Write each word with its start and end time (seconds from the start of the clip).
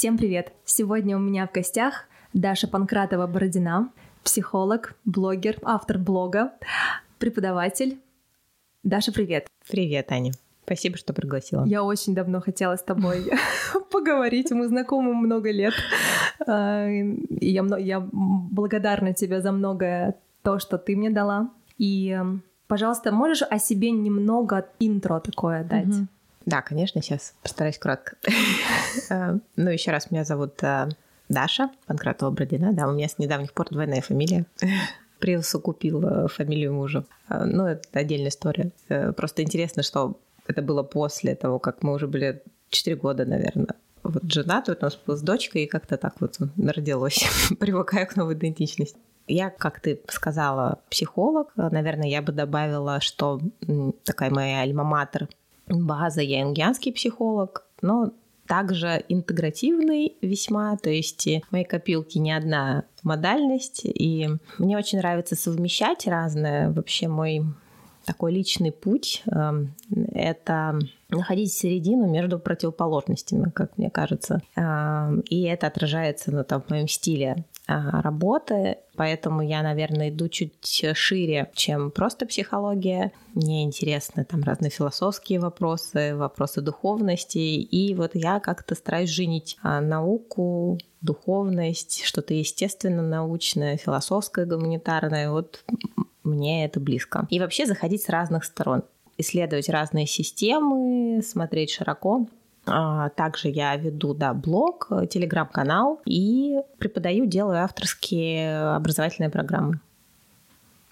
Всем 0.00 0.16
привет! 0.16 0.54
Сегодня 0.64 1.14
у 1.14 1.20
меня 1.20 1.46
в 1.46 1.52
гостях 1.52 2.06
Даша 2.32 2.66
Панкратова-Бородина, 2.66 3.90
психолог, 4.24 4.94
блогер, 5.04 5.58
автор 5.62 5.98
блога, 5.98 6.54
преподаватель. 7.18 8.00
Даша, 8.82 9.12
привет! 9.12 9.48
Привет, 9.68 10.10
Аня. 10.10 10.32
Спасибо, 10.64 10.96
что 10.96 11.12
пригласила. 11.12 11.66
Я 11.66 11.84
очень 11.84 12.14
давно 12.14 12.40
хотела 12.40 12.76
с 12.76 12.82
тобой 12.82 13.30
поговорить. 13.90 14.50
Мы 14.52 14.68
знакомы 14.68 15.12
много 15.12 15.50
лет. 15.50 15.74
А, 16.46 16.88
и 16.88 17.50
я, 17.50 17.62
я 17.76 18.00
благодарна 18.00 19.12
тебе 19.12 19.42
за 19.42 19.52
многое 19.52 20.16
то, 20.40 20.58
что 20.58 20.78
ты 20.78 20.96
мне 20.96 21.10
дала. 21.10 21.50
И, 21.76 22.18
пожалуйста, 22.68 23.12
можешь 23.12 23.42
о 23.42 23.58
себе 23.58 23.90
немного 23.90 24.66
интро 24.78 25.20
такое 25.20 25.62
дать? 25.62 25.94
Да, 26.46 26.62
конечно, 26.62 27.02
сейчас 27.02 27.34
постараюсь 27.42 27.78
кратко. 27.78 28.16
Э, 29.08 29.38
ну, 29.56 29.70
еще 29.70 29.92
раз, 29.92 30.10
меня 30.10 30.24
зовут 30.24 30.62
э, 30.62 30.88
Даша 31.28 31.70
Панкратова-Бродина. 31.86 32.72
Да, 32.72 32.88
у 32.88 32.92
меня 32.92 33.08
с 33.08 33.18
недавних 33.18 33.52
пор 33.52 33.68
двойная 33.70 34.00
фамилия. 34.00 34.46
Присукупила 35.20 36.28
фамилию 36.28 36.74
мужа. 36.74 37.04
Э, 37.28 37.44
ну, 37.44 37.66
это 37.66 37.82
отдельная 37.92 38.30
история. 38.30 38.72
Просто 39.16 39.42
интересно, 39.42 39.82
что 39.82 40.18
это 40.46 40.62
было 40.62 40.82
после 40.82 41.34
того, 41.34 41.58
как 41.58 41.82
мы 41.82 41.92
уже 41.94 42.08
были 42.08 42.42
4 42.70 42.96
года, 42.96 43.24
наверное, 43.24 43.74
вот 44.02 44.24
женаты, 44.24 44.72
вот 44.72 44.82
у 44.82 44.86
нас 44.86 44.98
с 45.06 45.22
дочкой, 45.22 45.64
и 45.64 45.66
как-то 45.66 45.96
так 45.96 46.14
вот 46.20 46.38
родилось, 46.56 47.24
привыкая 47.58 48.06
к 48.06 48.16
новой 48.16 48.34
идентичности. 48.34 48.98
Я, 49.28 49.50
как 49.50 49.80
ты 49.80 50.00
сказала, 50.08 50.80
психолог. 50.90 51.52
Наверное, 51.54 52.08
я 52.08 52.22
бы 52.22 52.32
добавила, 52.32 53.00
что 53.00 53.40
такая 54.04 54.30
моя 54.30 54.62
альма-матер 54.62 55.28
база, 55.70 56.20
я 56.20 56.42
ингианский 56.42 56.92
психолог, 56.92 57.64
но 57.82 58.12
также 58.46 59.04
интегративный 59.08 60.16
весьма, 60.22 60.76
то 60.76 60.90
есть 60.90 61.24
в 61.24 61.52
моей 61.52 61.64
копилке 61.64 62.18
не 62.18 62.32
одна 62.32 62.84
модальность, 63.04 63.82
и 63.84 64.28
мне 64.58 64.76
очень 64.76 64.98
нравится 64.98 65.36
совмещать 65.36 66.06
разное. 66.08 66.72
Вообще 66.72 67.06
мой 67.06 67.44
такой 68.04 68.32
личный 68.32 68.72
путь 68.72 69.22
эм,— 69.26 69.74
это 70.12 70.78
находить 71.08 71.52
середину 71.52 72.08
между 72.08 72.38
противоположностями, 72.38 73.50
как 73.50 73.76
мне 73.78 73.90
кажется. 73.90 74.42
Эм, 74.56 75.20
и 75.20 75.42
это 75.42 75.66
отражается 75.66 76.32
ну, 76.32 76.44
там, 76.44 76.62
в 76.62 76.70
моем 76.70 76.88
стиле 76.88 77.44
а, 77.66 78.02
работы, 78.02 78.78
поэтому 78.96 79.42
я, 79.42 79.62
наверное, 79.62 80.10
иду 80.10 80.28
чуть 80.28 80.84
шире, 80.94 81.50
чем 81.54 81.92
просто 81.92 82.26
психология. 82.26 83.12
Мне 83.34 83.62
интересны 83.62 84.24
там 84.24 84.42
разные 84.42 84.70
философские 84.70 85.38
вопросы, 85.38 86.16
вопросы 86.16 86.62
духовности, 86.62 87.38
и 87.38 87.94
вот 87.94 88.10
я 88.14 88.40
как-то 88.40 88.74
стараюсь 88.74 89.10
женить 89.10 89.56
а, 89.62 89.80
науку, 89.80 90.78
духовность, 91.00 92.02
что-то 92.02 92.34
естественно 92.34 93.02
научное, 93.02 93.76
философское, 93.76 94.46
гуманитарное. 94.46 95.30
Вот 95.30 95.64
мне 96.22 96.64
это 96.64 96.80
близко. 96.80 97.26
И 97.30 97.40
вообще 97.40 97.66
заходить 97.66 98.02
с 98.02 98.08
разных 98.08 98.44
сторон 98.44 98.82
исследовать 99.18 99.68
разные 99.68 100.06
системы, 100.06 101.22
смотреть 101.22 101.70
широко. 101.72 102.26
А, 102.66 103.10
также 103.10 103.48
я 103.48 103.76
веду 103.76 104.14
да, 104.14 104.34
блог, 104.34 104.88
телеграм-канал 105.10 106.00
и 106.04 106.58
преподаю, 106.78 107.26
делаю 107.26 107.62
авторские 107.62 108.74
образовательные 108.74 109.30
программы. 109.30 109.80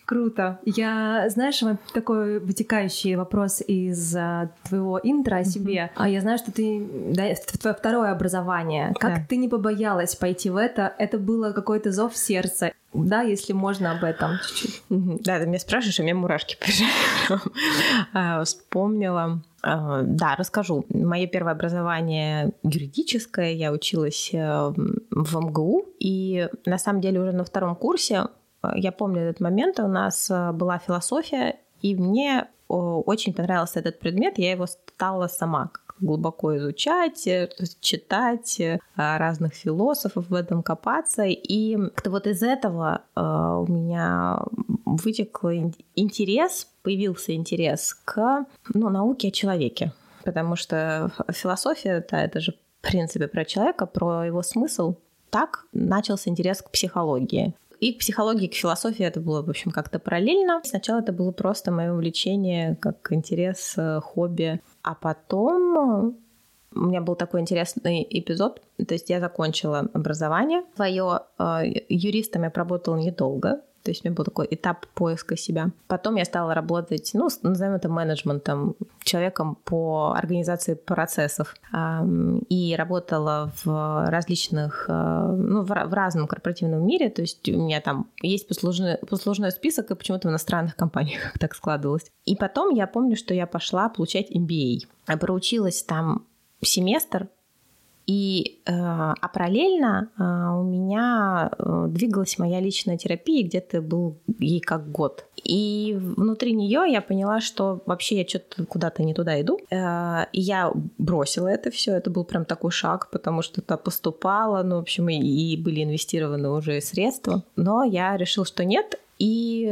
Круто. 0.09 0.59
Я, 0.65 1.27
знаешь, 1.29 1.63
такой 1.93 2.39
вытекающий 2.41 3.15
вопрос 3.17 3.61
из 3.61 4.17
а, 4.17 4.49
твоего 4.67 4.99
интро 5.03 5.37
о 5.37 5.45
себе. 5.45 5.75
Mm-hmm. 5.75 5.97
А 5.97 6.09
я 6.09 6.23
знаю, 6.23 6.39
что 6.39 6.51
ты, 6.51 6.83
да, 7.13 7.25
твое 7.61 7.77
второе 7.77 8.11
образование. 8.11 8.95
Как 8.99 9.17
да. 9.17 9.25
ты 9.29 9.37
не 9.37 9.51
побоялась 9.51 10.17
пойти 10.17 10.49
в 10.49 10.57
это? 10.57 10.95
Это 10.99 11.19
было 11.19 11.53
какой-то 11.53 11.93
зов 11.93 12.17
сердца. 12.17 12.73
Да, 12.95 13.21
если 13.21 13.53
можно 13.53 13.93
об 13.93 14.03
этом 14.03 14.39
чуть-чуть. 14.47 14.83
Mm-hmm. 14.89 15.21
Да, 15.25 15.41
ты 15.41 15.47
меня 15.47 15.59
спрашиваешь, 15.59 16.01
а 16.01 16.03
мне 16.03 16.15
мурашки 16.15 16.57
побежали. 16.59 18.45
Вспомнила. 18.45 19.43
Да, 19.63 20.37
расскажу. 20.39 20.87
Мое 20.89 21.27
первое 21.27 21.53
образование 21.53 22.53
юридическое. 22.63 23.53
Я 23.53 23.73
училась 23.73 24.31
э, 24.33 24.73
в 25.11 25.37
МГУ. 25.39 25.85
И 25.99 26.49
на 26.65 26.79
самом 26.79 27.03
деле 27.03 27.21
уже 27.21 27.33
на 27.33 27.45
втором 27.45 27.77
курсе 27.77 28.29
я 28.75 28.93
помню 28.93 29.23
этот 29.23 29.41
момент, 29.41 29.79
у 29.81 29.89
нас 29.89 30.31
э, 30.31 30.53
была 30.53 30.79
философия, 30.79 31.57
и 31.81 31.95
мне 31.95 32.49
очень 32.69 33.33
понравился 33.33 33.79
этот 33.79 33.99
предмет, 33.99 34.39
я 34.39 34.51
его 34.51 34.67
стала 34.67 35.27
сама 35.29 35.71
глубоко 36.01 36.57
изучать, 36.57 37.27
э, 37.27 37.49
читать 37.81 38.61
э, 38.61 38.79
разных 38.97 39.55
философов, 39.55 40.29
в 40.29 40.35
этом 40.35 40.63
копаться. 40.63 41.25
И 41.25 41.77
вот 42.05 42.27
из 42.27 42.43
этого 42.43 43.03
у 43.15 43.67
меня 43.71 44.43
вытекл 44.85 45.49
интерес, 45.95 46.69
появился 46.83 47.35
интерес 47.35 47.95
к 48.05 48.45
ну, 48.75 48.91
науке 48.91 49.29
о 49.29 49.33
человеке. 49.33 49.93
Потому 50.25 50.57
что 50.57 51.11
философия, 51.31 52.05
да, 52.11 52.23
это 52.23 52.41
же 52.41 52.53
в 52.53 52.83
принципе 52.83 53.29
про 53.29 53.45
человека, 53.45 53.87
про 53.87 54.25
его 54.25 54.43
смысл. 54.43 54.95
Так 55.31 55.67
начался 55.73 56.31
интерес 56.31 56.63
к 56.63 56.71
психологии. 56.71 57.55
И 57.81 57.93
к 57.93 57.99
психологии, 57.99 58.47
и 58.47 58.51
к 58.51 58.55
философии 58.55 59.05
это 59.05 59.21
было, 59.21 59.43
в 59.43 59.49
общем, 59.49 59.71
как-то 59.71 59.99
параллельно. 59.99 60.61
Сначала 60.65 61.01
это 61.01 61.13
было 61.13 61.31
просто 61.31 61.71
мое 61.71 61.93
увлечение, 61.93 62.77
как 62.77 63.13
интерес, 63.13 63.75
э, 63.77 64.01
хобби. 64.01 64.61
А 64.83 64.95
потом 64.95 66.19
у 66.75 66.81
меня 66.81 67.01
был 67.01 67.15
такой 67.15 67.41
интересный 67.41 68.07
эпизод. 68.09 68.63
То 68.87 68.95
есть 68.95 69.11
я 69.11 69.21
закончила 69.21 69.89
образование 69.93 70.63
свое. 70.75 71.21
Э, 71.39 71.63
юристом 71.89 72.43
я 72.43 72.51
проработала 72.51 72.97
недолго. 72.97 73.61
То 73.89 73.93
есть 73.93 74.05
у 74.05 74.09
меня 74.09 74.15
был 74.15 74.25
такой 74.25 74.47
этап 74.51 74.87
поиска 74.89 75.35
себя. 75.35 75.71
Потом 75.87 76.17
я 76.17 76.27
стала 76.27 76.53
работать, 76.53 77.13
ну, 77.15 77.31
назовем 77.41 77.73
это 77.73 77.89
менеджментом, 77.89 78.77
человеком 79.03 79.57
по 79.65 80.13
организации 80.15 80.75
процессов. 80.75 81.55
И 82.51 82.75
работала 82.77 83.51
в 83.65 84.11
различных, 84.11 84.85
э, 84.91 84.93
ну, 84.93 85.63
в 85.63 85.71
разном 85.71 86.27
корпоративном 86.27 86.87
мире. 86.87 87.09
То 87.09 87.23
есть 87.23 87.49
у 87.49 87.57
меня 87.57 87.81
там 87.81 88.11
есть 88.21 88.47
послужной, 88.47 88.99
послужной 88.99 89.53
список, 89.53 89.91
и 89.91 89.95
почему-то 89.95 90.29
в 90.29 90.31
иностранных 90.31 90.77
компаниях 90.77 91.33
так 91.41 91.55
складывалось. 91.55 92.11
И 92.27 92.37
потом 92.37 92.75
я 92.75 92.87
помню, 92.87 93.17
что 93.17 93.33
я 93.33 93.47
пошла 93.47 93.89
получать 93.89 94.31
MBA. 94.31 94.81
Проучилась 95.19 95.83
там 95.83 96.27
семестр, 96.61 97.29
и, 98.09 98.63
э, 98.65 98.73
а 98.73 99.29
параллельно 99.29 100.09
э, 100.17 100.23
у 100.59 100.63
меня 100.63 101.51
э, 101.59 101.87
двигалась 101.91 102.39
моя 102.39 102.59
личная 102.59 102.97
терапия, 102.97 103.45
где-то 103.45 103.83
был 103.83 104.17
ей 104.39 104.61
как 104.61 104.91
год. 104.91 105.27
И 105.45 105.95
внутри 106.01 106.55
нее 106.55 106.85
я 106.91 107.03
поняла, 107.03 107.41
что 107.41 107.83
вообще 107.85 108.23
я 108.23 108.27
что-то 108.27 108.65
куда-то 108.65 109.03
не 109.03 109.13
туда 109.13 109.39
иду. 109.41 109.59
И 109.71 110.41
я 110.41 110.73
бросила 110.97 111.49
это 111.49 111.71
все. 111.71 111.93
Это 111.93 112.09
был 112.11 112.25
прям 112.25 112.47
такой 112.47 112.71
шаг, 112.71 113.11
потому 113.11 113.43
что 113.43 113.61
это 113.61 113.77
поступало, 113.77 114.63
ну, 114.63 114.77
в 114.77 114.81
общем, 114.81 115.09
и 115.11 115.57
были 115.59 115.85
инвестированы 115.85 116.49
уже 116.49 116.81
средства. 116.81 117.45
Но 117.57 117.85
я 117.85 118.17
решила, 118.17 118.47
что 118.47 118.65
нет. 118.65 118.99
И 119.19 119.71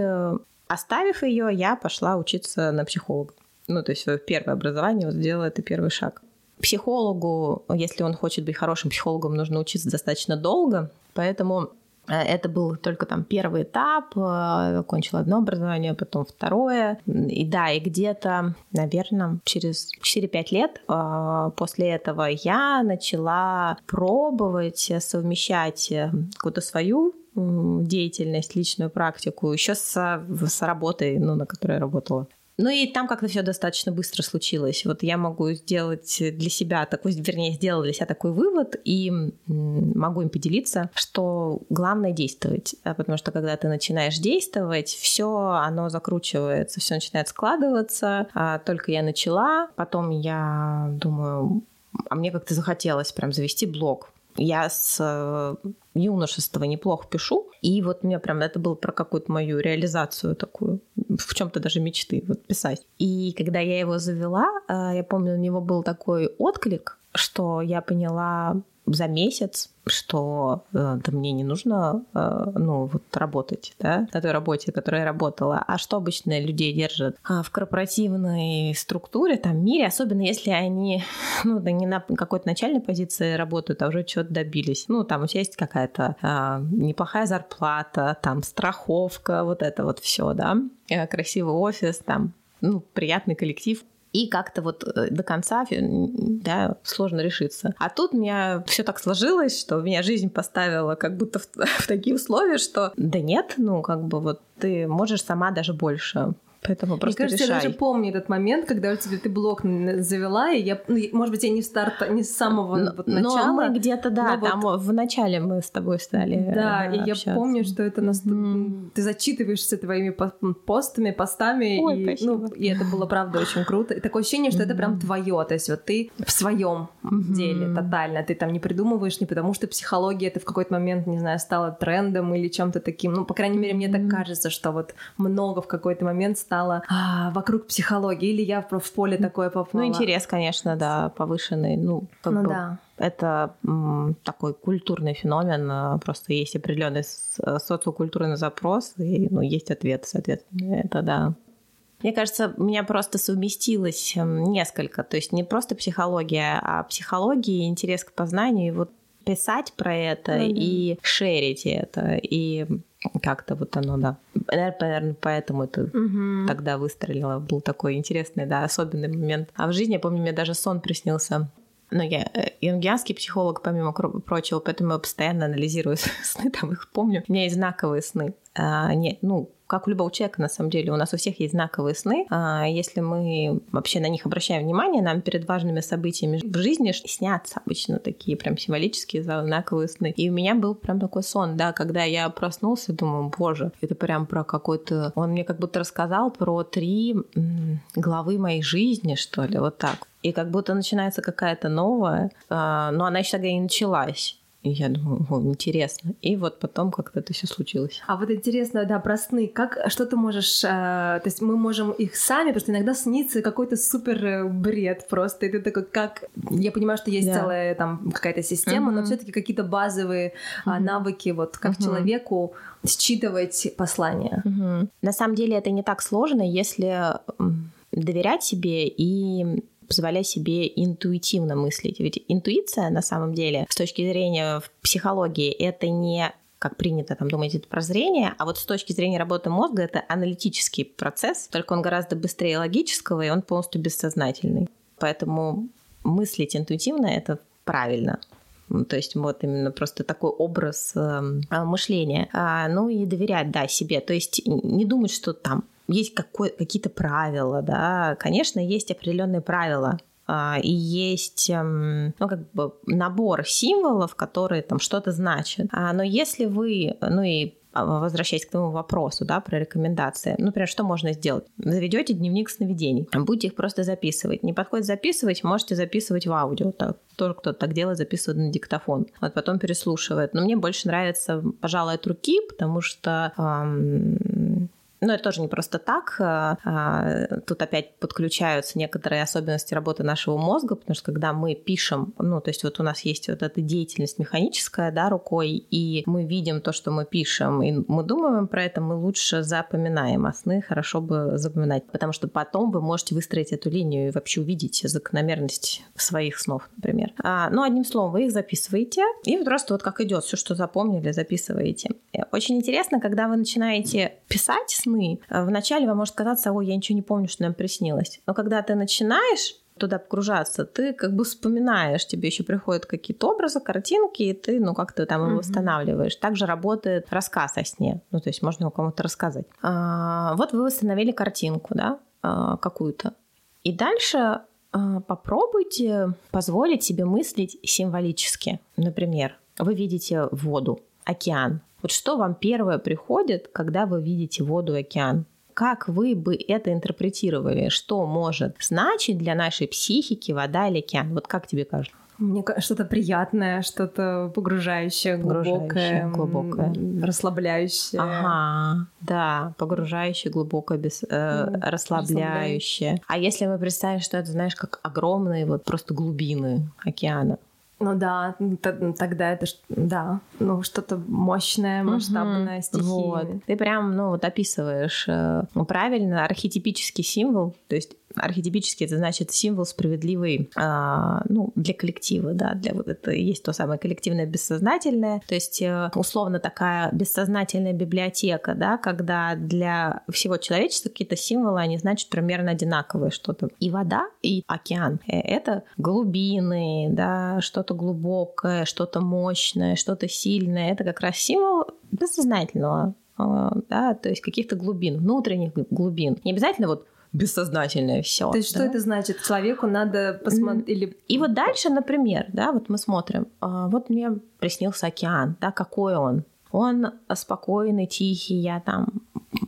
оставив 0.68 1.22
ее, 1.22 1.48
я 1.52 1.74
пошла 1.76 2.16
учиться 2.16 2.70
на 2.70 2.84
психолога. 2.84 3.32
Ну, 3.66 3.82
то 3.82 3.92
есть 3.92 4.02
свое 4.02 4.18
первое 4.18 4.54
образование 4.54 5.08
вот 5.08 5.16
сделала 5.16 5.44
это 5.44 5.62
первый 5.62 5.90
шаг. 5.90 6.22
Психологу, 6.60 7.64
если 7.74 8.02
он 8.02 8.14
хочет 8.14 8.44
быть 8.44 8.56
хорошим 8.56 8.90
психологом, 8.90 9.34
нужно 9.34 9.60
учиться 9.60 9.90
достаточно 9.90 10.36
долго, 10.36 10.90
поэтому 11.12 11.70
э, 12.08 12.14
это 12.14 12.48
был 12.48 12.76
только 12.76 13.04
там 13.04 13.24
первый 13.24 13.64
этап, 13.64 14.16
э, 14.16 14.78
окончила 14.78 15.20
одно 15.20 15.38
образование, 15.38 15.92
потом 15.94 16.24
второе. 16.24 16.98
И 17.06 17.44
да, 17.44 17.70
и 17.70 17.78
где-то, 17.78 18.54
наверное, 18.72 19.38
через 19.44 19.92
4-5 20.02 20.46
лет 20.50 20.80
э, 20.88 21.50
после 21.56 21.90
этого 21.90 22.22
я 22.24 22.82
начала 22.82 23.76
пробовать 23.86 24.92
совмещать 25.00 25.92
какую-то 26.36 26.62
свою 26.62 27.14
деятельность, 27.34 28.56
личную 28.56 28.90
практику 28.90 29.52
еще 29.52 29.74
с, 29.74 29.92
с 29.92 30.62
работой, 30.62 31.18
ну, 31.18 31.34
на 31.34 31.44
которой 31.44 31.72
я 31.72 31.80
работала. 31.80 32.26
Ну 32.58 32.70
и 32.70 32.86
там 32.86 33.06
как-то 33.06 33.28
все 33.28 33.42
достаточно 33.42 33.92
быстро 33.92 34.22
случилось. 34.22 34.86
Вот 34.86 35.02
я 35.02 35.18
могу 35.18 35.50
сделать 35.52 36.16
для 36.18 36.48
себя 36.48 36.86
такой, 36.86 37.12
вернее, 37.12 37.52
сделала 37.52 37.84
для 37.84 37.92
себя 37.92 38.06
такой 38.06 38.32
вывод 38.32 38.76
и 38.82 39.12
могу 39.46 40.22
им 40.22 40.30
поделиться, 40.30 40.90
что 40.94 41.60
главное 41.68 42.12
действовать, 42.12 42.74
а 42.82 42.94
потому 42.94 43.18
что 43.18 43.30
когда 43.30 43.56
ты 43.58 43.68
начинаешь 43.68 44.18
действовать, 44.18 44.88
все 44.88 45.28
оно 45.62 45.90
закручивается, 45.90 46.80
все 46.80 46.94
начинает 46.94 47.28
складываться. 47.28 48.28
А 48.32 48.58
только 48.60 48.90
я 48.90 49.02
начала, 49.02 49.68
потом 49.76 50.08
я 50.08 50.88
думаю, 50.92 51.62
а 52.08 52.14
мне 52.14 52.30
как-то 52.30 52.54
захотелось 52.54 53.12
прям 53.12 53.32
завести 53.32 53.66
блог. 53.66 54.10
Я 54.36 54.68
с 54.68 54.98
э, 55.00 55.70
юношества 55.94 56.64
неплохо 56.64 57.08
пишу, 57.08 57.50
и 57.62 57.82
вот 57.82 58.04
мне 58.04 58.18
прям 58.18 58.40
это 58.40 58.58
было 58.58 58.74
про 58.74 58.92
какую-то 58.92 59.32
мою 59.32 59.58
реализацию 59.58 60.36
такую, 60.36 60.80
в 61.08 61.34
чем-то 61.34 61.60
даже 61.60 61.80
мечты, 61.80 62.24
вот 62.26 62.46
писать. 62.46 62.86
И 62.98 63.32
когда 63.36 63.60
я 63.60 63.78
его 63.78 63.98
завела, 63.98 64.46
э, 64.68 64.96
я 64.96 65.04
помню, 65.04 65.34
у 65.34 65.38
него 65.38 65.60
был 65.60 65.82
такой 65.82 66.26
отклик, 66.38 66.98
что 67.14 67.60
я 67.60 67.80
поняла, 67.80 68.62
за 68.86 69.08
месяц, 69.08 69.70
что 69.86 70.64
э, 70.72 70.98
да 71.04 71.12
мне 71.12 71.32
не 71.32 71.44
нужно 71.44 72.04
э, 72.14 72.52
ну, 72.54 72.86
вот 72.86 73.02
работать 73.16 73.74
да, 73.78 74.08
на 74.12 74.20
той 74.20 74.30
работе, 74.32 74.72
которой 74.72 75.00
я 75.00 75.04
работала. 75.04 75.62
А 75.66 75.78
что 75.78 75.96
обычно 75.96 76.40
людей 76.40 76.72
держат 76.72 77.16
а, 77.24 77.42
в 77.42 77.50
корпоративной 77.50 78.74
структуре, 78.76 79.36
там, 79.36 79.64
мире, 79.64 79.86
особенно 79.86 80.22
если 80.22 80.50
они 80.50 81.04
ну, 81.44 81.60
да, 81.60 81.70
не 81.70 81.86
на 81.86 82.00
какой-то 82.00 82.46
начальной 82.48 82.80
позиции 82.80 83.34
работают, 83.34 83.82
а 83.82 83.88
уже 83.88 84.04
чего-то 84.04 84.32
добились. 84.32 84.86
Ну, 84.88 85.04
там 85.04 85.22
у 85.22 85.26
тебя 85.26 85.40
есть 85.40 85.56
какая-то 85.56 86.16
а, 86.22 86.60
неплохая 86.70 87.26
зарплата, 87.26 88.16
там 88.22 88.42
страховка, 88.42 89.44
вот 89.44 89.62
это 89.62 89.84
вот 89.84 89.98
все, 89.98 90.32
да, 90.32 90.56
э, 90.88 91.06
красивый 91.06 91.54
офис, 91.54 91.98
там 91.98 92.32
ну, 92.60 92.80
приятный 92.94 93.34
коллектив 93.34 93.84
и 94.16 94.28
как-то 94.28 94.62
вот 94.62 94.84
э, 94.84 95.10
до 95.10 95.22
конца 95.22 95.66
да, 95.70 96.76
сложно 96.82 97.20
решиться. 97.20 97.74
А 97.78 97.90
тут 97.90 98.14
у 98.14 98.18
меня 98.18 98.64
все 98.66 98.82
так 98.82 98.98
сложилось, 98.98 99.60
что 99.60 99.80
меня 99.80 100.02
жизнь 100.02 100.30
поставила 100.30 100.94
как 100.94 101.16
будто 101.16 101.38
в, 101.38 101.48
в 101.56 101.86
такие 101.86 102.16
условия, 102.16 102.58
что 102.58 102.92
да 102.96 103.20
нет, 103.20 103.54
ну 103.58 103.82
как 103.82 104.04
бы 104.04 104.20
вот 104.20 104.40
ты 104.58 104.86
можешь 104.86 105.22
сама 105.22 105.50
даже 105.50 105.74
больше. 105.74 106.34
Поэтому 106.66 106.98
просто 106.98 107.22
Мне 107.22 107.28
кажется, 107.28 107.44
решай. 107.44 107.56
я 107.56 107.62
даже 107.62 107.74
помню 107.74 108.10
этот 108.10 108.28
момент, 108.28 108.66
когда 108.66 108.92
у 108.92 108.96
тебя 108.96 109.18
ты 109.18 109.28
блог 109.28 109.62
завела, 109.62 110.50
и 110.50 110.62
я, 110.62 110.80
ну, 110.88 110.98
может 111.12 111.32
быть, 111.32 111.44
я 111.44 111.50
не 111.50 111.62
старта, 111.62 112.08
не 112.08 112.22
с 112.22 112.36
самого 112.36 112.76
но, 112.76 112.92
вот 112.96 113.06
начала. 113.06 113.46
Но 113.46 113.52
мы 113.52 113.78
где-то, 113.78 114.10
да, 114.10 114.36
там 114.36 114.60
вот... 114.60 114.80
в 114.80 114.92
начале 114.92 115.40
мы 115.40 115.62
с 115.62 115.70
тобой 115.70 115.98
стали 115.98 116.52
Да, 116.54 116.86
и 116.86 116.98
общаться. 116.98 117.30
я 117.30 117.36
помню, 117.36 117.64
что 117.64 117.82
это 117.82 118.02
нас... 118.02 118.24
Mm. 118.24 118.90
Ты 118.94 119.02
зачитываешься 119.02 119.76
твоими 119.76 120.10
постами, 120.10 121.10
постами, 121.10 121.78
Ой, 121.80 122.14
и, 122.14 122.24
ну, 122.24 122.46
и 122.48 122.68
это 122.68 122.84
было, 122.84 123.06
правда, 123.06 123.40
очень 123.40 123.64
круто. 123.64 123.94
И 123.94 124.00
такое 124.00 124.22
ощущение, 124.22 124.50
что 124.50 124.62
mm-hmm. 124.62 124.66
это 124.66 124.74
прям 124.74 124.98
твое, 124.98 125.44
то 125.48 125.54
есть 125.54 125.68
вот 125.68 125.84
ты 125.84 126.10
в 126.24 126.30
своем 126.30 126.88
mm-hmm. 127.02 127.32
деле 127.32 127.74
тотально, 127.74 128.22
ты 128.22 128.34
там 128.34 128.52
не 128.52 128.60
придумываешь 128.60 129.20
не 129.20 129.26
потому, 129.26 129.54
что 129.54 129.66
психология 129.66 130.28
это 130.28 130.40
в 130.40 130.44
какой-то 130.44 130.72
момент, 130.72 131.06
не 131.06 131.18
знаю, 131.18 131.38
стала 131.38 131.70
трендом 131.70 132.34
или 132.34 132.48
чем-то 132.48 132.80
таким, 132.80 133.12
ну, 133.12 133.24
по 133.24 133.34
крайней 133.34 133.58
мере, 133.58 133.74
мне 133.74 133.88
так 133.88 134.08
кажется, 134.08 134.50
что 134.50 134.72
вот 134.72 134.94
много 135.18 135.62
в 135.62 135.66
какой-то 135.66 136.04
момент 136.04 136.38
стало 136.38 136.55
стала 136.56 136.82
а, 136.88 137.30
вокруг 137.30 137.66
психологии, 137.66 138.30
или 138.30 138.42
я 138.42 138.60
в 138.62 138.92
поле 138.92 139.16
такое 139.16 139.50
попала? 139.50 139.82
Ну, 139.82 139.88
интерес, 139.88 140.26
конечно, 140.26 140.76
да, 140.76 141.10
повышенный. 141.10 141.76
Ну, 141.76 142.04
как 142.22 142.32
ну 142.32 142.42
бы 142.42 142.48
да. 142.48 142.78
Это 142.98 143.54
м, 143.66 144.16
такой 144.22 144.54
культурный 144.54 145.12
феномен, 145.12 145.70
а, 145.70 145.98
просто 145.98 146.32
есть 146.32 146.56
определенный 146.56 147.04
социокультурный 147.04 148.36
запрос, 148.36 148.94
и 148.96 149.28
ну, 149.30 149.42
есть 149.42 149.70
ответ, 149.70 150.04
соответственно, 150.06 150.76
это 150.76 151.02
да. 151.02 151.34
Мне 152.02 152.12
кажется, 152.12 152.54
у 152.56 152.64
меня 152.64 152.84
просто 152.84 153.18
совместилось 153.18 154.14
несколько, 154.16 155.02
то 155.02 155.16
есть 155.16 155.32
не 155.32 155.44
просто 155.44 155.74
психология, 155.74 156.58
а 156.62 156.82
психология, 156.84 157.66
интерес 157.68 158.04
к 158.04 158.12
познанию, 158.12 158.68
и 158.68 158.76
вот 158.76 158.90
писать 159.26 159.72
про 159.76 159.94
это 159.94 160.32
mm-hmm. 160.32 160.52
и 160.54 160.98
шерить 161.02 161.66
это, 161.66 162.14
и 162.14 162.64
как-то 163.22 163.56
вот 163.56 163.76
оно, 163.76 163.96
да. 163.98 164.16
Наверное, 164.50 165.14
поэтому 165.20 165.64
это 165.64 165.82
угу. 165.82 166.46
тогда 166.46 166.78
выстрелило. 166.78 167.38
Был 167.38 167.60
такой 167.60 167.94
интересный, 167.94 168.46
да, 168.46 168.64
особенный 168.64 169.08
момент. 169.08 169.50
А 169.54 169.66
в 169.66 169.72
жизни, 169.72 169.94
я 169.94 170.00
помню, 170.00 170.22
мне 170.22 170.32
даже 170.32 170.54
сон 170.54 170.80
приснился. 170.80 171.50
Но 171.90 172.02
я 172.02 172.28
э, 172.34 172.50
юнгианский 172.60 173.14
психолог, 173.14 173.62
помимо 173.62 173.92
прочего, 173.92 174.58
поэтому 174.58 174.92
я 174.92 174.98
постоянно 174.98 175.44
анализирую 175.44 175.96
сны, 176.24 176.50
там 176.50 176.72
их 176.72 176.90
помню. 176.92 177.22
У 177.28 177.32
меня 177.32 177.44
есть 177.44 177.56
знаковые 177.56 178.02
сны. 178.02 178.34
А, 178.54 178.92
не, 178.94 179.18
ну, 179.22 179.50
как 179.66 179.86
у 179.86 179.90
любого 179.90 180.10
человека, 180.10 180.40
на 180.40 180.48
самом 180.48 180.70
деле, 180.70 180.92
у 180.92 180.96
нас 180.96 181.12
у 181.12 181.16
всех 181.16 181.40
есть 181.40 181.52
знаковые 181.52 181.94
сны. 181.94 182.26
А 182.30 182.66
если 182.66 183.00
мы 183.00 183.60
вообще 183.72 184.00
на 184.00 184.08
них 184.08 184.26
обращаем 184.26 184.62
внимание, 184.64 185.02
нам 185.02 185.20
перед 185.20 185.46
важными 185.46 185.80
событиями 185.80 186.40
в 186.42 186.56
жизни 186.58 186.92
снятся 186.92 187.60
обычно 187.64 187.98
такие 187.98 188.36
прям 188.36 188.56
символические 188.56 189.22
знаковые 189.22 189.88
сны. 189.88 190.14
И 190.16 190.30
у 190.30 190.32
меня 190.32 190.54
был 190.54 190.74
прям 190.74 191.00
такой 191.00 191.22
сон, 191.22 191.56
да, 191.56 191.72
когда 191.72 192.04
я 192.04 192.28
проснулся, 192.30 192.92
думаю, 192.92 193.32
боже, 193.36 193.72
это 193.80 193.94
прям 193.94 194.26
про 194.26 194.44
какой-то... 194.44 195.12
Он 195.14 195.30
мне 195.30 195.44
как 195.44 195.58
будто 195.58 195.80
рассказал 195.80 196.30
про 196.30 196.62
три 196.62 197.16
главы 197.94 198.38
моей 198.38 198.62
жизни, 198.62 199.14
что 199.14 199.44
ли, 199.44 199.58
вот 199.58 199.78
так. 199.78 200.06
И 200.22 200.32
как 200.32 200.50
будто 200.50 200.74
начинается 200.74 201.22
какая-то 201.22 201.68
новая, 201.68 202.30
а, 202.48 202.90
но 202.90 203.04
она 203.04 203.20
еще 203.20 203.32
тогда 203.32 203.48
и 203.48 203.60
началась. 203.60 204.38
И 204.66 204.70
я 204.70 204.88
думаю, 204.88 205.24
о, 205.30 205.40
интересно. 205.42 206.14
И 206.22 206.36
вот 206.36 206.58
потом 206.58 206.90
как-то 206.90 207.20
это 207.20 207.32
все 207.32 207.46
случилось. 207.46 208.02
А 208.08 208.16
вот 208.16 208.30
интересно, 208.32 208.84
да, 208.84 208.98
про 208.98 209.16
сны. 209.16 209.46
Как, 209.46 209.78
что 209.86 210.06
ты 210.06 210.16
можешь... 210.16 210.64
Э, 210.64 211.20
то 211.22 211.26
есть 211.26 211.40
мы 211.40 211.56
можем 211.56 211.92
их 211.92 212.16
сами, 212.16 212.48
потому 212.48 212.60
что 212.60 212.72
иногда 212.72 212.94
снится 212.94 213.42
какой-то 213.42 213.76
супер 213.76 214.24
э, 214.24 214.44
бред 214.44 215.06
просто. 215.08 215.46
И 215.46 215.50
ты 215.50 215.60
такой, 215.60 215.84
как... 215.84 216.24
Я 216.50 216.72
понимаю, 216.72 216.98
что 216.98 217.12
есть 217.12 217.28
да. 217.28 217.40
целая 217.40 217.76
там 217.76 218.10
какая-то 218.10 218.42
система, 218.42 218.88
угу. 218.88 218.96
но 218.96 219.04
все 219.04 219.16
таки 219.16 219.30
какие-то 219.30 219.62
базовые 219.62 220.32
угу. 220.66 220.74
навыки, 220.80 221.28
вот 221.28 221.58
как 221.58 221.72
угу. 221.72 221.84
человеку 221.84 222.54
считывать 222.84 223.72
послание. 223.76 224.42
Угу. 224.44 224.88
На 225.02 225.12
самом 225.12 225.36
деле 225.36 225.56
это 225.56 225.70
не 225.70 225.84
так 225.84 226.02
сложно, 226.02 226.42
если 226.42 227.20
доверять 227.92 228.42
себе 228.42 228.88
и 228.88 229.62
позволять 229.86 230.26
себе 230.26 230.66
интуитивно 230.66 231.56
мыслить. 231.56 232.00
Ведь 232.00 232.24
интуиция 232.28 232.90
на 232.90 233.02
самом 233.02 233.34
деле 233.34 233.66
с 233.68 233.76
точки 233.76 234.06
зрения 234.08 234.62
психологии 234.82 235.50
это 235.50 235.88
не 235.88 236.32
как 236.58 236.76
принято 236.76 237.14
там 237.14 237.30
думать, 237.30 237.54
это 237.54 237.68
прозрение, 237.68 238.34
а 238.38 238.46
вот 238.46 238.58
с 238.58 238.64
точки 238.64 238.92
зрения 238.92 239.18
работы 239.18 239.50
мозга 239.50 239.82
это 239.82 240.02
аналитический 240.08 240.86
процесс, 240.86 241.48
только 241.48 241.74
он 241.74 241.82
гораздо 241.82 242.16
быстрее 242.16 242.58
логического, 242.58 243.20
и 243.20 243.28
он 243.28 243.42
полностью 243.42 243.80
бессознательный. 243.80 244.68
Поэтому 244.98 245.68
мыслить 246.02 246.56
интуитивно— 246.56 247.06
это 247.08 247.40
правильно. 247.64 248.20
То 248.88 248.96
есть 248.96 249.14
вот 249.14 249.44
именно 249.44 249.70
просто 249.70 250.02
такой 250.02 250.30
образ 250.30 250.92
э, 250.96 251.20
мышления. 251.64 252.28
А, 252.32 252.68
ну 252.68 252.88
и 252.88 253.04
доверять, 253.04 253.50
да, 253.52 253.68
себе. 253.68 254.00
То 254.00 254.12
есть 254.12 254.42
не 254.44 254.84
думать, 254.84 255.12
что 255.12 255.32
там 255.32 255.64
есть 255.88 256.14
какие-то 256.14 256.90
правила, 256.90 257.62
да, 257.62 258.16
конечно, 258.18 258.60
есть 258.60 258.90
определенные 258.90 259.40
правила, 259.40 259.98
а, 260.26 260.58
и 260.60 260.70
есть 260.70 261.48
эм, 261.50 262.14
ну, 262.18 262.28
как 262.28 262.50
бы 262.52 262.74
набор 262.86 263.46
символов, 263.46 264.16
которые 264.16 264.62
там 264.62 264.80
что-то 264.80 265.12
значат. 265.12 265.68
А, 265.70 265.92
но 265.92 266.02
если 266.02 266.46
вы, 266.46 266.96
ну 267.00 267.22
и 267.22 267.54
а, 267.76 267.84
возвращаясь 268.00 268.46
к 268.46 268.50
твоему 268.50 268.70
вопросу, 268.70 269.24
да, 269.24 269.40
про 269.40 269.58
рекомендации. 269.58 270.34
Ну, 270.38 270.46
например, 270.46 270.66
что 270.66 270.82
можно 270.82 271.12
сделать? 271.12 271.44
Заведете 271.58 272.14
дневник 272.14 272.48
сновидений, 272.48 273.06
будете 273.12 273.48
их 273.48 273.54
просто 273.54 273.82
записывать. 273.82 274.42
Не 274.42 274.54
подходит 274.54 274.86
записывать, 274.86 275.44
можете 275.44 275.76
записывать 275.76 276.26
в 276.26 276.32
аудио. 276.32 276.72
Так, 276.72 276.96
тоже 277.16 277.34
кто-то 277.34 277.58
так 277.58 277.74
делает, 277.74 277.98
записывает 277.98 278.38
на 278.38 278.50
диктофон. 278.50 279.06
Вот 279.20 279.34
потом 279.34 279.58
переслушивает. 279.58 280.32
Но 280.32 280.42
мне 280.42 280.56
больше 280.56 280.88
нравится, 280.88 281.42
пожалуй, 281.60 281.94
от 281.94 282.06
руки, 282.06 282.40
потому 282.48 282.80
что 282.80 283.32
эм, 283.36 284.16
но 285.00 285.14
это 285.14 285.24
тоже 285.24 285.40
не 285.40 285.48
просто 285.48 285.78
так. 285.78 286.16
А, 286.18 286.56
тут 287.46 287.60
опять 287.62 287.96
подключаются 287.98 288.78
некоторые 288.78 289.22
особенности 289.22 289.74
работы 289.74 290.02
нашего 290.02 290.36
мозга, 290.36 290.74
потому 290.74 290.94
что 290.94 291.04
когда 291.12 291.32
мы 291.32 291.54
пишем, 291.54 292.14
ну, 292.18 292.40
то 292.40 292.50
есть 292.50 292.64
вот 292.64 292.80
у 292.80 292.82
нас 292.82 293.00
есть 293.02 293.28
вот 293.28 293.42
эта 293.42 293.60
деятельность 293.60 294.18
механическая, 294.18 294.90
да, 294.90 295.08
рукой, 295.08 295.50
и 295.50 296.02
мы 296.06 296.24
видим 296.24 296.60
то, 296.60 296.72
что 296.72 296.90
мы 296.90 297.04
пишем, 297.04 297.62
и 297.62 297.72
мы 297.86 298.02
думаем 298.02 298.48
про 298.48 298.64
это, 298.64 298.80
мы 298.80 298.96
лучше 298.96 299.42
запоминаем, 299.42 300.26
а 300.26 300.32
сны 300.32 300.62
хорошо 300.62 301.00
бы 301.00 301.32
запоминать, 301.36 301.86
потому 301.86 302.12
что 302.12 302.28
потом 302.28 302.70
вы 302.70 302.80
можете 302.80 303.14
выстроить 303.14 303.52
эту 303.52 303.70
линию 303.70 304.08
и 304.08 304.10
вообще 304.10 304.40
увидеть 304.40 304.82
закономерность 304.84 305.82
своих 305.94 306.38
снов, 306.38 306.68
например. 306.76 307.12
А, 307.22 307.50
ну, 307.50 307.62
одним 307.62 307.84
словом, 307.84 308.12
вы 308.12 308.26
их 308.26 308.32
записываете, 308.32 309.02
и 309.24 309.36
просто 309.44 309.74
вот 309.74 309.82
как 309.82 310.00
идет, 310.00 310.24
все, 310.24 310.36
что 310.36 310.54
запомнили, 310.54 311.10
записываете. 311.12 311.90
Очень 312.32 312.56
интересно, 312.56 313.00
когда 313.00 313.28
вы 313.28 313.36
начинаете 313.36 314.14
писать 314.28 314.85
сны, 314.86 315.20
э, 315.28 315.44
вначале 315.44 315.86
вам 315.86 315.98
может 315.98 316.14
казаться, 316.14 316.52
ой, 316.52 316.66
я 316.66 316.76
ничего 316.76 316.96
не 316.96 317.02
помню, 317.02 317.28
что 317.28 317.42
нам 317.42 317.54
приснилось. 317.54 318.20
Но 318.26 318.34
когда 318.34 318.62
ты 318.62 318.74
начинаешь 318.74 319.56
туда 319.78 319.98
погружаться, 319.98 320.64
ты 320.64 320.92
как 320.92 321.14
бы 321.14 321.24
вспоминаешь, 321.24 322.06
тебе 322.06 322.28
еще 322.28 322.44
приходят 322.44 322.86
какие-то 322.86 323.28
образы, 323.28 323.60
картинки, 323.60 324.22
и 324.22 324.32
ты, 324.32 324.60
ну, 324.60 324.74
как-то 324.74 325.06
там 325.06 325.26
его 325.26 325.38
восстанавливаешь. 325.38 326.16
Также 326.16 326.46
работает 326.46 327.06
рассказ 327.10 327.56
о 327.56 327.64
сне, 327.64 328.00
ну, 328.10 328.20
то 328.20 328.30
есть 328.30 328.42
можно 328.42 328.64
его 328.64 328.70
кому-то 328.70 329.02
рассказать. 329.02 329.46
А, 329.62 330.34
вот 330.36 330.52
вы 330.52 330.64
восстановили 330.64 331.12
картинку, 331.12 331.74
да, 331.74 331.98
а, 332.22 332.56
какую-то. 332.56 333.14
И 333.64 333.72
дальше 333.72 334.40
а, 334.72 335.00
попробуйте 335.00 336.12
позволить 336.30 336.82
себе 336.82 337.04
мыслить 337.04 337.58
символически. 337.62 338.60
Например, 338.76 339.36
вы 339.58 339.74
видите 339.74 340.28
воду, 340.30 340.80
океан. 341.04 341.60
Вот 341.86 341.92
что 341.92 342.16
вам 342.16 342.34
первое 342.34 342.78
приходит, 342.78 343.46
когда 343.52 343.86
вы 343.86 344.02
видите 344.02 344.42
воду 344.42 344.74
и 344.74 344.80
океан? 344.80 345.24
Как 345.54 345.86
вы 345.86 346.16
бы 346.16 346.34
это 346.34 346.72
интерпретировали? 346.72 347.68
Что 347.68 348.04
может 348.06 348.56
значить 348.58 349.18
для 349.18 349.36
нашей 349.36 349.68
психики 349.68 350.32
вода 350.32 350.66
или 350.66 350.80
океан? 350.80 351.14
Вот 351.14 351.28
как 351.28 351.46
тебе 351.46 351.64
кажется? 351.64 351.96
Мне 352.18 352.42
кажется, 352.42 352.64
что-то 352.64 352.86
приятное, 352.86 353.62
что-то 353.62 354.32
погружающее, 354.34 355.16
глубокое, 355.16 356.10
глубокое, 356.10 356.74
расслабляющее. 357.00 358.02
Ага, 358.02 358.88
да, 359.00 359.54
погружающее, 359.56 360.32
глубокое, 360.32 360.78
без, 360.78 361.04
э, 361.08 361.46
ну, 361.52 361.60
расслабляющее. 361.62 363.00
А 363.06 363.16
если 363.16 363.46
мы 363.46 363.58
представим, 363.58 364.00
что 364.00 364.16
это, 364.16 364.32
знаешь, 364.32 364.56
как 364.56 364.80
огромные 364.82 365.46
вот 365.46 365.62
просто 365.62 365.94
глубины 365.94 366.68
океана, 366.84 367.38
Ну 367.78 367.94
да, 367.94 368.36
тогда 368.98 369.32
это 369.32 369.46
да, 369.68 370.20
ну 370.38 370.62
что-то 370.62 370.96
мощное, 370.96 371.82
масштабное, 371.82 372.56
угу, 372.56 372.62
стихийное. 372.62 373.24
Вот. 373.24 373.44
Ты 373.44 373.56
прям, 373.56 373.94
ну 373.94 374.08
вот 374.08 374.24
описываешь 374.24 375.06
э, 375.08 375.42
правильно 375.68 376.24
архетипический 376.24 377.04
символ, 377.04 377.54
то 377.68 377.76
есть 377.76 377.96
архетипически 378.16 378.84
это 378.84 378.96
значит 378.96 379.30
символ 379.30 379.64
справедливый 379.64 380.50
а, 380.56 381.22
ну, 381.28 381.52
для 381.54 381.74
коллектива, 381.74 382.32
да, 382.32 382.54
для 382.54 382.74
вот 382.74 382.88
это 382.88 383.10
есть 383.10 383.42
то 383.42 383.52
самое 383.52 383.78
коллективное 383.78 384.26
бессознательное, 384.26 385.22
то 385.26 385.34
есть 385.34 385.60
э, 385.62 385.90
условно 385.94 386.38
такая 386.38 386.90
бессознательная 386.92 387.72
библиотека, 387.72 388.54
да, 388.54 388.78
когда 388.78 389.34
для 389.34 390.02
всего 390.10 390.36
человечества 390.36 390.88
какие-то 390.88 391.16
символы, 391.16 391.60
они 391.60 391.78
значат 391.78 392.08
примерно 392.10 392.52
одинаковые 392.52 393.10
что-то. 393.10 393.48
И 393.60 393.70
вода, 393.70 394.06
и 394.22 394.42
океан— 394.46 395.00
это 395.06 395.64
глубины, 395.76 396.88
да, 396.90 397.40
что-то 397.40 397.74
глубокое, 397.74 398.64
что-то 398.64 399.00
мощное, 399.00 399.76
что-то 399.76 400.08
сильное. 400.08 400.72
Это 400.72 400.84
как 400.84 401.00
раз 401.00 401.16
символ 401.16 401.64
бессознательного 401.92 402.94
а, 403.18 403.52
да, 403.68 403.94
то 403.94 404.10
есть 404.10 404.20
каких-то 404.20 404.56
глубин, 404.56 404.98
внутренних 404.98 405.52
глубин. 405.70 406.18
Не 406.24 406.32
обязательно 406.32 406.68
вот 406.68 406.86
бессознательное 407.12 408.02
все. 408.02 408.30
То 408.30 408.36
есть 408.36 408.54
да? 408.54 408.60
что 408.60 408.68
это 408.68 408.80
значит? 408.80 409.22
Человеку 409.22 409.66
надо 409.66 410.20
посмотреть 410.24 410.68
или... 410.68 410.96
И 411.08 411.18
вот 411.18 411.34
дальше, 411.34 411.70
например, 411.70 412.26
да, 412.32 412.52
вот 412.52 412.68
мы 412.68 412.78
смотрим, 412.78 413.26
а, 413.40 413.68
вот 413.68 413.90
мне 413.90 414.12
приснился 414.38 414.86
океан, 414.86 415.36
да, 415.40 415.50
какой 415.50 415.96
он? 415.96 416.24
Он 416.52 416.92
спокойный, 417.14 417.86
тихий, 417.86 418.36
я 418.36 418.60
там 418.60 418.88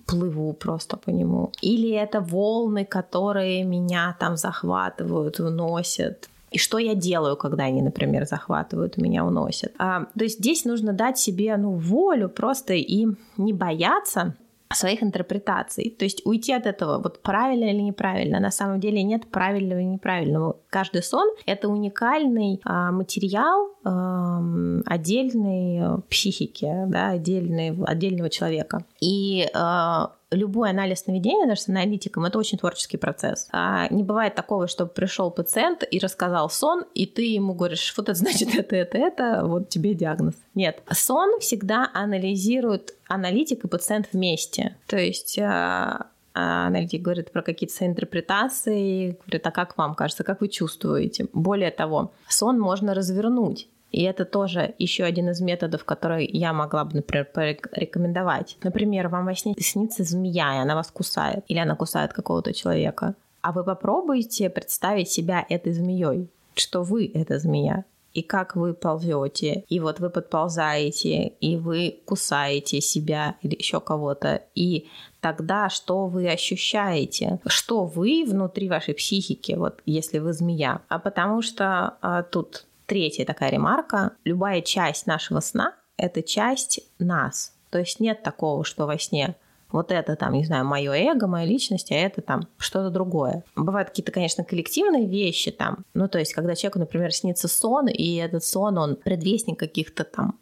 плыву 0.07 0.53
просто 0.53 0.97
по 0.97 1.11
нему. 1.11 1.53
Или 1.61 1.91
это 1.91 2.21
волны, 2.21 2.85
которые 2.85 3.65
меня 3.65 4.17
там 4.19 4.37
захватывают, 4.37 5.41
уносят. 5.41 6.29
И 6.51 6.59
что 6.59 6.79
я 6.79 6.95
делаю, 6.95 7.37
когда 7.37 7.65
они, 7.65 7.83
например, 7.83 8.27
захватывают, 8.27 8.97
меня 8.97 9.25
уносят. 9.25 9.73
А, 9.79 10.07
то 10.17 10.25
есть 10.25 10.39
здесь 10.39 10.65
нужно 10.65 10.93
дать 10.93 11.19
себе 11.19 11.57
ну, 11.57 11.73
волю 11.73 12.29
просто 12.29 12.75
и 12.75 13.07
не 13.37 13.53
бояться 13.53 14.35
своих 14.75 15.03
интерпретаций. 15.03 15.95
То 15.99 16.05
есть 16.05 16.23
уйти 16.25 16.53
от 16.53 16.67
этого, 16.67 16.99
вот 16.99 17.23
правильно 17.23 17.65
или 17.65 17.81
неправильно. 17.81 18.41
На 18.41 18.51
самом 18.51 18.81
деле 18.81 19.03
нет 19.03 19.27
правильного 19.31 19.81
и 19.81 19.85
неправильного. 19.85 20.57
Каждый 20.69 21.03
сон— 21.03 21.29
это 21.47 21.69
уникальный 21.69 22.61
а, 22.65 22.93
материал 22.93 23.71
а, 23.85 24.43
отдельной 24.87 26.03
психики, 26.09 26.71
да, 26.87 27.11
отдельной, 27.11 27.77
отдельного 27.85 28.29
человека. 28.29 28.85
И 29.01 29.49
а, 29.55 30.13
любой 30.31 30.71
анализ 30.71 31.01
сновидения, 31.01 31.47
даже 31.47 31.63
с 31.63 31.69
аналитиком, 31.69 32.25
это 32.25 32.39
очень 32.39 32.59
творческий 32.59 32.97
процесс. 32.97 33.49
А 33.53 33.89
не 33.89 34.03
бывает 34.03 34.35
такого, 34.35 34.69
чтобы 34.69 34.91
пришел 34.91 35.31
пациент 35.31 35.85
и 35.91 35.99
рассказал 35.99 36.51
сон, 36.51 36.85
и 36.95 37.07
ты 37.07 37.23
ему 37.23 37.55
говоришь, 37.55 37.95
вот 37.97 38.09
это 38.09 38.19
значит 38.19 38.55
это, 38.55 38.77
это, 38.77 38.99
это, 38.99 39.43
вот 39.45 39.69
тебе 39.69 39.95
диагноз. 39.95 40.35
Нет. 40.55 40.83
Сон 40.91 41.41
всегда 41.41 41.91
анализирует 41.95 42.95
аналитик 43.09 43.65
и 43.65 43.69
пациент 43.69 44.09
вместе. 44.13 44.77
То 44.87 44.99
есть 44.99 45.39
а, 45.39 46.09
а 46.35 46.67
аналитик 46.69 47.03
говорит 47.03 47.33
про 47.33 47.43
какие-то 47.43 47.87
интерпретации, 47.87 49.19
говорит, 49.27 49.47
а 49.47 49.51
как 49.51 49.77
вам 49.77 49.95
кажется, 49.95 50.25
как 50.25 50.41
вы 50.41 50.49
чувствуете? 50.49 51.27
Более 51.33 51.71
того, 51.71 52.13
сон 52.29 52.61
можно 52.61 52.95
развернуть. 52.95 53.69
И 53.91 54.03
это 54.03 54.25
тоже 54.25 54.75
еще 54.79 55.05
один 55.05 55.31
из 55.31 55.41
методов, 55.41 55.85
который 55.85 56.27
я 56.27 56.53
могла 56.53 56.85
бы, 56.85 56.97
например, 56.97 57.27
порекомендовать. 57.33 58.57
Например, 58.63 59.09
вам 59.09 59.27
во 59.27 59.35
сне 59.35 59.55
снится 59.59 60.05
змея, 60.05 60.57
и 60.57 60.59
она 60.59 60.75
вас 60.75 60.91
кусает, 60.91 61.45
или 61.49 61.59
она 61.59 61.75
кусает 61.75 62.13
какого-то 62.13 62.53
человека. 62.53 63.15
А 63.41 63.53
вы 63.53 63.65
попробуйте 63.65 64.51
представить 64.51 65.09
себя 65.09 65.45
этой 65.49 65.73
змеей, 65.73 66.29
что 66.55 66.83
вы 66.83 67.11
эта 67.15 67.39
змея, 67.39 67.85
и 68.15 68.23
как 68.23 68.57
вы 68.57 68.75
ползете, 68.75 69.65
и 69.69 69.81
вот 69.81 70.01
вы 70.01 70.11
подползаете, 70.11 71.29
и 71.41 71.57
вы 71.57 72.01
кусаете 72.05 72.81
себя 72.81 73.37
или 73.43 73.55
еще 73.55 73.81
кого-то, 73.81 74.43
и 74.55 74.89
тогда 75.21 75.69
что 75.69 76.07
вы 76.07 76.29
ощущаете, 76.29 77.39
что 77.47 77.85
вы 77.85 78.25
внутри 78.27 78.69
вашей 78.69 78.95
психики, 78.95 79.53
вот 79.53 79.83
если 79.87 80.19
вы 80.19 80.33
змея. 80.33 80.83
А 80.89 80.99
потому 80.99 81.43
что 81.43 81.97
а, 82.01 82.23
тут 82.23 82.67
Третья 82.89 83.27
такая 83.27 83.51
ремарка. 83.51 84.13
Любая 84.25 84.63
часть 84.63 85.07
нашего 85.07 85.41
сна— 85.41 85.75
это 85.99 86.23
часть 86.23 86.81
нас. 86.99 87.53
То 87.69 87.79
есть 87.79 88.01
нет 88.01 88.23
такого, 88.23 88.65
что 88.65 88.87
во 88.87 88.99
сне 88.99 89.37
вот 89.71 89.93
это 89.93 90.17
там, 90.17 90.33
не 90.33 90.47
знаю, 90.47 90.65
мое 90.65 90.93
эго, 90.95 91.27
моя 91.27 91.45
личность, 91.45 91.93
а 91.93 91.95
это 91.95 92.23
там 92.23 92.49
что-то 92.57 92.89
другое. 92.89 93.45
Бывают 93.55 93.91
какие-то, 93.91 94.11
конечно, 94.11 94.43
коллективные 94.43 95.07
вещи 95.07 95.51
там. 95.51 95.85
Ну, 95.93 96.09
то 96.09 96.19
есть, 96.19 96.33
когда 96.33 96.55
человеку, 96.55 96.79
например, 96.79 97.13
снится 97.13 97.47
сон, 97.47 97.89
и 97.89 98.15
этот 98.15 98.43
сон, 98.43 98.79
он 98.79 98.97
предвестник 98.97 99.59
каких-то 99.59 100.05
там 100.05 100.39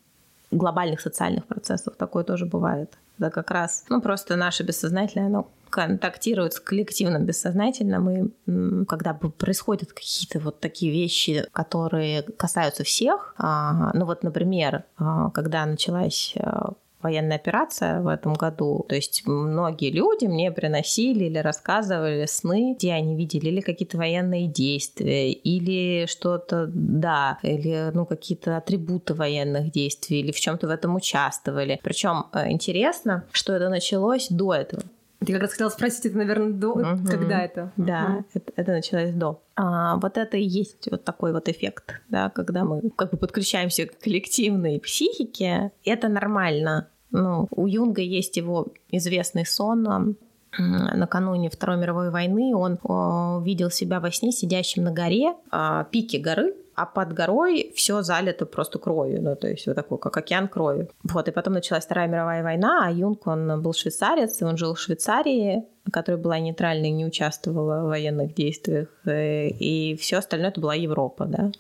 глобальных 0.56 1.00
социальных 1.00 1.46
процессов. 1.46 1.96
Такое 1.96 2.24
тоже 2.24 2.46
бывает. 2.46 2.98
Да, 3.18 3.30
как 3.30 3.50
раз, 3.50 3.84
ну, 3.88 4.00
просто 4.00 4.36
наше 4.36 4.62
бессознательное, 4.62 5.26
оно 5.26 5.48
контактирует 5.70 6.54
с 6.54 6.60
коллективным 6.60 7.24
бессознательным, 7.24 8.10
и 8.10 8.84
когда 8.86 9.14
происходят 9.14 9.92
какие-то 9.92 10.38
вот 10.38 10.60
такие 10.60 10.92
вещи, 10.92 11.46
которые 11.52 12.22
касаются 12.22 12.84
всех, 12.84 13.34
а, 13.38 13.90
ну 13.94 14.06
вот, 14.06 14.22
например, 14.22 14.84
а, 14.96 15.30
когда 15.30 15.66
началась 15.66 16.34
а, 16.38 16.72
военная 17.06 17.36
операция 17.36 18.00
в 18.00 18.08
этом 18.08 18.34
году. 18.34 18.84
То 18.88 18.96
есть 18.96 19.22
многие 19.26 19.90
люди 19.90 20.26
мне 20.26 20.50
приносили 20.50 21.24
или 21.24 21.38
рассказывали 21.38 22.26
сны, 22.26 22.74
где 22.74 22.92
они 22.92 23.16
видели 23.16 23.48
или 23.48 23.60
какие-то 23.60 23.96
военные 23.96 24.48
действия, 24.48 25.30
или 25.32 26.06
что-то, 26.06 26.66
да, 26.68 27.38
или 27.42 27.90
ну, 27.94 28.06
какие-то 28.06 28.56
атрибуты 28.56 29.14
военных 29.14 29.70
действий, 29.70 30.20
или 30.20 30.32
в 30.32 30.40
чем-то 30.40 30.66
в 30.66 30.70
этом 30.70 30.96
участвовали. 30.96 31.78
Причем 31.82 32.26
э, 32.32 32.50
интересно, 32.50 33.24
что 33.32 33.52
это 33.52 33.68
началось 33.68 34.28
до 34.28 34.54
этого. 34.54 34.82
Я 35.20 35.34
как 35.34 35.42
раз 35.42 35.52
хотела 35.52 35.70
спросить, 35.70 36.06
это, 36.06 36.18
наверное, 36.18 36.52
до, 36.52 36.72
угу. 36.72 37.06
когда 37.08 37.40
это? 37.40 37.72
Да, 37.76 38.16
угу. 38.18 38.24
это, 38.34 38.52
это 38.56 38.72
началось 38.72 39.10
до. 39.12 39.42
А, 39.54 39.96
вот 39.96 40.18
это 40.18 40.36
и 40.36 40.44
есть 40.44 40.88
вот 40.90 41.04
такой 41.04 41.32
вот 41.32 41.48
эффект, 41.48 42.00
да, 42.08 42.30
когда 42.30 42.64
мы 42.64 42.90
как 42.96 43.10
бы 43.10 43.16
подключаемся 43.16 43.86
к 43.86 43.98
коллективной 43.98 44.78
психике. 44.78 45.72
Это 45.84 46.08
нормально. 46.08 46.88
Ну, 47.10 47.48
у 47.50 47.66
Юнга 47.66 48.02
есть 48.02 48.36
его 48.36 48.68
известный 48.90 49.46
сон 49.46 50.16
накануне 50.58 51.50
Второй 51.50 51.76
мировой 51.76 52.10
войны. 52.10 52.54
Он 52.54 53.42
видел 53.44 53.70
себя 53.70 54.00
во 54.00 54.10
сне 54.10 54.32
сидящим 54.32 54.84
на 54.84 54.92
горе, 54.92 55.34
а, 55.50 55.84
пике 55.84 56.18
горы, 56.18 56.54
а 56.74 56.84
под 56.84 57.14
горой 57.14 57.72
все 57.74 58.02
залито 58.02 58.44
просто 58.44 58.78
кровью, 58.78 59.22
ну, 59.22 59.34
то 59.34 59.48
есть 59.48 59.66
вот 59.66 59.76
такой, 59.76 59.98
как 59.98 60.16
океан 60.16 60.46
крови. 60.46 60.88
Вот, 61.04 61.26
и 61.26 61.30
потом 61.30 61.54
началась 61.54 61.84
Вторая 61.84 62.06
мировая 62.06 62.42
война, 62.42 62.86
а 62.86 62.90
Юнг, 62.90 63.26
он 63.26 63.62
был 63.62 63.72
швейцарец, 63.72 64.42
и 64.42 64.44
он 64.44 64.58
жил 64.58 64.74
в 64.74 64.78
Швейцарии, 64.78 65.64
которая 65.90 66.20
была 66.20 66.38
нейтральной, 66.38 66.90
не 66.90 67.06
участвовала 67.06 67.84
в 67.84 67.88
военных 67.88 68.34
действиях, 68.34 68.88
э, 69.06 69.48
и 69.48 69.96
все 69.96 70.18
остальное 70.18 70.50
это 70.50 70.60
была 70.60 70.74
Европа, 70.74 71.24
да, 71.24 71.50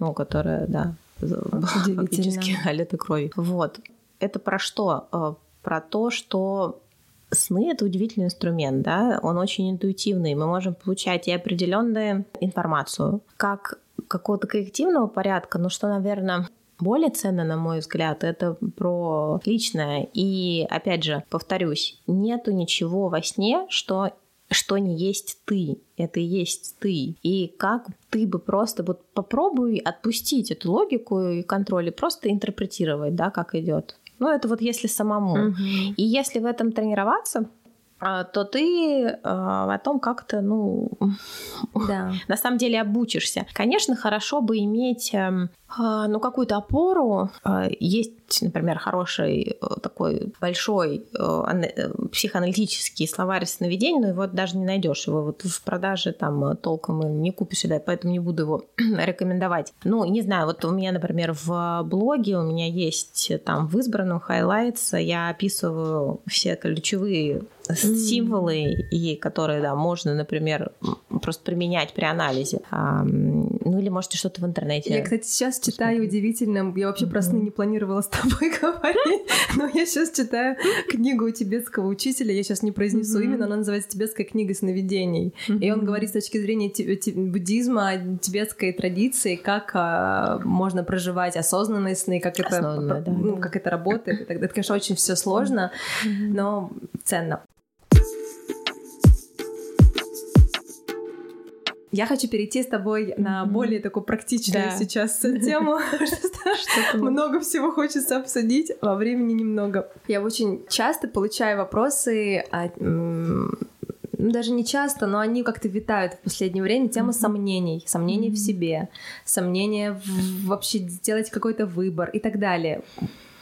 ну, 0.00 0.12
которая, 0.12 0.66
да, 0.66 0.94
фактически 1.20 2.56
залита 2.64 2.96
кровью. 2.96 3.30
Вот. 3.36 3.78
Это 4.18 4.38
про 4.38 4.58
что? 4.58 5.08
Э, 5.12 5.34
про 5.62 5.80
то, 5.80 6.10
что 6.10 6.80
сны 7.30 7.70
это 7.70 7.84
удивительный 7.84 8.26
инструмент, 8.26 8.82
да, 8.82 9.18
он 9.22 9.36
очень 9.36 9.70
интуитивный, 9.70 10.34
мы 10.34 10.46
можем 10.46 10.74
получать 10.74 11.26
и 11.28 11.32
определенную 11.32 12.24
информацию, 12.40 13.20
как 13.36 13.80
какого-то 14.08 14.46
коллективного 14.46 15.06
порядка, 15.06 15.58
но 15.58 15.68
что, 15.68 15.88
наверное, 15.88 16.48
более 16.78 17.10
ценно, 17.10 17.44
на 17.44 17.56
мой 17.56 17.80
взгляд, 17.80 18.22
это 18.22 18.56
про 18.76 19.40
личное. 19.44 20.08
И, 20.12 20.66
опять 20.68 21.04
же, 21.04 21.24
повторюсь, 21.30 22.00
нету 22.06 22.52
ничего 22.52 23.08
во 23.08 23.22
сне, 23.22 23.66
что 23.68 24.12
что 24.48 24.78
не 24.78 24.96
есть 24.96 25.40
ты, 25.44 25.78
это 25.96 26.20
и 26.20 26.24
есть 26.24 26.76
ты. 26.78 27.16
И 27.22 27.52
как 27.58 27.88
ты 28.10 28.28
бы 28.28 28.38
просто 28.38 28.84
вот 28.84 29.04
попробуй 29.12 29.78
отпустить 29.78 30.52
эту 30.52 30.70
логику 30.70 31.20
и 31.20 31.42
контроль 31.42 31.88
и 31.88 31.90
просто 31.90 32.30
интерпретировать, 32.30 33.16
да, 33.16 33.30
как 33.30 33.56
идет. 33.56 33.98
Ну, 34.18 34.28
это 34.28 34.48
вот 34.48 34.60
если 34.60 34.86
самому. 34.86 35.48
Угу. 35.48 35.94
И 35.96 36.02
если 36.02 36.40
в 36.40 36.46
этом 36.46 36.72
тренироваться, 36.72 37.48
а, 37.98 38.24
то 38.24 38.44
ты 38.44 39.04
э, 39.04 39.18
о 39.22 39.78
том 39.82 40.00
как-то, 40.00 40.42
ну, 40.42 40.90
да. 41.88 42.12
на 42.28 42.36
самом 42.36 42.58
деле 42.58 42.80
обучишься. 42.80 43.46
Конечно, 43.54 43.96
хорошо 43.96 44.42
бы 44.42 44.58
иметь, 44.58 45.14
э, 45.14 45.48
ну, 45.78 46.20
какую-то 46.20 46.56
опору. 46.56 47.30
Э, 47.44 47.68
есть, 48.28 48.42
например, 48.42 48.78
хороший 48.78 49.56
э, 49.60 49.66
такой 49.82 50.32
большой 50.40 51.04
э, 51.18 52.08
психоаналитический 52.12 53.08
словарь 53.08 53.46
сновидений, 53.46 54.00
но 54.00 54.08
его 54.08 54.26
даже 54.26 54.56
не 54.56 54.64
найдешь. 54.64 55.06
Его 55.06 55.22
вот 55.22 55.42
в 55.42 55.62
продаже 55.62 56.12
там 56.12 56.56
толком 56.56 57.22
не 57.22 57.32
купишь, 57.32 57.62
да, 57.62 57.78
поэтому 57.78 58.12
не 58.12 58.20
буду 58.20 58.42
его 58.42 58.64
рекомендовать. 58.76 59.72
Ну, 59.84 60.04
не 60.04 60.22
знаю, 60.22 60.46
вот 60.46 60.64
у 60.64 60.70
меня, 60.70 60.92
например, 60.92 61.34
в 61.34 61.82
блоге 61.84 62.38
у 62.38 62.42
меня 62.42 62.66
есть 62.66 63.32
там 63.44 63.66
в 63.66 63.78
избранном 63.78 64.22
highlights 64.26 65.00
я 65.00 65.28
описываю 65.28 66.20
все 66.26 66.56
ключевые 66.56 67.42
символы, 67.74 68.72
и 68.90 69.16
которые, 69.16 69.60
да, 69.60 69.74
можно, 69.74 70.14
например, 70.14 70.72
просто 71.20 71.44
применять 71.44 71.92
при 71.94 72.04
анализе. 72.04 72.60
Ну 72.70 73.78
или 73.78 73.88
можете 73.88 74.18
что-то 74.18 74.40
в 74.40 74.46
интернете. 74.46 74.94
Я, 74.94 75.02
кстати, 75.02 75.26
сейчас 75.26 75.58
читаю 75.58 76.04
удивительно. 76.04 76.72
Я 76.76 76.88
вообще 76.88 77.06
про 77.06 77.22
сны 77.22 77.38
не 77.38 77.50
планировала 77.50 78.02
тобой 78.22 78.50
говорить, 78.60 79.22
но 79.56 79.68
я 79.72 79.86
сейчас 79.86 80.10
читаю 80.10 80.56
книгу 80.88 81.30
тибетского 81.30 81.86
учителя. 81.86 82.32
Я 82.32 82.42
сейчас 82.42 82.62
не 82.62 82.72
произнесу 82.72 83.20
именно, 83.20 83.46
она 83.46 83.56
называется 83.56 83.90
«Тибетская 83.90 84.26
книга 84.26 84.54
сновидений». 84.54 85.34
И 85.48 85.70
он 85.70 85.84
говорит 85.84 86.10
с 86.10 86.12
точки 86.12 86.38
зрения 86.38 86.72
буддизма, 87.14 88.18
тибетской 88.20 88.72
традиции, 88.72 89.36
как 89.36 89.70
а, 89.74 90.40
можно 90.44 90.84
проживать 90.84 91.36
осознанные 91.36 91.96
сны, 91.96 92.20
как 92.20 92.38
это, 92.38 93.04
ну, 93.06 93.36
как 93.38 93.56
это 93.56 93.70
работает. 93.70 94.30
Это, 94.30 94.48
конечно, 94.48 94.74
очень 94.74 94.96
все 94.96 95.16
сложно, 95.16 95.72
но 96.04 96.70
ценно. 97.04 97.42
Я 101.96 102.04
хочу 102.04 102.28
перейти 102.28 102.62
с 102.62 102.66
тобой 102.66 103.14
на 103.16 103.46
более 103.46 103.80
такую 103.80 104.04
практичную 104.04 104.66
да. 104.66 104.76
сейчас 104.76 105.18
тему. 105.20 105.78
Много 106.94 107.40
всего 107.40 107.72
хочется 107.72 108.18
обсудить, 108.18 108.70
а 108.82 108.96
времени 108.96 109.32
немного. 109.32 109.90
Я 110.06 110.20
очень 110.20 110.66
часто 110.68 111.08
получаю 111.08 111.56
вопросы 111.56 112.44
ну, 112.78 113.50
даже 114.12 114.52
не 114.52 114.64
часто, 114.64 115.06
но 115.06 115.20
они 115.20 115.42
как-то 115.42 115.68
витают 115.68 116.14
в 116.14 116.18
последнее 116.18 116.62
время. 116.62 116.88
Тема 116.88 117.10
mm-hmm. 117.10 117.12
сомнений, 117.12 117.84
сомнений 117.86 118.28
mm-hmm. 118.28 118.34
в 118.34 118.38
себе, 118.38 118.88
сомнения 119.24 119.92
в 119.92 120.46
вообще 120.46 120.80
сделать 120.80 121.30
какой-то 121.30 121.64
выбор 121.64 122.10
и 122.10 122.18
так 122.18 122.38
далее. 122.38 122.82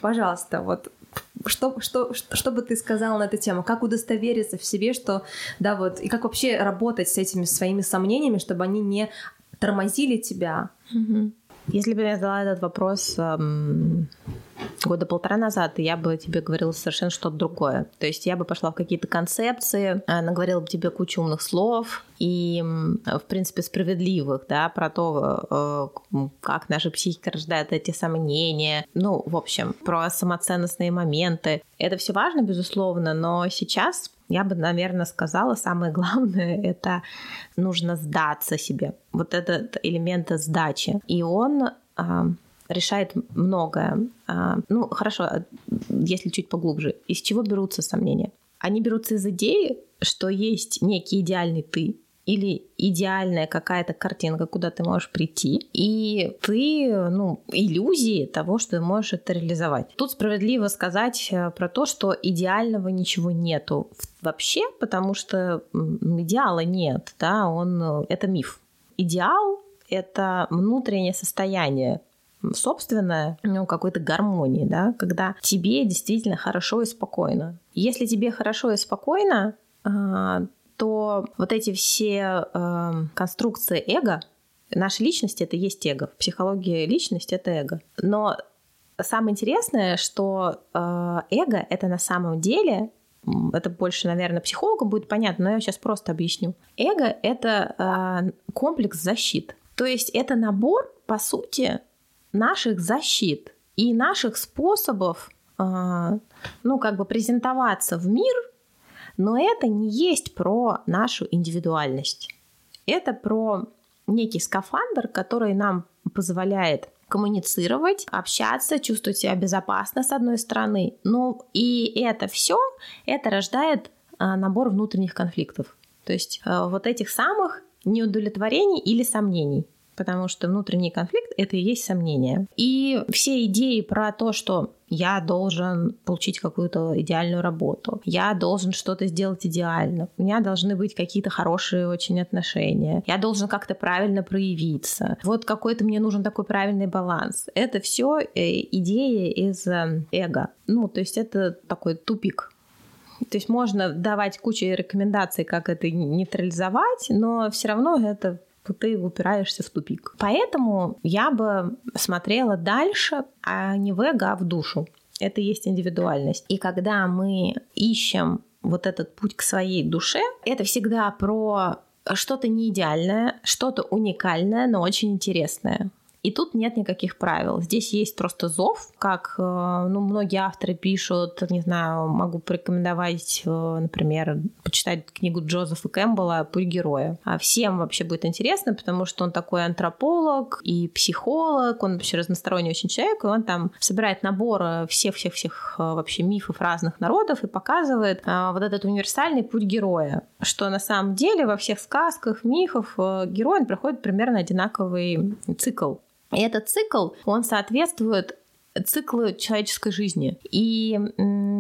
Пожалуйста, 0.01 0.63
вот 0.63 0.93
что, 1.47 1.81
что, 1.81 2.15
что, 2.15 2.37
что 2.37 2.51
бы 2.51 2.63
ты 2.63 2.77
сказала 2.77 3.19
на 3.19 3.25
эту 3.25 3.37
тему? 3.37 3.63
Как 3.63 3.83
удостовериться 3.83 4.59
в 4.59 4.65
себе, 4.65 4.93
что, 4.93 5.23
да, 5.59 5.77
вот, 5.77 6.01
и 6.01 6.09
как 6.09 6.25
вообще 6.25 6.57
работать 6.59 7.09
с 7.09 7.19
этими 7.19 7.45
своими 7.45 7.83
сомнениями, 7.83 8.39
чтобы 8.39 8.65
они 8.65 8.81
не 8.81 9.11
тормозили 9.59 10.17
тебя? 10.17 10.71
Если 11.69 11.95
бы 11.95 12.03
я 12.03 12.17
задала 12.17 12.43
этот 12.43 12.61
вопрос 12.61 13.15
эм, 13.19 14.09
года 14.85 15.07
полтора 15.07 15.37
назад, 15.37 15.79
я 15.79 15.97
бы 15.97 16.17
тебе 16.17 16.41
говорила 16.41 16.73
совершенно 16.73 17.11
что-то 17.11 17.37
другое. 17.37 17.87
То 17.99 18.07
есть 18.07 18.27
я 18.27 18.37
бы 18.37 18.45
пошла 18.45 18.71
в 18.71 18.75
какие-то 18.75 19.07
концепции, 19.07 20.03
наговорила 20.07 20.61
бы 20.61 20.67
тебе 20.67 20.91
кучу 20.91 21.23
умных 21.23 21.43
слов 21.43 22.05
и, 22.19 22.63
в 22.63 23.23
принципе, 23.27 23.63
справедливых, 23.63 24.43
да, 24.49 24.69
про 24.69 24.91
то, 24.91 25.91
э, 26.13 26.27
как 26.41 26.69
наша 26.69 26.91
психика 26.91 27.31
рождает 27.31 27.73
эти 27.73 27.91
сомнения. 27.91 28.87
Ну, 28.95 29.23
в 29.27 29.37
общем, 29.37 29.75
про 29.85 30.11
самоценностные 30.11 30.91
моменты. 30.91 31.63
Это 31.79 31.97
все 31.97 32.13
важно, 32.13 32.43
безусловно, 32.43 33.15
но 33.15 33.49
сейчас 33.49 34.11
я 34.29 34.45
бы, 34.45 34.55
наверное, 34.55 35.05
сказала, 35.05 35.55
самое 35.55 35.93
главное— 35.93 36.61
это 36.63 37.03
нужно 37.57 37.97
сдаться 37.97 38.59
себе. 38.59 38.95
Вот 39.13 39.35
этот 39.35 39.77
элемент 39.83 40.31
сдачи. 40.31 41.01
И 41.07 41.23
он 41.23 41.71
а, 41.97 42.27
решает 42.69 43.13
многое. 43.37 44.09
А, 44.27 44.59
ну, 44.69 44.89
хорошо, 44.89 45.45
если 45.89 46.31
чуть 46.31 46.49
поглубже. 46.49 46.97
Из 47.07 47.21
чего 47.21 47.43
берутся 47.43 47.83
сомнения? 47.83 48.31
Они 48.59 48.81
берутся 48.81 49.17
из 49.17 49.27
идеи, 49.27 49.79
что 50.01 50.29
есть 50.29 50.83
некий 50.83 51.21
идеальный 51.21 51.63
ты, 51.63 51.97
или 52.27 52.67
идеальная 52.79 53.47
какая-то 53.47 53.93
картинка, 53.93 54.47
куда 54.47 54.71
ты 54.71 54.83
можешь 54.83 55.11
прийти, 55.11 55.69
и 55.73 56.37
ты, 56.41 57.11
ну, 57.11 57.43
иллюзии 57.49 58.27
того, 58.27 58.59
что 58.59 58.73
ты 58.73 58.81
можешь 58.81 59.13
это 59.15 59.33
реализовать. 59.35 59.95
Тут 59.97 60.13
справедливо 60.13 60.69
сказать 60.69 61.29
э, 61.31 61.51
про 61.51 61.69
то, 61.69 61.85
что 61.87 62.17
идеального 62.21 62.89
ничего 62.89 63.31
нету 63.31 63.91
вообще, 64.23 64.63
потому 64.81 65.15
что 65.15 65.65
идеала 65.73 66.65
нет, 66.65 67.15
да, 67.19 67.49
он, 67.49 67.83
э, 67.83 68.05
это 68.09 68.27
миф. 68.27 68.61
Идеал— 68.97 69.61
это 69.91 70.47
внутреннее 70.51 71.13
состояние, 71.13 72.01
собственное, 72.55 73.39
ну, 73.43 73.67
какой-то 73.67 74.01
гармонии, 74.01 74.65
да, 74.65 74.95
когда 74.99 75.35
тебе 75.43 75.85
действительно 75.85 76.37
хорошо 76.37 76.83
и 76.83 76.87
спокойно. 76.87 77.59
Если 77.75 78.07
тебе 78.07 78.31
хорошо 78.31 78.71
и 78.71 78.77
спокойно, 78.77 79.55
а, 80.75 80.79
то 80.79 81.27
вот 81.39 81.53
эти 81.53 81.73
все 81.73 82.47
э, 82.53 82.93
конструкции 83.15 83.83
эго, 83.87 84.21
наша 84.71 85.05
личность 85.05 85.41
это 85.41 85.57
есть 85.57 85.85
эго, 85.87 86.09
в 86.09 86.17
психологии 86.17 86.87
личность 86.87 87.33
это 87.33 87.51
эго. 87.51 87.81
Но 88.01 88.37
самое 89.01 89.33
интересное, 89.33 89.97
что 89.97 90.63
э, 90.73 91.19
эго 91.31 91.67
это 91.71 91.89
на 91.89 91.99
самом 91.99 92.41
деле 92.41 92.91
это 93.53 93.71
больше, 93.71 94.07
наверное, 94.07 94.41
психологам 94.41 94.91
будет 94.91 95.09
понятно, 95.09 95.45
но 95.47 95.51
я 95.53 95.61
сейчас 95.61 95.79
просто 95.79 96.13
объясню. 96.13 96.55
Эго— 96.77 97.17
это 97.23 97.75
э, 97.79 98.53
комплекс 98.53 98.99
защит. 98.99 99.57
То 99.77 99.87
есть 99.87 100.11
это 100.11 100.35
набор, 100.35 100.93
по 101.07 101.19
сути, 101.19 101.81
наших 102.33 102.81
защит 102.81 103.55
и 103.77 103.95
наших 103.95 104.37
способов, 104.37 105.31
э, 105.59 106.19
ну, 106.63 106.79
как 106.79 106.97
бы 106.97 107.07
презентоваться 107.07 107.97
в 107.97 108.07
мир 108.07 108.35
но 109.17 109.39
это 109.39 109.67
не 109.67 109.89
есть 109.89 110.35
про 110.35 110.79
нашу 110.87 111.27
индивидуальность. 111.31 112.29
Это 112.87 113.13
про 113.13 113.65
некий 114.07 114.41
скафандр, 114.41 115.09
который 115.09 115.55
нам 115.55 115.85
позволяет 116.15 116.89
коммуницировать, 117.09 118.07
общаться, 118.11 118.79
чувствовать 118.79 119.19
себя 119.19 119.35
безопасно 119.35 120.03
с 120.03 120.11
одной 120.11 120.39
стороны. 120.39 120.95
Но 121.05 121.47
и 121.53 121.93
это 122.01 122.27
все, 122.27 122.59
это 123.07 123.31
рождает 123.31 123.91
а, 124.19 124.37
набор 124.37 124.71
внутренних 124.71 125.15
конфликтов. 125.15 125.77
То 126.05 126.13
есть 126.13 126.41
а, 126.45 126.69
вот 126.69 126.87
этих 126.87 127.09
самых 127.09 127.63
неудовлетворений 127.85 128.81
или 128.81 129.03
сомнений 129.03 129.67
потому 129.97 130.29
что 130.29 130.49
внутренний 130.49 130.91
конфликт— 130.91 131.33
это 131.37 131.57
и 131.57 131.61
есть 131.61 131.85
сомнение. 131.85 132.47
И 132.57 133.03
все 133.11 133.45
идеи 133.45 133.81
про 133.81 134.13
то, 134.13 134.33
что 134.33 134.75
я 134.89 135.21
должен 135.21 135.97
получить 136.05 136.39
какую-то 136.39 137.01
идеальную 137.01 137.43
работу, 137.43 138.01
я 138.05 138.35
должен 138.35 138.73
что-то 138.73 139.07
сделать 139.07 139.47
идеально, 139.47 140.09
у 140.17 140.23
меня 140.23 140.41
должны 140.41 140.77
быть 140.77 140.95
какие-то 140.95 141.31
хорошие 141.31 141.89
очень 141.89 142.21
отношения, 142.21 143.03
я 143.07 143.19
должен 143.19 143.49
как-то 143.49 143.75
правильно 143.75 144.23
проявиться. 144.23 145.17
Вот 145.25 145.45
какой-то 145.45 145.85
мне 145.85 146.01
нужен 146.01 146.23
такой 146.23 146.45
правильный 146.45 146.87
баланс. 146.87 147.47
Это 147.55 147.81
все 147.81 148.19
э, 148.21 148.27
идеи 148.35 149.31
из 149.31 149.67
э, 149.67 150.03
эго. 150.13 150.49
Ну, 150.67 150.89
то 150.89 151.01
есть 151.01 151.19
это 151.19 151.53
такой 151.53 151.95
тупик. 151.95 152.51
То 153.31 153.37
есть 153.37 153.49
можно 153.49 153.93
давать 153.93 154.39
кучу 154.39 154.67
рекомендаций, 154.67 155.45
как 155.45 155.69
это 155.69 155.91
нейтрализовать, 155.91 157.07
но 157.09 157.51
все 157.51 157.69
равно 157.69 157.97
это 157.97 158.41
ты 158.73 158.99
упираешься 158.99 159.63
в 159.63 159.71
тупик. 159.71 160.15
Поэтому 160.19 160.99
я 161.03 161.31
бы 161.31 161.77
смотрела 161.95 162.57
дальше, 162.57 163.25
а 163.43 163.77
не 163.77 163.93
в 163.93 164.01
эго, 164.01 164.33
а 164.33 164.37
в 164.37 164.45
душу. 164.45 164.89
Это 165.21 165.41
и 165.41 165.45
есть 165.45 165.69
индивидуальность. 165.69 166.45
И 166.49 166.57
когда 166.57 167.07
мы 167.07 167.55
ищем 167.75 168.41
вот 168.63 168.87
этот 168.87 169.15
путь 169.15 169.37
к 169.37 169.43
своей 169.43 169.85
душе, 169.85 170.21
это 170.45 170.65
всегда 170.65 171.11
про 171.11 171.77
что-то 172.15 172.49
не 172.49 172.69
идеальное, 172.69 173.41
что-то 173.43 173.83
уникальное, 173.83 174.67
но 174.67 174.81
очень 174.81 175.13
интересное. 175.13 175.91
И 176.25 176.31
тут 176.31 176.55
нет 176.55 176.79
никаких 176.79 177.19
правил. 177.19 177.61
Здесь 177.61 177.93
есть 177.93 178.17
просто 178.17 178.49
зов, 178.49 178.89
как 178.97 179.35
э, 179.37 179.43
ну, 179.43 180.01
многие 180.01 180.39
авторы 180.39 180.73
пишут, 180.75 181.43
не 181.51 181.61
знаю, 181.61 182.09
могу 182.09 182.39
порекомендовать, 182.39 183.43
э, 183.45 183.79
например, 183.81 184.39
почитать 184.63 185.05
книгу 185.13 185.45
Джозефа 185.45 185.87
Кэмпбелла 185.91 186.49
«Путь 186.51 186.65
героя». 186.65 187.19
А 187.25 187.37
всем 187.37 187.77
вообще 187.77 188.05
будет 188.05 188.25
интересно, 188.25 188.73
потому 188.73 189.05
что 189.05 189.25
он 189.25 189.33
такой 189.33 189.67
антрополог 189.67 190.63
и 190.65 190.89
психолог, 190.89 191.83
он 191.83 191.93
вообще 191.93 192.17
разносторонний 192.17 192.71
очень 192.71 192.89
человек, 192.89 193.23
и 193.23 193.27
он 193.27 193.43
там 193.43 193.73
собирает 193.79 194.23
набор 194.23 194.87
всех-всех-всех 194.89 195.77
э, 195.79 195.83
вообще 195.83 196.23
мифов 196.23 196.59
разных 196.59 197.01
народов 197.01 197.45
и 197.45 197.49
показывает 197.49 198.23
вот 198.25 198.63
этот 198.63 198.87
универсальный 198.87 199.43
путь 199.43 199.65
героя, 199.65 200.23
что 200.41 200.71
на 200.71 200.79
самом 200.79 201.17
деле 201.17 201.45
во 201.45 201.59
всех 201.59 201.79
сказках, 201.81 202.45
мифах 202.45 202.95
герой 203.27 203.67
проходит 203.67 204.01
примерно 204.01 204.39
одинаковый 204.39 205.35
цикл. 205.59 205.97
И 206.35 206.41
этот 206.41 206.69
цикл, 206.69 207.11
он 207.25 207.45
соответствует 207.45 208.39
циклу 208.87 209.33
человеческой 209.33 209.93
жизни. 209.93 210.39
И 210.51 210.99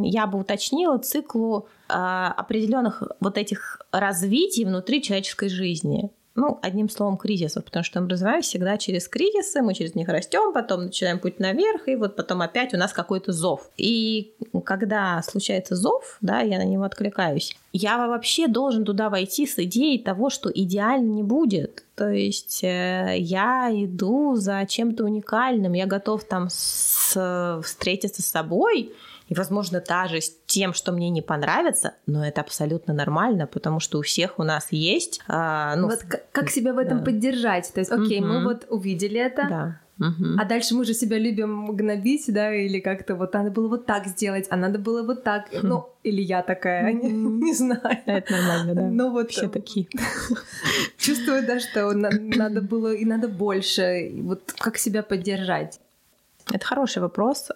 я 0.02 0.26
бы 0.26 0.38
уточнила 0.38 0.98
циклу 0.98 1.68
э, 1.88 1.92
определенных 1.92 3.02
вот 3.20 3.38
этих 3.38 3.80
развитий 3.92 4.64
внутри 4.64 5.00
человеческой 5.02 5.48
жизни 5.48 6.10
ну, 6.36 6.58
одним 6.62 6.88
словом, 6.88 7.16
кризисов, 7.16 7.64
потому 7.64 7.84
что 7.84 8.00
мы 8.00 8.08
развиваемся 8.08 8.50
всегда 8.50 8.76
через 8.76 9.08
кризисы, 9.08 9.62
мы 9.62 9.74
через 9.74 9.94
них 9.94 10.08
растем, 10.08 10.52
потом 10.52 10.86
начинаем 10.86 11.20
путь 11.20 11.38
наверх, 11.38 11.86
и 11.86 11.94
вот 11.94 12.16
потом 12.16 12.42
опять 12.42 12.74
у 12.74 12.76
нас 12.76 12.92
какой-то 12.92 13.32
зов. 13.32 13.70
И 13.76 14.34
когда 14.64 15.22
случается 15.22 15.76
зов, 15.76 16.18
да, 16.20 16.40
я 16.40 16.58
на 16.58 16.64
него 16.64 16.82
откликаюсь, 16.84 17.56
я 17.72 18.06
вообще 18.08 18.48
должен 18.48 18.84
туда 18.84 19.10
войти 19.10 19.46
с 19.46 19.58
идеей 19.58 20.02
того, 20.02 20.28
что 20.28 20.50
идеально 20.52 21.12
не 21.12 21.22
будет. 21.22 21.84
То 21.94 22.08
есть 22.08 22.64
э, 22.64 23.14
я 23.18 23.70
иду 23.72 24.34
за 24.34 24.66
чем-то 24.66 25.04
уникальным, 25.04 25.74
я 25.74 25.86
готов 25.86 26.24
там 26.24 26.48
с, 26.50 27.60
встретиться 27.62 28.22
с 28.22 28.26
собой, 28.26 28.92
и, 29.28 29.34
возможно, 29.34 29.80
та 29.80 30.08
же 30.08 30.20
с 30.20 30.36
тем, 30.46 30.74
что 30.74 30.92
мне 30.92 31.10
не 31.10 31.22
понравится, 31.22 31.94
но 32.06 32.26
это 32.26 32.40
абсолютно 32.40 32.92
нормально, 32.92 33.46
потому 33.46 33.80
что 33.80 33.98
у 33.98 34.02
всех 34.02 34.38
у 34.38 34.42
нас 34.42 34.68
есть... 34.70 35.20
А, 35.28 35.76
ну, 35.76 35.88
вот 35.88 36.00
как, 36.02 36.30
как 36.30 36.50
себя 36.50 36.74
в 36.74 36.78
этом 36.78 36.98
да. 36.98 37.04
поддержать? 37.04 37.72
То 37.72 37.80
есть, 37.80 37.90
окей, 37.90 38.20
угу. 38.20 38.28
мы 38.28 38.44
вот 38.44 38.66
увидели 38.68 39.18
это, 39.18 39.46
да. 39.48 39.80
Угу. 39.98 40.40
А 40.40 40.44
дальше 40.44 40.74
мы 40.74 40.84
же 40.84 40.92
себя 40.92 41.18
любим 41.18 41.74
гнобить, 41.76 42.24
да, 42.28 42.52
или 42.52 42.80
как-то 42.80 43.14
вот 43.14 43.32
надо 43.32 43.50
было 43.50 43.68
вот 43.68 43.86
так 43.86 44.06
сделать, 44.06 44.46
а 44.50 44.56
надо 44.56 44.78
было 44.78 45.04
вот 45.04 45.22
так. 45.22 45.46
Хм. 45.52 45.66
Ну, 45.68 45.88
или 46.02 46.20
я 46.20 46.42
такая, 46.42 46.92
не, 46.92 47.12
не 47.12 47.54
знаю. 47.54 47.98
Это 48.06 48.32
нормально, 48.32 48.74
да. 48.74 48.82
Ну 48.82 49.10
вот 49.10 49.30
все 49.30 49.48
такие. 49.48 49.86
Чувствую, 50.98 51.46
да, 51.46 51.60
что 51.60 51.92
надо 51.92 52.60
было 52.60 52.92
и 52.92 53.04
надо 53.04 53.28
больше. 53.28 54.10
Вот 54.16 54.52
как 54.58 54.78
себя 54.78 55.02
поддержать? 55.02 55.80
Это 56.52 56.66
хороший 56.66 57.00
вопрос. 57.00 57.50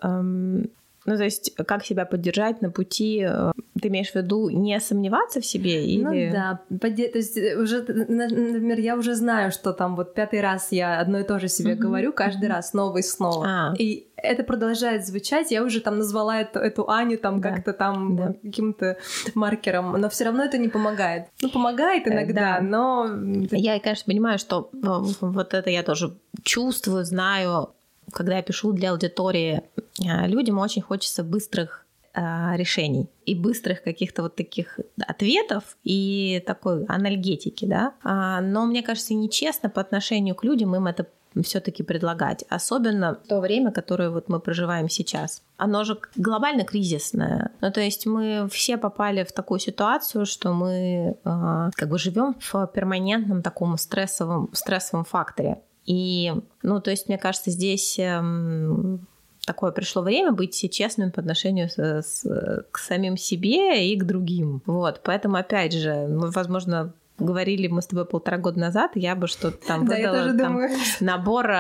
Ну, 1.09 1.17
то 1.17 1.25
есть, 1.25 1.55
как 1.55 1.87
себя 1.87 2.05
поддержать 2.05 2.61
на 2.61 2.71
пути, 2.71 3.27
э, 3.27 3.53
ты 3.81 3.89
имеешь 3.89 4.11
в 4.11 4.15
виду 4.15 4.51
не 4.51 4.79
сомневаться 4.79 5.41
в 5.41 5.47
себе? 5.47 5.87
Или... 5.87 6.03
Ну 6.03 6.33
да, 6.33 6.61
то 6.79 6.87
есть 6.87 7.39
э, 7.39 7.57
уже, 7.57 7.81
например, 7.81 8.79
я 8.79 8.95
уже 8.95 9.15
знаю, 9.15 9.51
что 9.51 9.73
там 9.73 9.97
вот 9.97 10.13
пятый 10.13 10.43
раз 10.43 10.71
я 10.71 11.01
одно 11.01 11.21
и 11.21 11.25
то 11.25 11.39
же 11.39 11.49
себе 11.49 11.73
mm-hmm. 11.73 11.77
говорю, 11.77 12.13
каждый 12.13 12.51
mm-hmm. 12.51 12.53
раз 12.53 12.71
снова 12.71 12.99
и 12.99 13.03
снова. 13.03 13.47
А. 13.49 13.75
И 13.79 14.07
это 14.17 14.45
продолжает 14.45 15.07
звучать, 15.07 15.51
я 15.51 15.63
уже 15.63 15.81
там 15.81 15.97
назвала 15.97 16.43
эту, 16.43 16.59
эту 16.59 16.91
Аню 16.91 17.17
там 17.17 17.41
да. 17.41 17.53
как-то 17.53 17.73
там 17.73 18.17
да. 18.17 18.35
каким-то 18.43 18.99
маркером, 19.35 19.93
но 19.93 20.11
все 20.11 20.25
равно 20.25 20.45
это 20.45 20.59
не 20.59 20.69
помогает. 20.69 21.29
Ну, 21.41 21.49
помогает 21.49 22.07
э, 22.07 22.13
иногда, 22.13 22.59
да. 22.59 22.61
но... 22.61 23.09
Я, 23.51 23.81
конечно, 23.81 24.05
понимаю, 24.05 24.39
что 24.39 24.69
вот 24.73 25.55
это 25.55 25.71
я 25.71 25.83
тоже 25.83 26.19
чувствую, 26.43 27.07
знаю, 27.07 27.71
когда 28.13 28.37
я 28.37 28.43
пишу 28.43 28.73
для 28.73 28.93
аудитории, 28.93 29.63
а, 30.07 30.27
людям 30.27 30.59
очень 30.59 30.83
хочется 30.83 31.23
быстрых 31.23 31.87
а, 32.15 32.57
решений 32.57 33.09
и 33.27 33.35
быстрых 33.35 33.83
каких-то 33.83 34.23
вот 34.23 34.35
таких 34.35 34.81
ответов 35.07 35.77
и 35.85 36.43
такой 36.47 36.85
анальгетики, 36.87 37.65
да. 37.65 37.95
А, 38.03 38.41
но 38.41 38.67
мне 38.67 38.83
кажется, 38.83 39.15
нечестно 39.15 39.69
по 39.71 39.81
отношению 39.81 40.35
к 40.35 40.43
людям 40.43 40.75
им 40.75 40.87
это 40.87 41.07
все-таки 41.43 41.83
предлагать, 41.83 42.45
особенно 42.49 43.15
в 43.15 43.29
то 43.29 43.41
время, 43.41 43.71
которое 43.71 44.11
вот 44.11 44.29
мы 44.29 44.41
проживаем 44.41 44.89
сейчас. 44.89 45.43
Оно 45.57 45.85
же 45.85 45.99
глобально 46.17 46.65
кризисное. 46.65 47.53
Ну, 47.61 47.71
то 47.71 47.81
есть 47.81 48.07
мы 48.07 48.49
все 48.51 48.79
попали 48.79 49.25
в 49.25 49.33
такую 49.33 49.61
ситуацию, 49.61 50.27
что 50.27 50.53
мы 50.53 51.17
э, 51.23 51.71
как 51.75 51.89
бы 51.89 51.99
живем 51.99 52.35
в 52.41 52.67
перманентном 52.75 53.43
таком 53.43 53.77
стрессовом, 53.79 54.51
стрессовом 54.53 55.05
факторе. 55.05 55.61
И, 55.89 56.35
ну, 56.63 56.81
то 56.83 56.91
есть, 56.91 57.09
мне 57.09 57.17
кажется, 57.17 57.51
здесь 57.51 57.99
эм, 57.99 59.07
такое 59.47 59.73
пришло 59.73 60.03
время 60.03 60.33
быть 60.33 60.71
честным 60.71 61.11
по 61.11 61.23
отношению 61.23 61.71
с, 61.71 61.79
с, 61.79 62.65
к 62.71 62.79
самим 62.79 63.17
себе 63.17 63.91
и 63.91 63.99
к 63.99 64.05
другим. 64.05 64.61
Вот, 64.67 65.01
поэтому, 65.03 65.37
опять 65.37 65.73
же, 65.73 66.07
мы, 66.07 66.31
возможно, 66.31 66.93
говорили 67.19 67.69
мы 67.69 67.81
с 67.81 67.87
тобой 67.87 68.05
полтора 68.05 68.37
года 68.37 68.61
назад, 68.61 68.93
я 68.97 69.17
бы 69.17 69.29
что-то 69.29 69.67
там 69.67 69.85
выдала 69.87 70.37
там, 70.37 70.61
набор 71.01 71.51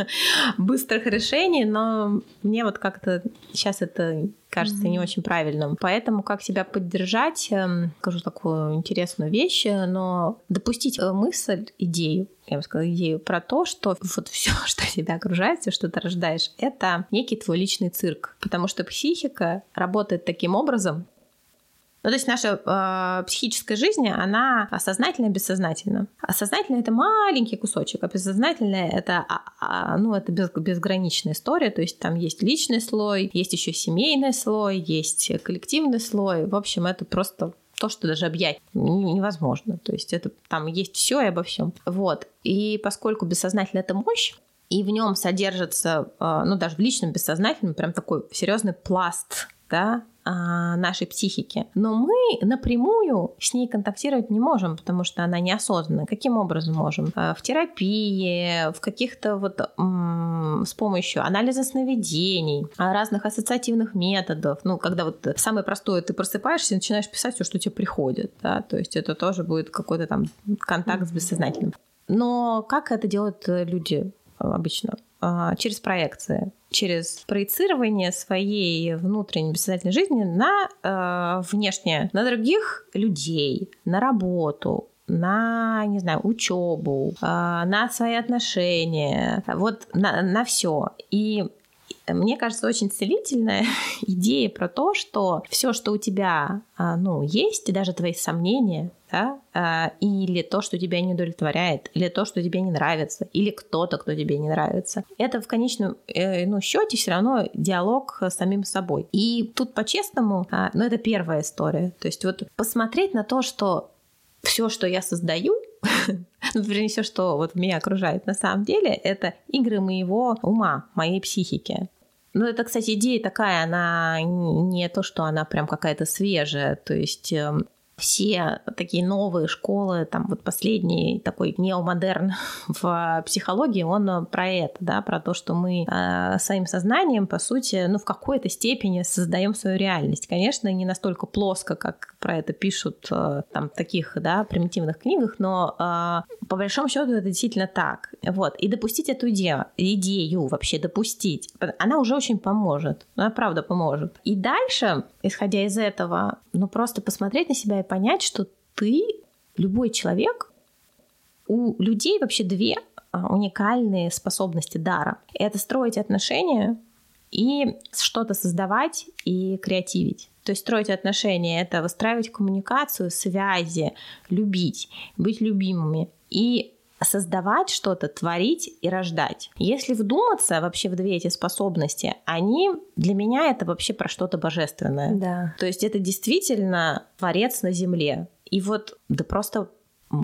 быстрых 0.58 1.06
решений, 1.06 1.64
но 1.64 2.20
мне 2.42 2.64
вот 2.64 2.78
как-то 2.78 3.22
сейчас 3.52 3.80
это 3.80 4.28
кажется 4.50 4.84
mm-hmm. 4.84 4.90
не 4.90 5.00
очень 5.00 5.22
правильным. 5.22 5.76
Поэтому 5.80 6.22
как 6.22 6.42
себя 6.42 6.64
поддержать, 6.64 7.48
эм, 7.50 7.92
скажу 8.00 8.20
такую 8.20 8.74
интересную 8.74 9.30
вещь, 9.30 9.64
но 9.64 10.38
допустить 10.50 10.98
э, 10.98 11.10
мысль, 11.12 11.68
идею, 11.78 12.28
я 12.52 12.58
бы 12.58 12.62
сказала, 12.62 12.88
идею 12.90 13.18
про 13.18 13.40
то, 13.40 13.64
что 13.64 13.96
вот 14.16 14.28
все, 14.28 14.50
что 14.66 14.86
тебя 14.90 15.16
окружает, 15.16 15.60
все, 15.60 15.70
что 15.70 15.88
ты 15.88 16.00
рождаешь, 16.00 16.50
это 16.58 17.06
некий 17.10 17.36
твой 17.36 17.58
личный 17.58 17.90
цирк. 17.90 18.36
Потому 18.40 18.68
что 18.68 18.84
психика 18.84 19.62
работает 19.74 20.24
таким 20.24 20.54
образом, 20.54 21.06
ну, 22.02 22.10
то 22.10 22.14
есть 22.14 22.26
наша 22.26 22.60
э, 22.64 23.26
психическая 23.28 23.76
жизнь, 23.76 24.08
она 24.08 24.66
бессознательна. 25.28 26.08
Осознательная 26.20 26.80
это 26.80 26.90
маленький 26.90 27.56
кусочек, 27.56 28.02
а 28.02 28.08
бессознательная 28.08 28.90
это, 28.90 29.24
а, 29.28 29.42
а, 29.60 29.98
ну, 29.98 30.12
это 30.12 30.32
без, 30.32 30.50
безграничная 30.50 31.32
история. 31.32 31.70
То 31.70 31.80
есть 31.80 32.00
там 32.00 32.16
есть 32.16 32.42
личный 32.42 32.80
слой, 32.80 33.30
есть 33.32 33.52
еще 33.52 33.72
семейный 33.72 34.32
слой, 34.32 34.78
есть 34.78 35.30
коллективный 35.44 36.00
слой. 36.00 36.46
В 36.46 36.56
общем, 36.56 36.86
это 36.86 37.04
просто 37.04 37.52
то, 37.82 37.88
что 37.88 38.06
даже 38.06 38.26
объять 38.26 38.58
невозможно. 38.74 39.76
То 39.78 39.92
есть 39.92 40.12
это 40.12 40.30
там 40.48 40.66
есть 40.68 40.94
все 40.94 41.20
и 41.20 41.26
обо 41.26 41.42
всем. 41.42 41.72
Вот. 41.84 42.28
И 42.44 42.80
поскольку 42.80 43.26
бессознательно 43.26 43.80
это 43.80 43.92
мощь, 43.92 44.34
и 44.70 44.84
в 44.84 44.88
нем 44.88 45.16
содержится, 45.16 46.12
э, 46.20 46.42
ну 46.46 46.56
даже 46.56 46.76
в 46.76 46.78
личном 46.78 47.10
бессознательном, 47.10 47.74
прям 47.74 47.92
такой 47.92 48.22
серьезный 48.30 48.72
пласт 48.72 49.48
да, 49.68 49.94
а, 49.94 50.02
нашей 50.24 51.06
психики. 51.06 51.66
Но 51.74 51.94
мы 51.94 52.14
напрямую 52.42 53.34
с 53.38 53.54
ней 53.54 53.66
контактировать 53.66 54.30
не 54.30 54.40
можем, 54.40 54.76
потому 54.76 55.04
что 55.04 55.24
она 55.24 55.40
неосознанна. 55.40 56.06
Каким 56.06 56.36
образом 56.36 56.74
можем? 56.74 57.12
А, 57.14 57.34
в 57.34 57.42
терапии, 57.42 58.72
в 58.72 58.80
каких-то 58.80 59.36
вот 59.36 59.60
с 60.64 60.74
помощью 60.74 61.24
анализа 61.24 61.64
сновидений, 61.64 62.66
а, 62.76 62.92
разных 62.92 63.26
ассоциативных 63.26 63.94
методов. 63.94 64.60
Ну, 64.64 64.78
когда 64.78 65.04
вот 65.04 65.26
самое 65.36 65.64
простое, 65.64 66.02
ты 66.02 66.12
просыпаешься 66.12 66.74
и 66.74 66.76
начинаешь 66.76 67.10
писать 67.10 67.34
все, 67.34 67.44
что 67.44 67.58
тебе 67.58 67.72
приходит, 67.72 68.32
да, 68.42 68.62
то 68.62 68.76
есть 68.78 68.96
это 68.96 69.14
тоже 69.14 69.44
будет 69.44 69.70
какой-то 69.70 70.06
там 70.06 70.26
контакт 70.60 71.06
с 71.06 71.12
бессознательным. 71.12 71.74
Но 72.08 72.62
как 72.62 72.92
это 72.92 73.08
делают 73.08 73.44
люди 73.46 74.12
обычно? 74.38 74.94
Через 75.56 75.80
проекции 75.80 76.52
через 76.72 77.24
проецирование 77.26 78.12
своей 78.12 78.94
внутренней 78.94 79.52
бессознательной 79.52 79.92
жизни 79.92 80.24
на 80.24 80.68
э, 80.82 81.42
внешнее, 81.52 82.10
на 82.12 82.24
других 82.24 82.86
людей, 82.94 83.70
на 83.84 84.00
работу, 84.00 84.88
на, 85.06 85.84
не 85.86 85.98
знаю, 85.98 86.20
учебу, 86.24 87.12
э, 87.20 87.24
на 87.24 87.88
свои 87.90 88.14
отношения, 88.14 89.44
вот 89.46 89.86
на, 89.94 90.22
на 90.22 90.44
все. 90.44 90.88
И 91.10 91.44
мне 92.08 92.36
кажется, 92.36 92.66
очень 92.66 92.90
целительная 92.90 93.64
идея 94.02 94.48
про 94.48 94.68
то, 94.68 94.94
что 94.94 95.42
все, 95.48 95.72
что 95.72 95.92
у 95.92 95.98
тебя 95.98 96.62
а, 96.76 96.96
ну, 96.96 97.22
есть, 97.22 97.72
даже 97.72 97.92
твои 97.92 98.14
сомнения, 98.14 98.90
да, 99.10 99.38
а, 99.52 99.92
или 100.00 100.42
то, 100.42 100.62
что 100.62 100.78
тебя 100.78 101.00
не 101.00 101.14
удовлетворяет, 101.14 101.90
или 101.94 102.08
то, 102.08 102.24
что 102.24 102.42
тебе 102.42 102.60
не 102.60 102.70
нравится, 102.70 103.28
или 103.32 103.50
кто-то, 103.50 103.98
кто 103.98 104.14
тебе 104.14 104.38
не 104.38 104.48
нравится, 104.48 105.04
это 105.18 105.40
в 105.40 105.46
конечном 105.46 105.96
э, 106.08 106.46
ну, 106.46 106.60
счете 106.60 106.96
все 106.96 107.12
равно 107.12 107.48
диалог 107.54 108.18
с 108.20 108.34
самим 108.34 108.64
собой. 108.64 109.06
И 109.12 109.52
тут 109.54 109.74
по-честному, 109.74 110.46
а, 110.50 110.70
ну, 110.74 110.84
это 110.84 110.96
первая 110.98 111.42
история. 111.42 111.92
То 112.00 112.08
есть 112.08 112.24
вот 112.24 112.42
посмотреть 112.56 113.14
на 113.14 113.22
то, 113.22 113.42
что 113.42 113.90
все, 114.42 114.68
что 114.68 114.86
я 114.86 115.02
создаю, 115.02 115.54
ну, 116.54 116.60
вернее, 116.62 116.88
все, 116.88 117.02
что 117.02 117.36
вот 117.36 117.54
меня 117.54 117.76
окружает, 117.78 118.26
на 118.26 118.34
самом 118.34 118.64
деле, 118.64 118.92
это 118.92 119.34
игры 119.48 119.80
моего 119.80 120.36
ума, 120.42 120.86
моей 120.94 121.20
психики. 121.20 121.88
Ну, 122.34 122.46
это, 122.46 122.64
кстати, 122.64 122.92
идея 122.94 123.22
такая, 123.22 123.64
она 123.64 124.18
не 124.22 124.88
то, 124.88 125.02
что 125.02 125.24
она 125.24 125.44
прям 125.44 125.66
какая-то 125.66 126.06
свежая, 126.06 126.76
то 126.76 126.94
есть 126.94 127.32
эм, 127.32 127.66
все 127.96 128.60
такие 128.76 129.06
новые 129.06 129.48
школы, 129.48 130.04
там 130.04 130.26
вот 130.28 130.42
последний 130.42 131.20
такой 131.20 131.54
неомодерн 131.56 132.32
в 132.68 133.22
психологии, 133.26 133.82
он 133.82 134.26
про 134.26 134.48
это, 134.48 134.76
да, 134.80 135.02
про 135.02 135.20
то, 135.20 135.34
что 135.34 135.54
мы 135.54 135.84
э, 135.84 136.38
своим 136.38 136.66
сознанием, 136.66 137.26
по 137.26 137.38
сути, 137.38 137.86
ну, 137.88 137.98
в 137.98 138.04
какой-то 138.04 138.48
степени 138.48 139.02
создаем 139.02 139.54
свою 139.54 139.76
реальность. 139.78 140.26
Конечно, 140.26 140.72
не 140.72 140.84
настолько 140.84 141.26
плоско, 141.26 141.76
как 141.76 142.16
про 142.18 142.38
это 142.38 142.52
пишут 142.52 143.06
э, 143.10 143.42
там 143.52 143.68
в 143.68 143.74
таких, 143.74 144.16
да, 144.16 144.44
примитивных 144.44 144.98
книгах, 144.98 145.36
но 145.38 145.76
э, 145.78 146.41
по 146.52 146.56
большому 146.56 146.86
счету 146.86 147.12
это 147.12 147.28
действительно 147.28 147.66
так. 147.66 148.12
Вот. 148.22 148.56
И 148.56 148.68
допустить 148.68 149.08
эту 149.08 149.30
идею, 149.30 149.64
идею 149.78 150.48
вообще 150.48 150.78
допустить, 150.78 151.48
она 151.78 151.98
уже 151.98 152.14
очень 152.14 152.38
поможет. 152.38 153.06
Она 153.16 153.30
правда 153.30 153.62
поможет. 153.62 154.20
И 154.22 154.36
дальше, 154.36 155.04
исходя 155.22 155.64
из 155.64 155.78
этого, 155.78 156.40
ну, 156.52 156.68
просто 156.68 157.00
посмотреть 157.00 157.48
на 157.48 157.54
себя 157.54 157.80
и 157.80 157.82
понять, 157.82 158.20
что 158.20 158.46
ты, 158.74 159.02
любой 159.56 159.88
человек, 159.88 160.52
у 161.46 161.82
людей 161.82 162.18
вообще 162.18 162.44
две 162.44 162.76
а, 163.12 163.32
уникальные 163.32 164.10
способности 164.10 164.76
дара. 164.76 165.16
Это 165.32 165.56
строить 165.56 165.96
отношения 165.96 166.76
и 167.30 167.78
что-то 167.94 168.34
создавать 168.34 169.06
и 169.24 169.56
креативить. 169.56 170.28
То 170.44 170.52
есть 170.52 170.60
строить 170.60 170.90
отношения— 170.90 171.62
это 171.62 171.80
выстраивать 171.80 172.30
коммуникацию, 172.30 173.10
связи, 173.10 173.94
любить, 174.28 174.90
быть 175.16 175.40
любимыми. 175.40 176.10
И 176.32 176.74
создавать 177.04 177.68
что-то, 177.68 178.08
творить 178.08 178.70
и 178.80 178.88
рождать. 178.88 179.50
Если 179.56 179.94
вдуматься 179.94 180.60
вообще 180.60 180.88
в 180.88 180.94
две 180.94 181.16
эти 181.16 181.28
способности, 181.28 182.14
они 182.24 182.70
для 182.96 183.14
меня 183.14 183.50
это 183.50 183.64
вообще 183.64 183.92
про 183.92 184.08
что-то 184.08 184.38
божественное. 184.38 185.14
Да. 185.14 185.54
То 185.58 185.66
есть 185.66 185.84
это 185.84 185.98
действительно 185.98 187.06
творец 187.18 187.62
на 187.62 187.72
земле. 187.72 188.28
И 188.50 188.60
вот 188.60 188.98
да 189.08 189.24
просто 189.24 189.68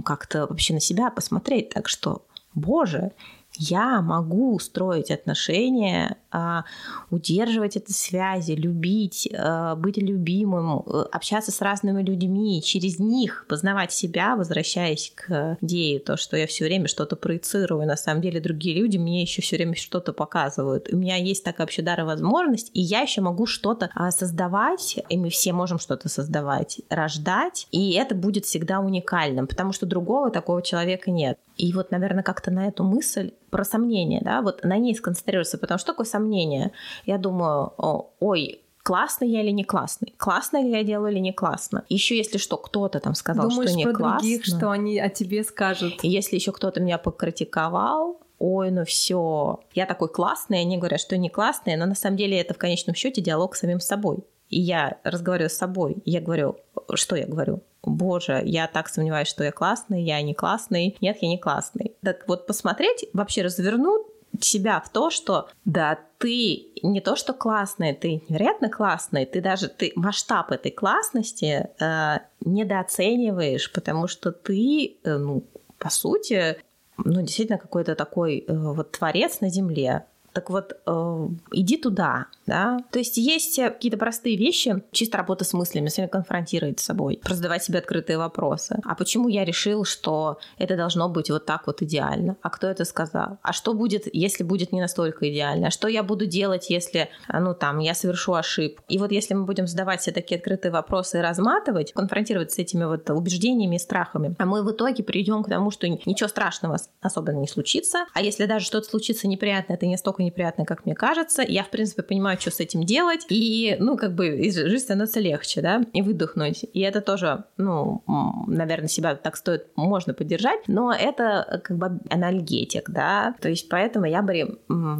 как-то 0.05 0.47
вообще 0.47 0.75
на 0.75 0.81
себя 0.81 1.11
посмотреть, 1.11 1.71
так 1.71 1.88
что, 1.88 2.27
боже, 2.55 3.12
я 3.59 4.01
могу 4.01 4.59
строить 4.59 5.11
отношения, 5.11 6.16
а, 6.31 6.64
удерживать 7.11 7.77
эти 7.77 7.90
связи, 7.90 8.53
любить, 8.53 9.29
а, 9.37 9.75
быть 9.75 9.97
любимым, 9.97 10.83
э, 10.87 11.03
общаться 11.12 11.51
с 11.51 11.61
разными 11.61 12.03
людьми, 12.03 12.62
через 12.62 12.99
них 12.99 13.47
познавать 13.49 13.92
себя, 13.92 14.37
возвращаясь 14.37 15.12
к 15.14 15.59
идее, 15.61 15.99
то, 16.01 16.16
что 16.16 16.37
я 16.37 16.47
все 16.47 16.64
время 16.64 16.87
что-то 16.87 17.16
проецирую, 17.16 17.87
на 17.87 17.97
самом 17.97 18.21
деле 18.21 18.40
другие 18.40 18.77
люди 18.77 18.97
мне 18.97 19.23
еще 19.23 19.42
все 19.42 19.57
время 19.57 19.75
что-то 19.75 20.12
показывают. 20.12 20.88
У 20.92 20.97
меня 20.97 21.16
есть 21.16 21.44
такая 21.44 21.66
вообще 21.66 21.83
дар 21.83 22.01
и 22.01 22.05
возможность, 22.05 22.71
и 22.75 22.81
я 22.81 23.01
еще 23.01 23.21
могу 23.21 23.47
что-то 23.47 23.90
а, 23.94 24.11
создавать, 24.11 24.99
и 25.09 25.16
мы 25.16 25.31
все 25.31 25.53
можем 25.53 25.79
что-то 25.79 26.09
создавать, 26.09 26.81
рождать, 26.90 27.66
и 27.73 27.92
это 27.92 28.14
будет 28.14 28.44
всегда 28.44 28.81
уникальным, 28.81 29.47
потому 29.47 29.73
что 29.73 29.87
другого 29.87 30.31
такого 30.31 30.62
человека 30.62 31.11
нет. 31.11 31.38
И 31.59 31.73
вот, 31.73 31.90
наверное, 31.90 32.23
как-то 32.23 32.51
на 32.51 32.68
эту 32.68 32.85
мысль 32.85 33.33
про 33.51 33.64
сомнение, 33.64 34.21
да, 34.23 34.40
вот 34.42 34.62
на 34.64 34.79
ней 34.79 34.94
сконцентрироваться, 34.94 35.59
потому 35.59 35.79
что 35.79 35.92
такое 35.92 36.07
сомнение? 36.07 36.71
Я 37.05 37.18
думаю, 37.18 37.73
ой, 38.21 38.62
классный 38.85 39.29
я 39.29 39.42
или 39.42 39.51
не 39.51 39.64
классный, 39.64 40.14
классно 40.16 40.62
ли 40.62 40.71
я 40.71 40.85
делаю 40.85 41.12
или 41.12 41.18
не 41.18 41.33
классно. 41.33 41.85
Еще 41.88 42.16
если 42.16 42.38
что, 42.38 42.57
кто-то 42.57 43.01
там 43.01 43.14
сказал, 43.14 43.51
Думаешь 43.51 43.71
что 43.71 43.79
не 43.79 43.85
про 43.85 43.92
классно. 43.92 44.18
других, 44.21 44.44
что 44.44 44.71
они 44.71 44.99
о 44.99 45.09
тебе 45.11 45.42
скажут. 45.42 46.05
И 46.05 46.09
если 46.09 46.37
еще 46.37 46.53
кто-то 46.53 46.81
меня 46.81 46.97
покритиковал, 46.97 48.21
ой, 48.38 48.71
ну 48.71 48.85
все, 48.85 49.61
я 49.75 49.85
такой 49.85 50.09
классный, 50.09 50.61
они 50.61 50.79
говорят, 50.79 51.01
что 51.01 51.18
не 51.18 51.29
классный, 51.29 51.77
но 51.77 51.87
на 51.87 51.97
самом 51.97 52.16
деле 52.16 52.40
это 52.40 52.55
в 52.55 52.59
конечном 52.59 52.94
счете 52.94 53.21
диалог 53.21 53.57
с 53.57 53.61
самим 53.61 53.81
собой. 53.81 54.18
И 54.49 54.61
я 54.61 54.99
разговариваю 55.05 55.51
с 55.51 55.55
собой, 55.55 55.99
и 56.05 56.11
я 56.11 56.21
говорю, 56.21 56.57
что 56.94 57.16
я 57.16 57.27
говорю? 57.27 57.62
Боже, 57.83 58.43
я 58.45 58.67
так 58.67 58.88
сомневаюсь, 58.88 59.29
что 59.29 59.45
я 59.45 59.53
классный, 59.53 60.03
я 60.03 60.21
не 60.23 60.35
классный, 60.35 60.97
нет, 61.01 61.19
я 61.21 61.29
не 61.29 61.38
классный. 61.38 61.95
Так 62.03 62.27
вот 62.29 62.47
посмотреть, 62.47 63.07
вообще 63.12 63.43
развернуть 63.43 64.03
себя 64.41 64.81
в 64.81 64.91
то, 64.91 65.11
что 65.11 65.49
да, 65.64 65.99
ты 66.19 66.67
не 66.83 67.01
то 67.01 67.17
что 67.17 67.33
классный, 67.33 67.95
ты 67.95 68.23
невероятно 68.29 68.69
классный, 68.69 69.27
ты 69.27 69.41
даже 69.41 69.69
ты 69.69 69.93
масштаб 69.95 70.53
этой 70.53 70.71
классности 70.71 71.69
э, 71.81 72.19
недооцениваешь, 72.45 73.73
потому 73.73 74.07
что 74.07 74.33
ты, 74.33 74.99
э, 75.03 75.17
ну, 75.17 75.45
по 75.79 75.91
сути, 75.91 76.59
ну, 76.99 77.23
действительно 77.23 77.59
какой-то 77.59 77.95
такой 77.95 78.45
э, 78.47 78.53
вот 78.53 78.93
творец 78.93 79.41
на 79.41 79.49
земле, 79.49 80.05
так 80.38 80.51
вот, 80.51 80.72
э, 80.87 81.29
иди 81.51 81.77
туда, 81.77 82.27
да. 82.46 82.79
То 82.92 83.01
есть 83.01 83.16
есть 83.16 83.57
какие-то 83.57 83.98
простые 83.98 84.37
вещи, 84.37 84.85
чисто 84.92 85.18
работа 85.18 85.44
с 85.44 85.53
мыслями, 85.53 85.88
с 85.88 86.07
конфронтировать 86.07 86.79
с 86.79 86.85
собой, 86.85 87.20
задавать 87.29 87.64
себе 87.64 87.81
открытые 87.81 88.18
вопросы. 88.18 88.81
А 88.85 88.94
почему 88.94 89.27
я 89.29 89.44
решил, 89.44 89.85
что 89.85 90.38
это 90.57 90.77
должно 90.77 91.09
быть 91.09 91.29
вот 91.29 91.44
так 91.44 91.66
вот 91.66 91.83
идеально? 91.83 92.37
А 92.40 92.51
кто 92.51 92.68
это 92.68 92.85
сказал? 92.85 93.38
А 93.42 93.53
что 93.53 93.74
будет, 93.74 94.05
если 94.12 94.44
будет 94.44 94.70
не 94.70 94.81
настолько 94.81 95.29
идеально? 95.29 95.68
А 95.68 95.70
что 95.72 95.88
я 95.88 96.05
буду 96.05 96.27
делать, 96.27 96.70
если, 96.70 97.09
ну 97.29 97.53
там, 97.53 97.81
я 97.81 97.94
совершу 97.94 98.35
ошибку? 98.35 98.85
И 98.88 98.98
вот 98.98 99.11
если 99.11 99.35
мы 99.35 99.44
будем 99.44 99.66
задавать 99.66 100.03
себе 100.03 100.14
такие 100.14 100.38
открытые 100.38 100.70
вопросы 100.70 101.18
и 101.18 101.20
разматывать, 101.20 101.92
конфронтировать 101.92 102.53
с 102.53 102.59
этими 102.59 102.85
вот 102.85 103.11
убеждениями 103.11 103.74
и 103.74 103.81
страхами, 103.81 104.37
а 104.38 104.46
мы 104.46 104.62
в 104.62 104.70
итоге 104.70 105.03
придем 105.03 105.42
к 105.42 105.48
тому, 105.48 105.72
что 105.72 105.88
ничего 105.88 106.29
страшного 106.29 106.77
особо 107.01 107.33
не 107.33 107.48
случится. 107.48 108.07
А 108.14 108.22
если 108.22 108.46
даже 108.46 108.64
что-то 108.64 108.88
случится 108.88 109.27
неприятное, 109.27 109.77
это 109.77 109.87
не 109.87 109.96
столько 109.96 110.22
неприятно, 110.29 110.64
как 110.64 110.87
мне 110.87 110.95
кажется. 110.95 111.43
Я, 111.43 111.64
в 111.64 111.71
принципе, 111.71 112.03
понимаю, 112.03 112.38
что 112.41 112.51
с 112.51 112.61
этим 112.61 112.85
делать. 112.85 113.27
И, 113.29 113.77
ну, 113.81 113.97
как 113.97 114.14
бы 114.14 114.51
жизнь 114.51 114.79
становится 114.79 115.21
легче, 115.21 115.61
да, 115.61 115.83
и 115.93 116.03
выдохнуть. 116.03 116.64
И 116.73 116.81
это 116.81 117.01
тоже, 117.01 117.45
ну, 117.57 118.03
наверное, 118.47 118.88
себя 118.88 119.14
так 119.17 119.37
стоит, 119.37 119.67
можно 119.77 120.14
поддержать, 120.14 120.61
но 120.69 120.93
это 120.93 121.61
как 121.64 121.77
бы 121.77 122.01
анальгетик, 122.11 122.91
да. 122.91 123.35
То 123.41 123.49
есть 123.49 123.69
поэтому 123.69 124.07
я 124.07 124.23
бы 124.23 124.33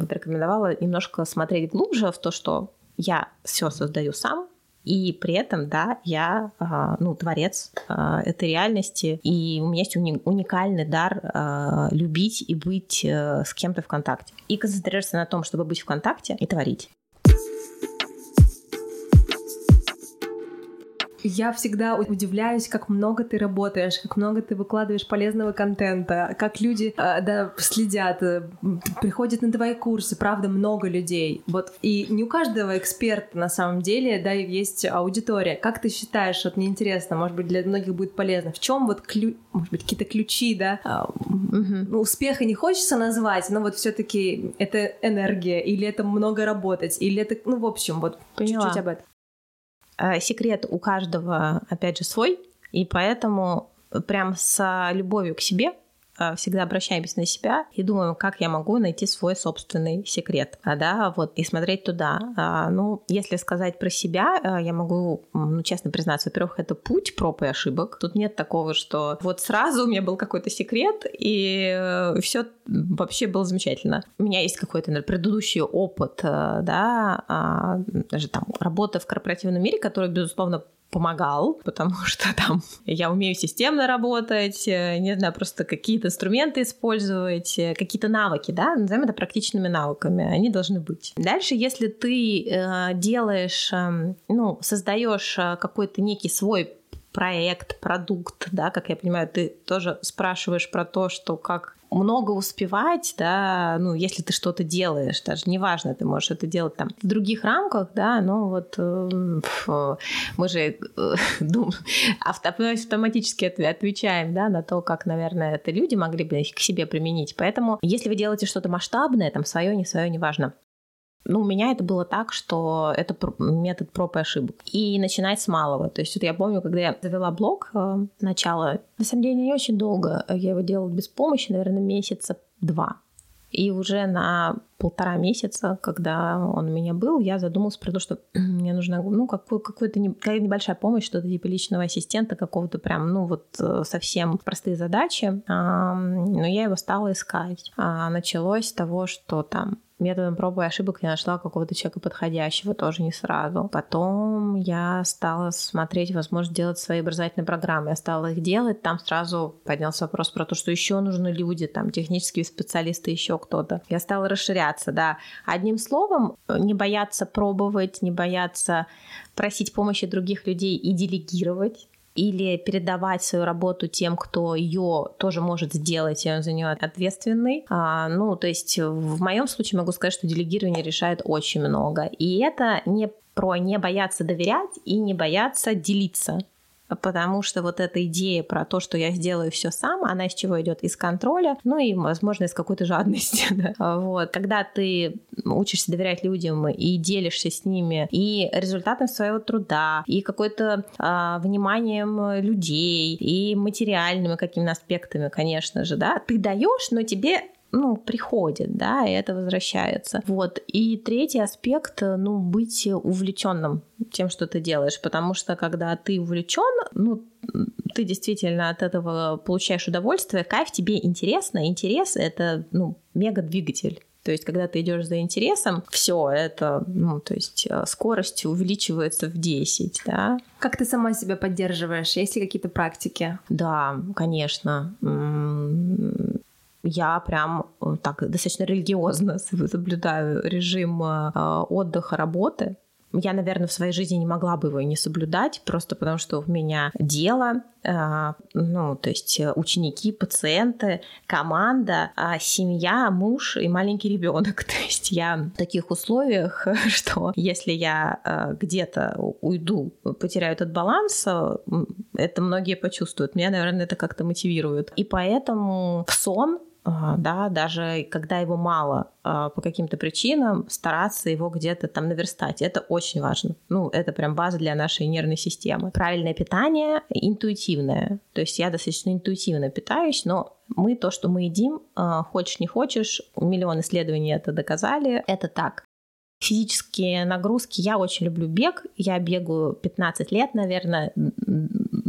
рекомендовала 0.09 0.75
немножко 0.79 1.25
смотреть 1.25 1.71
глубже 1.71 2.11
в 2.11 2.17
то, 2.17 2.31
что 2.31 2.73
я 2.97 3.29
все 3.45 3.69
создаю 3.69 4.11
сам, 4.11 4.48
и 4.83 5.13
при 5.13 5.33
этом, 5.33 5.69
да, 5.69 5.99
я, 6.03 6.51
а, 6.59 6.95
ну, 6.99 7.15
творец 7.15 7.71
а, 7.87 8.21
этой 8.23 8.49
реальности, 8.49 9.19
и 9.23 9.59
у 9.61 9.67
меня 9.67 9.83
есть 9.83 9.95
уникальный 9.95 10.85
дар 10.85 11.19
а, 11.23 11.89
любить 11.91 12.43
и 12.47 12.55
быть 12.55 13.03
э, 13.03 13.43
с 13.45 13.53
кем-то 13.53 13.81
в 13.81 13.87
контакте. 13.87 14.33
И 14.47 14.57
концентрироваться 14.57 15.17
на 15.17 15.25
том, 15.25 15.43
чтобы 15.43 15.65
быть 15.65 15.81
в 15.81 15.85
контакте 15.85 16.35
и 16.39 16.45
творить. 16.45 16.89
Я 21.29 21.51
всегда 21.53 21.95
удивляюсь, 21.95 22.67
как 22.67 22.89
много 22.89 23.23
ты 23.23 23.37
работаешь, 23.37 23.99
как 24.01 24.17
много 24.17 24.41
ты 24.41 24.55
выкладываешь 24.55 25.07
полезного 25.07 25.51
контента, 25.51 26.35
как 26.37 26.59
люди 26.59 26.93
э, 26.97 27.21
да, 27.21 27.53
следят, 27.57 28.23
э, 28.23 28.49
приходят 29.01 29.41
на 29.41 29.51
твои 29.51 29.75
курсы, 29.75 30.15
правда, 30.15 30.49
много 30.49 30.87
людей. 30.87 31.43
Вот. 31.47 31.73
И 31.81 32.07
не 32.09 32.23
у 32.23 32.27
каждого 32.27 32.77
эксперта 32.77 33.37
на 33.37 33.49
самом 33.49 33.81
деле, 33.81 34.19
да, 34.21 34.31
есть 34.31 34.85
аудитория. 34.85 35.55
Как 35.55 35.79
ты 35.81 35.89
считаешь, 35.89 36.43
вот 36.45 36.57
мне 36.57 36.67
интересно, 36.67 37.15
может 37.15 37.35
быть, 37.35 37.47
для 37.47 37.63
многих 37.63 37.93
будет 37.93 38.15
полезно, 38.15 38.51
в 38.51 38.59
чем 38.59 38.87
вот 38.87 39.01
ключ, 39.01 39.35
может 39.53 39.69
быть, 39.69 39.83
какие-то 39.83 40.05
ключи, 40.05 40.55
да, 40.55 40.79
угу. 41.05 41.99
успеха 41.99 42.45
не 42.45 42.55
хочется 42.55 42.97
назвать, 42.97 43.49
но 43.49 43.61
вот 43.61 43.75
все-таки 43.75 44.55
это 44.57 44.85
энергия, 45.01 45.61
или 45.61 45.87
это 45.87 46.03
много 46.03 46.45
работать, 46.45 46.97
или 46.99 47.21
это, 47.21 47.35
ну, 47.45 47.59
в 47.59 47.65
общем, 47.65 47.99
вот 47.99 48.17
чуть-чуть 48.37 48.77
об 48.77 48.87
этом. 48.87 49.05
Э, 49.99 50.19
секрет 50.19 50.65
у 50.69 50.79
каждого, 50.79 51.61
опять 51.69 51.97
же, 51.97 52.05
свой, 52.05 52.39
и 52.71 52.85
поэтому 52.85 53.69
прям 54.07 54.35
с 54.35 54.91
любовью 54.93 55.35
к 55.35 55.41
себе 55.41 55.73
всегда 56.35 56.63
обращаемся 56.63 57.19
на 57.19 57.25
себя 57.25 57.65
и 57.73 57.83
думаем, 57.83 58.15
как 58.15 58.41
я 58.41 58.49
могу 58.49 58.77
найти 58.77 59.05
свой 59.05 59.35
собственный 59.35 60.05
секрет, 60.05 60.59
а, 60.63 60.75
да, 60.75 61.13
вот, 61.15 61.33
и 61.35 61.43
смотреть 61.43 61.83
туда. 61.83 62.19
А, 62.37 62.69
ну, 62.69 63.03
если 63.07 63.35
сказать 63.37 63.79
про 63.79 63.89
себя, 63.89 64.39
э, 64.43 64.63
я 64.63 64.73
могу, 64.73 65.25
ну, 65.33 65.61
честно 65.63 65.91
признаться, 65.91 66.29
во-первых, 66.29 66.59
это 66.59 66.75
путь 66.75 67.15
проб 67.15 67.41
и 67.41 67.47
ошибок. 67.47 67.97
Тут 67.99 68.15
нет 68.15 68.35
такого, 68.35 68.73
что 68.73 69.17
вот 69.21 69.39
сразу 69.39 69.83
у 69.83 69.87
меня 69.87 70.01
был 70.01 70.17
какой-то 70.17 70.49
секрет, 70.49 71.05
и 71.17 71.73
э, 71.75 72.19
все 72.21 72.45
вообще 72.65 73.27
было 73.27 73.45
замечательно. 73.45 74.03
У 74.17 74.23
меня 74.23 74.41
есть 74.41 74.57
какой-то 74.57 74.91
наверное, 74.91 75.07
предыдущий 75.07 75.61
опыт, 75.61 76.19
да, 76.21 77.23
а, 77.27 77.79
даже 77.87 78.27
там 78.27 78.43
работа 78.59 78.99
в 78.99 79.05
корпоративном 79.05 79.61
мире, 79.61 79.79
который, 79.79 80.09
безусловно, 80.09 80.63
помогал, 80.89 81.59
потому 81.63 81.95
что 82.05 82.33
там 82.35 82.61
я 82.85 83.11
умею 83.11 83.35
системно 83.35 83.87
работать, 83.87 84.67
э, 84.67 84.97
не 84.99 85.17
знаю, 85.17 85.33
просто 85.33 85.63
какие-то 85.63 86.07
инструменты 86.07 86.61
использовать, 86.61 87.57
э, 87.59 87.73
какие-то 87.75 88.07
навыки, 88.07 88.51
да, 88.51 88.75
назовем 88.75 89.03
это 89.03 89.13
практичными 89.13 89.67
навыками, 89.67 90.23
они 90.23 90.49
должны 90.49 90.79
быть. 90.79 91.13
Дальше, 91.15 91.55
если 91.55 91.87
ты 91.87 92.43
э, 92.49 92.93
делаешь, 92.93 93.71
э, 93.73 94.13
ну, 94.27 94.57
создаешь 94.61 95.37
э, 95.37 95.57
какой-то 95.59 96.01
некий 96.01 96.29
свой 96.29 96.73
проект, 97.11 97.79
продукт, 97.79 98.49
да, 98.51 98.69
как 98.69 98.89
я 98.89 98.95
понимаю, 98.95 99.27
ты 99.27 99.49
тоже 99.65 99.99
спрашиваешь 100.01 100.69
про 100.69 100.85
то, 100.85 101.09
что 101.09 101.37
как 101.37 101.75
много 101.91 102.31
успевать, 102.31 103.13
да, 103.17 103.77
ну, 103.79 103.93
если 103.93 104.21
ты 104.21 104.33
что-то 104.33 104.63
делаешь, 104.63 105.21
даже 105.21 105.43
неважно, 105.47 105.95
ты 105.95 106.05
можешь 106.05 106.31
это 106.31 106.47
делать 106.47 106.75
там 106.75 106.89
в 107.01 107.07
других 107.07 107.43
рамках, 107.43 107.89
да, 107.93 108.21
но 108.21 108.49
вот 108.49 108.75
э, 108.77 109.41
мы 110.37 110.49
же 110.49 110.59
э, 110.59 111.15
автоматически 112.21 113.45
отвечаем, 113.45 114.33
да, 114.33 114.49
на 114.49 114.63
то, 114.63 114.81
как, 114.81 115.05
наверное, 115.05 115.55
это 115.55 115.71
люди 115.71 115.95
могли 115.95 116.23
бы 116.23 116.41
к 116.55 116.59
себе 116.59 116.85
применить. 116.85 117.35
Поэтому, 117.35 117.79
если 117.81 118.09
вы 118.09 118.15
делаете 118.15 118.45
что-то 118.45 118.69
масштабное, 118.69 119.31
там, 119.31 119.45
свое, 119.45 119.75
не 119.75 119.85
свое, 119.85 120.09
неважно, 120.09 120.53
ну, 121.25 121.41
у 121.41 121.45
меня 121.45 121.71
это 121.71 121.83
было 121.83 122.05
так, 122.05 122.33
что 122.33 122.93
это 122.95 123.15
метод 123.39 123.91
проб 123.91 124.15
и 124.15 124.19
ошибок. 124.19 124.55
И 124.65 124.97
начинать 124.99 125.39
с 125.39 125.47
малого. 125.47 125.89
То 125.89 126.01
есть 126.01 126.15
вот 126.15 126.23
я 126.23 126.33
помню, 126.33 126.61
когда 126.61 126.79
я 126.79 126.97
завела 127.01 127.31
блог 127.31 127.69
э, 127.73 128.05
начало, 128.21 128.79
на 128.97 129.05
самом 129.05 129.23
деле 129.23 129.35
не 129.35 129.53
очень 129.53 129.77
долго, 129.77 130.25
я 130.29 130.51
его 130.51 130.61
делала 130.61 130.89
без 130.89 131.07
помощи, 131.07 131.51
наверное, 131.51 131.81
месяца 131.81 132.37
два. 132.61 132.97
И 133.51 133.71
уже 133.71 134.05
на 134.05 134.57
полтора 134.77 135.17
месяца, 135.17 135.79
когда 135.81 136.37
он 136.37 136.69
у 136.69 136.71
меня 136.71 136.93
был, 136.93 137.19
я 137.19 137.39
задумалась 137.39 137.77
про 137.77 137.91
то, 137.91 137.99
что 137.99 138.19
мне 138.33 138.73
нужна 138.73 139.01
ну, 139.01 139.27
какой, 139.27 139.59
какой-то 139.59 139.99
не, 139.99 140.13
какая 140.13 140.39
небольшая 140.39 140.75
помощь, 140.75 141.05
что-то 141.05 141.27
типа 141.27 141.47
личного 141.47 141.83
ассистента, 141.83 142.35
какого-то 142.35 142.79
прям, 142.79 143.11
ну 143.11 143.25
вот 143.25 143.45
э, 143.59 143.83
совсем 143.85 144.37
простые 144.37 144.75
задачи. 144.75 145.41
Но 145.47 146.45
я 146.45 146.63
его 146.63 146.75
стала 146.75 147.11
искать. 147.11 147.71
А 147.75 148.09
началось 148.09 148.69
с 148.69 148.73
того, 148.73 149.07
что 149.07 149.43
там 149.43 149.79
методом 149.99 150.35
проб 150.35 150.59
и 150.59 150.63
ошибок 150.63 150.99
я 151.01 151.09
нашла 151.09 151.37
какого-то 151.37 151.75
человека 151.75 151.99
подходящего, 151.99 152.73
тоже 152.73 153.03
не 153.03 153.11
сразу. 153.11 153.69
Потом 153.71 154.55
я 154.55 155.03
стала 155.03 155.51
смотреть 155.51 156.13
возможность 156.13 156.55
делать 156.55 156.79
свои 156.79 156.99
образовательные 156.99 157.45
программы. 157.45 157.89
Я 157.89 157.95
стала 157.95 158.31
их 158.31 158.41
делать, 158.41 158.81
там 158.81 158.99
сразу 158.99 159.55
поднялся 159.65 160.05
вопрос 160.05 160.29
про 160.29 160.45
то, 160.45 160.55
что 160.55 160.71
еще 160.71 160.99
нужны 160.99 161.29
люди, 161.29 161.67
там 161.67 161.91
технические 161.91 162.45
специалисты, 162.45 163.11
еще 163.11 163.37
кто-то. 163.37 163.81
Я 163.89 163.99
стала 163.99 164.27
расширяться, 164.29 164.91
да. 164.91 165.17
Одним 165.45 165.77
словом, 165.77 166.37
не 166.47 166.73
бояться 166.73 167.25
пробовать, 167.25 168.01
не 168.01 168.11
бояться 168.11 168.87
просить 169.35 169.73
помощи 169.73 170.07
других 170.07 170.47
людей 170.47 170.75
и 170.75 170.93
делегировать 170.93 171.87
или 172.15 172.57
передавать 172.57 173.23
свою 173.23 173.45
работу 173.45 173.87
тем, 173.87 174.17
кто 174.17 174.55
ее 174.55 175.07
тоже 175.17 175.41
может 175.41 175.73
сделать, 175.73 176.25
и 176.25 176.31
он 176.31 176.43
за 176.43 176.51
нее 176.51 176.71
ответственный. 176.71 177.65
А, 177.69 178.09
ну, 178.09 178.35
то 178.35 178.47
есть 178.47 178.77
в 178.77 179.21
моем 179.21 179.47
случае 179.47 179.79
могу 179.79 179.91
сказать, 179.91 180.13
что 180.13 180.27
делегирование 180.27 180.83
решает 180.83 181.21
очень 181.23 181.61
много. 181.61 182.05
И 182.05 182.39
это 182.39 182.81
не 182.85 183.09
про 183.33 183.55
не 183.55 183.77
бояться 183.77 184.23
доверять 184.23 184.71
и 184.83 184.97
не 184.97 185.13
бояться 185.13 185.73
делиться 185.73 186.39
потому 186.95 187.41
что 187.41 187.61
вот 187.61 187.79
эта 187.79 188.05
идея 188.05 188.43
про 188.43 188.65
то, 188.65 188.79
что 188.79 188.97
я 188.97 189.11
сделаю 189.11 189.51
все 189.51 189.71
сам, 189.71 190.03
она 190.03 190.27
из 190.27 190.33
чего 190.33 190.59
идет? 190.61 190.83
Из 190.83 190.95
контроля, 190.95 191.57
ну 191.63 191.77
и, 191.77 191.93
возможно, 191.93 192.45
из 192.45 192.53
какой-то 192.53 192.85
жадности. 192.85 193.45
Да? 193.59 193.97
Вот. 193.97 194.31
Когда 194.31 194.63
ты 194.63 195.19
учишься 195.43 195.91
доверять 195.91 196.23
людям 196.23 196.67
и 196.69 196.97
делишься 196.97 197.51
с 197.51 197.65
ними 197.65 198.07
и 198.09 198.49
результатом 198.53 199.07
своего 199.07 199.39
труда, 199.39 200.03
и 200.05 200.21
какой-то 200.21 200.85
а, 200.97 201.39
вниманием 201.39 202.41
людей, 202.41 203.15
и 203.15 203.55
материальными 203.55 204.35
какими-то 204.35 204.71
аспектами, 204.71 205.29
конечно 205.29 205.83
же, 205.83 205.97
да, 205.97 206.21
ты 206.25 206.37
даешь, 206.37 206.91
но 206.91 207.01
тебе 207.01 207.41
ну, 207.71 207.95
приходит, 207.97 208.75
да, 208.75 209.05
и 209.05 209.11
это 209.11 209.35
возвращается. 209.35 210.21
Вот. 210.25 210.59
И 210.67 210.97
третий 210.97 211.39
аспект, 211.39 212.01
ну, 212.01 212.39
быть 212.39 212.87
увлеченным 212.87 213.83
тем, 214.11 214.29
что 214.29 214.47
ты 214.47 214.59
делаешь, 214.59 214.99
потому 215.01 215.33
что 215.33 215.55
когда 215.55 215.95
ты 215.95 216.19
увлечен, 216.19 216.87
ну, 216.93 217.23
ты 217.93 218.03
действительно 218.03 218.69
от 218.69 218.81
этого 218.81 219.37
получаешь 219.37 219.87
удовольствие, 219.87 220.43
кайф 220.43 220.71
тебе 220.71 221.03
интересно, 221.05 221.67
интерес 221.67 222.15
это, 222.15 222.65
ну, 222.71 222.97
мега 223.13 223.41
двигатель. 223.41 224.03
То 224.23 224.31
есть, 224.31 224.43
когда 224.43 224.67
ты 224.67 224.81
идешь 224.81 225.05
за 225.05 225.19
интересом, 225.19 225.83
все 225.89 226.29
это, 226.29 226.83
ну, 226.87 227.19
то 227.21 227.33
есть 227.33 227.65
э, 227.69 227.85
скорость 227.87 228.45
увеличивается 228.45 229.27
в 229.27 229.37
10, 229.37 230.01
да. 230.05 230.37
Как 230.59 230.75
ты 230.75 230.83
сама 230.83 231.13
себя 231.13 231.37
поддерживаешь? 231.37 232.17
Есть 232.17 232.35
ли 232.35 232.41
какие-то 232.41 232.69
практики? 232.69 233.39
Да, 233.47 233.99
конечно 234.15 234.93
я 236.83 237.19
прям 237.19 237.71
э, 237.81 237.95
так 238.01 238.29
достаточно 238.29 238.63
религиозно 238.63 239.37
соблюдаю 239.39 240.41
режим 240.43 241.03
э, 241.03 241.31
отдыха, 241.69 242.17
работы. 242.17 242.77
Я, 243.11 243.33
наверное, 243.33 243.65
в 243.65 243.71
своей 243.71 243.91
жизни 243.91 244.17
не 244.17 244.27
могла 244.27 244.55
бы 244.55 244.67
его 244.67 244.81
не 244.81 244.95
соблюдать, 244.95 245.63
просто 245.65 245.95
потому 245.95 246.19
что 246.19 246.39
у 246.39 246.51
меня 246.51 246.91
дело, 246.99 247.63
э, 247.83 248.33
ну, 248.53 248.95
то 248.95 249.09
есть 249.09 249.41
ученики, 249.55 250.11
пациенты, 250.11 251.01
команда, 251.25 252.11
семья, 252.39 253.09
муж 253.09 253.57
и 253.57 253.67
маленький 253.67 254.09
ребенок. 254.09 254.63
То 254.63 254.75
есть 254.85 255.11
я 255.11 255.37
в 255.37 255.57
таких 255.57 255.89
условиях, 255.89 256.67
что 256.87 257.33
если 257.35 257.71
я 257.71 258.55
где-то 258.61 259.15
уйду, 259.41 259.91
потеряю 260.03 260.53
этот 260.53 260.71
баланс, 260.71 261.25
это 262.15 262.41
многие 262.41 262.75
почувствуют. 262.75 263.33
Меня, 263.33 263.49
наверное, 263.49 263.85
это 263.85 263.95
как-то 263.95 264.23
мотивирует. 264.23 264.93
И 264.95 265.03
поэтому 265.03 266.05
сон 266.07 266.59
а, 266.59 266.68
да, 267.17 267.49
даже 267.49 268.07
когда 268.09 268.39
его 268.39 268.57
мало 268.57 269.11
а, 269.23 269.49
по 269.49 269.61
каким-то 269.61 269.97
причинам, 269.97 270.65
стараться 270.69 271.29
его 271.29 271.49
где-то 271.49 271.87
там 271.87 272.07
наверстать. 272.07 272.61
Это 272.61 272.81
очень 272.81 273.21
важно. 273.21 273.55
Ну, 273.69 273.89
это 273.89 274.11
прям 274.11 274.35
база 274.35 274.57
для 274.57 274.75
нашей 274.75 275.07
нервной 275.07 275.37
системы. 275.37 275.91
Правильное 275.91 276.33
питание 276.33 277.01
интуитивное. 277.09 278.19
То 278.33 278.41
есть 278.41 278.59
я 278.59 278.69
достаточно 278.69 279.11
интуитивно 279.11 279.69
питаюсь, 279.69 280.25
но 280.25 280.57
мы 280.75 280.95
то, 280.95 281.11
что 281.11 281.29
мы 281.29 281.43
едим, 281.43 281.81
а, 281.95 282.23
хочешь 282.23 282.59
не 282.59 282.67
хочешь, 282.67 283.21
миллион 283.35 283.81
исследований 283.81 284.33
это 284.33 284.51
доказали, 284.51 285.23
это 285.27 285.47
так. 285.47 285.85
Физические 286.41 287.25
нагрузки. 287.25 287.81
Я 287.81 287.97
очень 287.97 288.27
люблю 288.27 288.47
бег. 288.47 288.85
Я 288.95 289.19
бегаю 289.19 289.73
15 289.73 290.31
лет, 290.31 290.53
наверное 290.53 291.11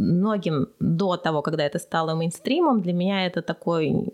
многим 0.01 0.69
до 0.79 1.17
того, 1.17 1.41
когда 1.41 1.63
это 1.63 1.79
стало 1.79 2.15
мейнстримом, 2.15 2.81
для 2.81 2.93
меня 2.93 3.25
это 3.25 3.41
такой, 3.41 4.13